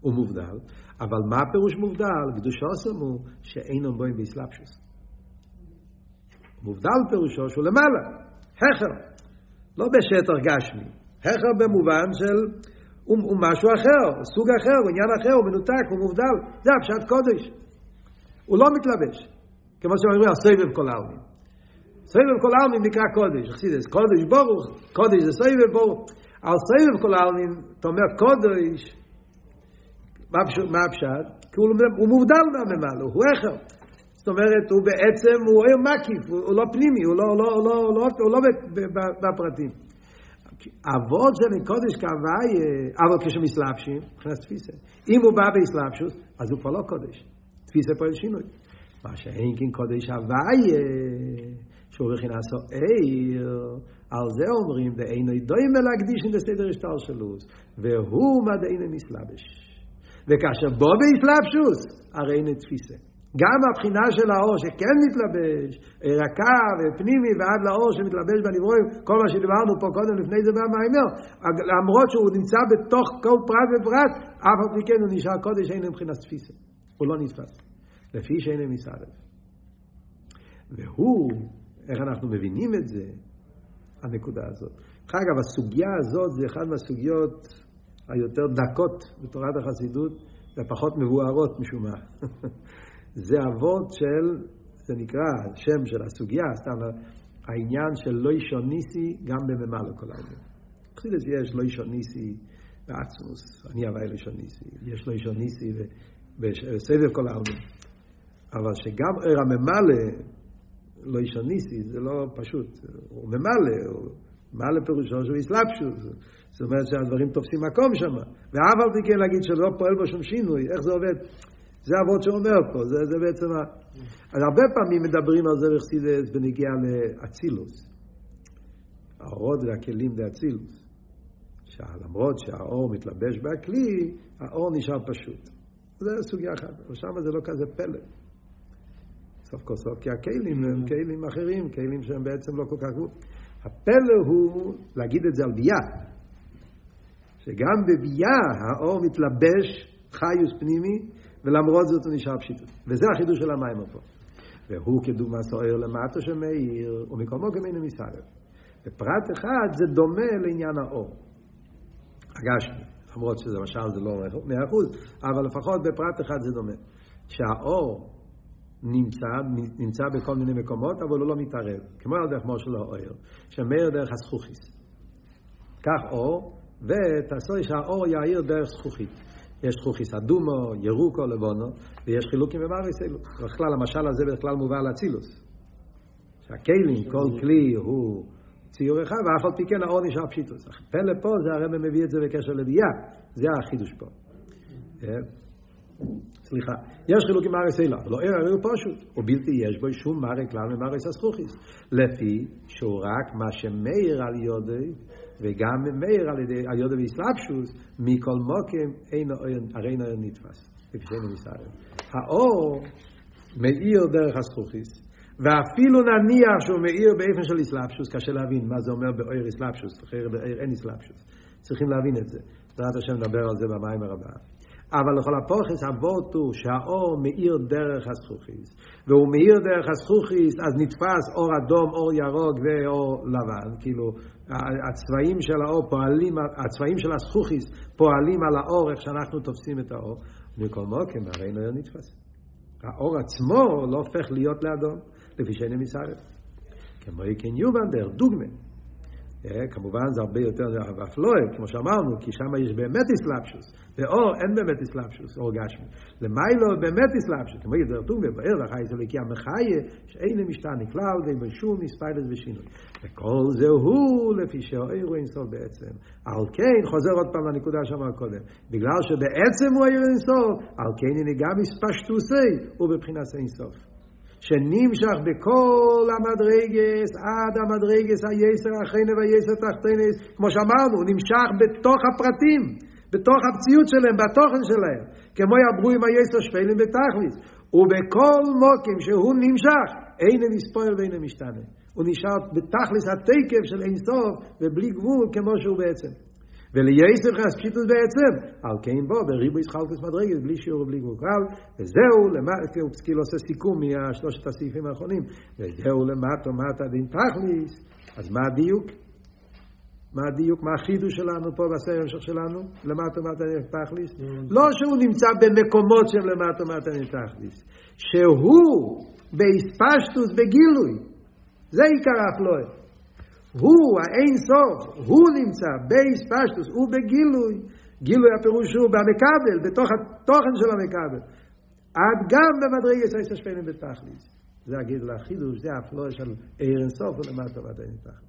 הוא 0.00 0.14
מובדל, 0.14 0.58
אבל 1.00 1.18
מה 1.30 1.36
הפירוש 1.36 1.74
מובדל? 1.76 2.26
קדושו 2.36 2.66
סמו 2.74 3.18
שאינם 3.42 3.98
בוים 3.98 4.16
באסלאפשוס. 4.16 4.80
מובדל 6.62 7.00
פירושו 7.10 7.48
שהוא 7.48 7.64
למעלה, 7.64 8.02
הכר, 8.56 9.17
לא 9.78 9.86
בשטח 9.94 10.38
גשמי, 10.46 10.88
הכר 11.20 11.52
במובן 11.60 12.06
של 12.20 12.36
הוא, 13.08 13.18
הוא 13.28 13.36
משהו 13.46 13.68
אחר, 13.76 14.04
סוג 14.34 14.48
אחר, 14.60 14.78
הוא 14.82 14.90
עניין 14.92 15.10
אחר, 15.18 15.34
הוא 15.38 15.44
מנותק, 15.48 15.84
הוא 15.90 15.98
מובדל, 16.04 16.36
זה 16.64 16.70
הפשט 16.76 17.02
קודש. 17.12 17.42
הוא 18.46 18.58
לא 18.58 18.66
מתלבש, 18.74 19.16
כמו 19.80 19.94
שאומרים, 19.98 20.30
הסבב 20.32 20.70
כל 20.76 20.88
העלמין. 20.88 21.20
סבב 22.12 22.36
כל 22.42 22.52
העלמין 22.56 22.82
נקרא 22.88 23.02
קודש, 23.14 23.46
קודש 23.96 24.20
ברוך, 24.32 24.64
קודש 24.92 25.20
זה 25.26 25.32
סבב 25.40 25.70
ברוך, 25.72 26.00
על 26.42 26.58
סבב 26.68 27.02
כל 27.02 27.14
העלמין, 27.14 27.52
אתה 27.80 27.88
אומר 27.88 28.08
קודש, 28.22 28.80
מה 30.72 30.80
הפשט? 30.86 31.26
כי 31.52 31.56
הוא, 31.60 31.68
הוא 31.98 32.08
מובדל 32.08 32.44
מהממלא, 32.52 33.04
הוא 33.14 33.24
אחר. 33.34 33.77
זאת 34.28 34.36
אומרת, 34.36 34.66
הוא 34.70 34.82
בעצם, 34.90 35.38
הוא 35.48 35.58
עיר 35.66 35.78
מקיף, 35.88 36.24
הוא, 36.30 36.54
לא 36.58 36.64
פנימי, 36.72 37.02
הוא 37.08 37.16
לא, 37.20 37.28
לא, 37.40 37.50
לא, 37.66 37.76
לא, 37.96 38.02
הוא 38.24 38.30
לא 38.34 38.40
בפרטים. 39.22 39.70
אבות 40.94 41.34
זה 41.40 41.46
מקודש 41.56 41.92
כהווי, 42.02 42.50
אבל 43.02 43.16
כשמסלבשים, 43.24 44.00
מבחינת 44.14 44.38
תפיסה. 44.44 44.72
אם 45.10 45.20
הוא 45.24 45.32
בא 45.36 45.46
באסלבשוס, 45.54 46.14
אז 46.40 46.50
הוא 46.50 46.60
כבר 46.60 46.70
לא 46.70 46.82
קודש. 46.88 47.16
תפיסה 47.66 47.92
פועל 47.98 48.12
שינוי. 48.12 48.42
מה 49.04 49.16
שאין 49.16 49.52
כן 49.58 49.70
קודש 49.78 50.04
הווי, 50.10 50.60
שהוא 51.90 52.08
בכינס 52.12 52.48
עיר, 52.72 53.48
על 54.10 54.28
זה 54.38 54.46
אומרים, 54.58 54.92
ואינו 54.96 55.32
דוים 55.50 55.72
להקדיש 55.86 56.20
את 56.30 56.34
הסדר 56.34 56.68
השתלשלוס, 56.68 57.42
והוא 57.78 58.36
מדעין 58.48 58.80
המסלבש. 58.86 59.42
וכאשר 60.28 60.70
בו 60.80 60.90
באסלאפשוס, 61.00 61.80
הרי 62.14 62.34
אין 62.36 62.54
תפיסה. 62.54 63.07
גם 63.42 63.58
הבחינה 63.68 64.04
של 64.16 64.28
האור 64.34 64.56
שכן 64.62 64.96
מתלבש, 65.04 65.70
רכה 66.22 66.58
ופנימי 66.78 67.32
ועד 67.38 67.60
לאור 67.68 67.90
שמתלבש 67.96 68.38
בנברואים, 68.44 68.86
כל 69.08 69.16
מה 69.22 69.28
שדיברנו 69.32 69.72
פה 69.80 69.86
קודם 69.96 70.14
לפני 70.20 70.40
זה 70.46 70.52
במיימר, 70.58 71.06
למרות 71.72 72.08
שהוא 72.12 72.30
נמצא 72.36 72.60
בתוך 72.70 73.06
כל 73.24 73.38
פרט 73.48 73.68
ופרט, 73.72 74.12
אף 74.48 74.58
על 74.62 74.70
פי 74.74 74.82
כן 74.88 75.00
הוא 75.02 75.10
נשאר 75.14 75.38
קודש, 75.46 75.70
אין 75.70 75.82
מבחינת 75.88 76.16
תפיסה. 76.24 76.54
הוא 76.98 77.08
לא 77.08 77.14
נתפס. 77.22 77.52
לפי 78.14 78.40
שאין 78.40 78.70
מסערב. 78.70 79.10
והוא, 80.70 81.30
איך 81.88 81.98
אנחנו 82.00 82.28
מבינים 82.28 82.70
את 82.74 82.88
זה, 82.88 83.04
הנקודה 84.02 84.42
הזאת. 84.46 84.72
אגב, 85.12 85.38
הסוגיה 85.38 85.88
הזאת 86.00 86.32
זה 86.32 86.46
אחת 86.46 86.66
מהסוגיות 86.70 87.48
היותר 88.08 88.46
דקות 88.46 89.04
בתורת 89.22 89.56
החסידות 89.56 90.12
ופחות 90.58 90.96
מבוארות 90.96 91.60
משום 91.60 91.82
מה. 91.82 91.94
זה 93.22 93.36
אבות 93.48 93.92
של, 93.92 94.44
זה 94.86 94.94
נקרא 94.96 95.28
שם 95.54 95.86
של 95.86 96.02
הסוגיה, 96.02 96.44
סתם 96.54 96.78
העניין 97.48 97.92
של 97.94 98.10
לא 98.10 98.30
אישוניסי 98.30 99.16
גם 99.24 99.46
בממלא 99.46 99.92
כל 99.96 100.06
העניין. 100.12 100.40
חסידס 100.96 101.24
יש 101.26 101.54
לא 101.54 101.62
אישוניסי 101.62 102.36
בעצמוס, 102.88 103.66
אני 103.72 103.86
הווי 103.86 104.06
לא 104.06 104.12
אישוניסי, 104.12 104.64
יש 104.82 105.08
לא 105.08 105.12
אישוניסי 105.12 105.72
בסבב 106.38 107.12
כל 107.12 107.28
העניין. 107.28 107.62
אבל 108.52 108.74
שגם 108.74 109.14
ער 109.24 109.40
הממלא 109.40 110.28
לא 111.02 111.18
אישוניסי 111.18 111.82
זה 111.82 112.00
לא 112.00 112.26
פשוט, 112.36 112.66
הוא 113.08 113.28
ממלא, 113.28 113.90
הוא 113.92 114.10
ממלא 114.54 114.80
פירושו 114.86 115.24
שהוא 115.24 115.36
אסלאפשוס, 115.36 116.00
זאת 116.50 116.62
אומרת 116.62 116.86
שהדברים 116.86 117.30
תופסים 117.30 117.60
מקום 117.70 117.94
שם. 117.94 118.14
ואף 118.52 118.78
על 118.84 118.90
פי 118.94 119.00
כן 119.08 119.18
להגיד 119.18 119.42
שלא 119.42 119.68
פועל 119.78 119.94
בו 119.98 120.06
שום 120.06 120.22
שינוי, 120.22 120.62
איך 120.72 120.80
זה 120.80 120.92
עובד? 120.92 121.16
זה 121.88 121.94
אבות 122.04 122.22
שאומר 122.22 122.72
פה, 122.72 122.84
זה, 122.84 122.96
זה 123.10 123.16
בעצם... 123.24 123.46
ה... 123.52 123.60
אז 124.32 124.40
הרבה 124.48 124.62
פעמים 124.74 125.02
מדברים 125.02 125.44
על 125.46 125.56
זה 125.60 125.66
בחסידס 125.74 126.30
בנגיעה 126.30 126.72
לאצילוס. 126.82 127.88
האורות 129.20 129.60
והכלים 129.66 130.14
דאצילוס. 130.14 130.84
שלמרות 131.64 132.38
שהאור 132.38 132.90
מתלבש 132.90 133.38
בכלי, 133.38 134.16
האור 134.40 134.70
נשאר 134.76 134.98
פשוט. 135.06 135.50
זה 136.00 136.10
סוגיה 136.22 136.52
אחת, 136.52 136.80
אבל 136.86 136.94
שם 136.94 137.20
זה 137.22 137.30
לא 137.30 137.40
כזה 137.44 137.66
פלא. 137.76 138.00
סוף 139.44 139.62
כל 139.62 139.76
סוף, 139.76 139.98
כי 140.00 140.10
הכלים 140.10 140.64
הם 140.64 140.86
כלים 140.86 141.24
אחרים, 141.24 141.68
כלים 141.68 142.02
שהם 142.02 142.24
בעצם 142.24 142.56
לא 142.56 142.64
כל 142.64 142.76
כך... 142.80 142.88
הפלא 143.64 144.18
הוא 144.26 144.74
להגיד 144.96 145.26
את 145.26 145.34
זה 145.34 145.44
על 145.44 145.52
ביאה. 145.52 146.08
שגם 147.38 147.82
בביאה 147.86 148.40
האור 148.60 149.00
מתלבש 149.04 149.68
חיוס 150.12 150.52
פנימי, 150.60 151.10
ולמרות 151.44 151.88
זאת 151.88 152.06
הוא 152.06 152.14
נשאר 152.14 152.38
פשיטות. 152.38 152.68
וזה 152.86 153.06
החידוש 153.14 153.38
של 153.38 153.50
המים 153.50 153.86
פה. 153.92 153.98
והוא 154.70 155.02
כדוגמה 155.04 155.42
סוער 155.42 155.76
למטה 155.76 156.20
שמאיר, 156.20 157.06
ומקומו 157.10 157.52
כמינו 157.52 157.80
מסערב. 157.84 158.24
בפרט 158.86 159.38
אחד 159.38 159.68
זה 159.72 159.84
דומה 159.94 160.30
לעניין 160.46 160.78
האור. 160.78 161.16
הגשמי, 162.36 162.84
למרות 163.16 163.38
שזה 163.38 163.58
משל 163.62 163.90
זה 163.94 164.00
לא 164.00 164.12
מאה 164.46 164.64
אחוז, 164.64 164.86
אבל 165.22 165.46
לפחות 165.46 165.80
בפרט 165.82 166.20
אחד 166.20 166.40
זה 166.40 166.50
דומה. 166.54 166.72
שהאור 167.28 168.10
נמצא, 168.82 169.26
נמצא 169.78 170.04
בכל 170.14 170.36
מיני 170.36 170.52
מקומות, 170.52 170.96
אבל 171.02 171.18
הוא 171.20 171.28
לא 171.28 171.36
מתערב. 171.36 171.80
כמו 171.98 172.16
על 172.16 172.28
דרך 172.30 172.44
מושל 172.44 172.76
האויר, 172.76 173.12
שמאיר 173.48 173.90
דרך 173.90 174.08
הזכוכיס. 174.12 174.78
כך 175.82 176.12
אור, 176.12 176.58
ותעשו 176.82 177.52
שהאור 177.62 178.06
יאיר 178.06 178.40
דרך 178.40 178.68
זכוכית. 178.78 179.27
יש 179.62 179.74
זכוכיס 179.80 180.14
אדומו, 180.14 180.74
ירוקו, 180.82 181.26
לבונו, 181.26 181.66
ויש 182.06 182.26
חילוקים 182.30 182.60
במאריס 182.60 183.02
אלו. 183.02 183.18
בכלל, 183.18 183.72
המשל 183.80 184.08
הזה 184.08 184.24
בכלל 184.32 184.54
מובא 184.54 184.76
על 184.78 184.90
אצילוס. 184.90 185.44
שהכלים, 186.40 187.10
כל 187.10 187.40
כלי 187.40 187.74
הוא 187.74 188.24
ציור 188.70 189.02
אחד, 189.02 189.16
ואף 189.16 189.44
על 189.44 189.52
פי 189.56 189.62
כן 189.68 189.82
האור 189.82 190.00
נשאר 190.00 190.26
פשיטוס. 190.30 190.64
פלא 190.90 191.12
פה 191.22 191.28
זה 191.44 191.50
הרב 191.52 191.76
מביא 191.76 192.04
את 192.04 192.10
זה 192.10 192.18
בקשר 192.24 192.52
לביאה, 192.52 192.90
זה 193.34 193.46
החידוש 193.58 193.92
פה. 193.98 194.06
סליחה, 196.42 196.72
יש 197.08 197.24
חילוקים 197.26 197.52
מארץ 197.52 197.80
אלה, 197.80 197.96
לא 198.06 198.20
ער 198.20 198.34
הרי 198.40 198.50
הוא 198.50 198.60
פשוט, 198.60 199.16
או 199.16 199.22
בלתי 199.22 199.50
יש 199.50 199.80
בו 199.80 199.92
שום 199.92 200.20
מראה 200.20 200.46
כלל 200.50 200.68
ממארץ 200.68 201.06
הסכוכיס, 201.06 201.56
לפי 201.92 202.46
שהוא 202.66 202.98
רק 202.98 203.34
מה 203.34 203.52
שמאיר 203.52 204.22
על 204.22 204.34
יודי 204.42 204.92
וגם 205.40 205.98
מאיר 206.00 206.30
על 206.30 206.38
ידי 206.42 206.66
על 206.68 206.78
יודו 206.78 206.96
ואסלאפשוס 206.98 207.68
מכל 207.98 208.38
מוקם 208.50 208.90
אין 209.12 209.28
הרי 209.74 209.90
אין 209.90 210.00
נתפס 210.18 210.70
כפי 210.88 211.06
שאין 211.08 211.32
מסערם 211.32 211.70
האור 212.12 212.82
מאיר 213.56 214.00
דרך 214.12 214.36
הזכוכיס 214.36 215.08
ואפילו 215.40 215.98
נניח 216.02 216.58
שהוא 216.66 216.80
מאיר 216.80 217.10
באיפן 217.18 217.42
של 217.42 217.60
אסלאפשוס 217.60 218.08
קשה 218.14 218.32
להבין 218.32 218.68
מה 218.68 218.80
זה 218.80 218.90
אומר 218.92 219.12
באויר 219.12 219.48
אסלאפשוס 219.48 220.04
אחר 220.04 220.28
באויר 220.32 220.60
אין 220.60 220.70
אסלאפשוס 220.70 221.20
צריכים 221.60 221.90
להבין 221.90 222.16
את 222.16 222.28
זה. 222.28 222.38
בעזרת 222.76 222.96
השם 222.96 223.14
נדבר 223.16 223.44
על 223.50 223.56
זה 223.56 223.66
במים 223.66 224.02
הרבה 224.02 224.26
אבל 224.92 225.18
לכל 225.18 225.34
הפוכס 225.34 225.82
אבות 225.84 226.34
הוא 226.34 226.52
שהאור 226.52 227.18
מאיר 227.22 227.56
דרך 227.68 228.06
הזכוכיס 228.08 228.76
והוא 229.06 229.28
מאיר 229.32 229.54
דרך 229.68 229.86
הזכוכיס 229.90 230.54
אז 230.66 230.72
נתפס 230.82 231.24
אור 231.36 231.50
אדום, 231.58 231.90
אור 231.94 232.12
ירוק 232.12 232.56
ואור 232.64 233.24
לבן. 233.26 233.70
כאילו 233.80 234.12
הצבעים 234.88 235.40
של 235.40 235.60
האור 235.66 235.90
פועלים, 235.90 236.34
הצבעים 236.38 236.98
של 236.98 237.12
הזכוכיס 237.12 237.64
פועלים 237.96 238.40
על 238.42 238.56
האור 238.56 238.90
איך 238.90 239.00
שאנחנו 239.02 239.40
תופסים 239.40 239.78
את 239.78 239.92
האור. 239.92 240.16
מכל 240.58 240.86
מוקם 240.86 241.24
הרי 241.26 241.52
לא 241.52 241.72
נתפס. 241.72 242.16
האור 242.82 243.16
עצמו 243.18 243.86
לא 243.90 243.98
הופך 243.98 244.30
להיות 244.30 244.64
לאדום 244.64 244.98
לפי 245.38 245.52
שאין 245.52 245.78
מסערף 245.78 246.20
כמו 247.00 247.22
כן 247.38 247.56
יובן 247.56 247.90
דרך 247.90 248.14
דוגמה. 248.14 248.44
אה, 248.44 248.67
כמובן 249.70 250.06
זה 250.14 250.20
הרבה 250.20 250.40
יותר 250.40 250.68
אפלואי, 251.08 251.42
כמו 251.56 251.66
שאמרנו, 251.68 252.18
כי 252.20 252.32
שם 252.32 252.52
יש 252.64 252.72
באמת 252.72 253.06
אסלאפשוס, 253.14 253.66
ואור 253.98 254.30
אין 254.40 254.54
באמת 254.54 254.82
אסלאפשוס, 254.82 255.38
אור 255.38 255.50
גשמי. 255.52 255.86
למיילו 256.22 256.66
באמת 256.80 257.10
אסלאפשוס, 257.18 257.60
כמו 257.62 257.76
ידבר 257.76 258.02
טוב 258.02 258.18
ובאר 258.18 258.54
לחי 258.62 258.84
זה 258.90 258.96
לקי 259.02 259.18
המחיה, 259.18 259.80
שאין 260.06 260.38
למשתנה 260.38 260.86
כלל, 260.92 261.16
ואין 261.24 261.38
בשום 261.40 261.76
מספיילס 261.84 262.24
ושינוי. 262.30 262.66
וכל 263.02 263.44
זה 263.60 263.68
הוא 263.68 264.36
לפי 264.40 264.60
שהאיר 264.62 265.08
אינסוף 265.16 265.46
בעצם. 265.50 265.92
על 266.24 266.44
כן, 266.56 266.78
חוזר 266.90 267.14
עוד 267.20 267.28
פעם 267.32 267.44
לנקודה 267.48 267.78
שאמר 267.84 268.12
קודם, 268.12 268.42
בגלל 268.70 269.00
שבעצם 269.08 269.70
הוא 269.74 269.84
האיר 269.86 270.02
אינסוף, 270.10 270.54
על 270.80 270.90
כן 271.00 271.14
הנה 271.20 271.34
גם 271.42 271.54
מספשטוסי, 271.62 272.50
הוא 272.78 272.88
בבחינת 272.92 273.28
אינסוף. 273.38 273.74
שנמשך 274.46 275.16
בכל 275.26 276.04
המדרגס 276.14 277.10
עד 277.28 277.54
המדרגס 277.60 278.20
היסר 278.28 278.74
אחרינו 278.84 279.12
והיסר 279.16 279.56
תחתינס 279.64 280.16
כמו 280.36 280.48
שאמרנו, 280.54 280.96
נמשך 281.10 281.48
בתוך 281.60 282.00
הפרטים 282.08 282.62
בתוך 283.12 283.40
הפציעות 283.48 283.86
שלהם, 283.92 284.16
בתוכן 284.22 284.62
שלהם. 284.70 285.02
כמו 285.36 285.54
יעברו 285.62 285.90
עם 285.94 286.02
היסר 286.06 286.40
שפלים 286.46 286.76
בתכליס 286.82 287.34
ובכל 287.76 288.42
מוקים 288.62 288.98
שהוא 289.04 289.34
נמשך 289.44 289.88
אין 290.22 290.40
מספויל 290.56 290.94
ואין 290.98 291.22
משתנה 291.22 291.64
הוא 291.94 292.04
נשאר 292.08 292.38
בתכליס 292.54 293.04
התקף 293.12 293.64
של 293.70 293.80
אין 293.82 293.96
סוף 293.96 294.32
ובלי 294.60 294.90
גבול 294.90 295.26
כמו 295.32 295.52
שהוא 295.62 295.78
בעצם 295.78 296.12
ולייסף 296.78 297.32
חס 297.38 297.56
פשיטוס 297.58 297.86
בעצם, 297.92 298.30
על 298.62 298.76
כן 298.82 299.06
בו, 299.08 299.26
בריבו 299.26 299.58
ישחלקוס 299.58 299.98
מדרגת, 300.02 300.42
בלי 300.42 300.56
שיעור 300.56 300.82
ובלי 300.82 300.98
גבול 301.00 301.16
כלל, 301.18 301.42
וזהו, 301.78 302.18
הוא 302.82 302.90
כאילו 303.04 303.20
עושה 303.20 303.38
סיכום 303.46 303.76
מהשלושת 303.80 304.46
הסעיפים 304.46 304.86
האחרונים, 304.86 305.22
וזהו 305.58 306.04
למטו 306.10 306.50
מטה 306.52 306.84
דין 306.92 307.06
תכליס, 307.06 307.72
אז 308.18 308.30
מה 308.30 308.40
הדיוק? 308.52 308.86
מה 310.14 310.22
הדיוק? 310.28 310.62
מה 310.62 310.70
החידוש 310.74 311.14
שלנו 311.16 311.56
פה 311.56 311.64
בסרט 311.72 312.00
המשך 312.02 312.22
שלנו? 312.22 312.60
למטו 312.84 313.20
מטה 313.28 313.44
תכליס? 313.76 314.10
לא 314.50 314.64
שהוא 314.72 314.96
נמצא 315.04 315.26
במקומות 315.40 316.08
שהם 316.08 316.26
למטו 316.30 316.64
מטה 316.64 316.90
תכליס, 317.16 317.64
שהוא 317.96 319.04
בהספשטוס 319.32 320.30
בגילוי, 320.32 320.92
זה 321.70 321.82
עיקר 321.84 322.16
האפלואה. 322.22 322.77
הוא 323.52 324.00
האין 324.00 324.34
סוף, 324.48 324.78
הוא 325.08 325.26
נמצא 325.38 325.70
בייס 325.88 326.20
פשטוס, 326.32 326.68
הוא 326.68 326.88
בגילוי, 326.92 327.54
גילוי 328.02 328.30
הפירוש 328.38 328.68
הוא 328.74 328.88
במקבל, 328.94 329.56
בתוך 329.70 329.88
התוכן 329.94 330.54
של 330.60 330.70
המקבל, 330.74 331.20
עד 331.94 332.18
גם 332.32 332.52
במדרגת 332.60 333.14
עשר 333.14 333.34
שפנים 333.34 333.64
בתכליס. 333.64 334.38
זה 334.66 334.78
הגידול 334.78 335.10
החידוש, 335.10 335.60
זה 335.60 335.68
הפלואה 335.78 336.10
של 336.10 336.34
עיר 336.58 336.80
אינסוף 336.80 337.18
ולמטה 337.18 337.60
ועד 337.60 337.80
אין. 337.80 338.27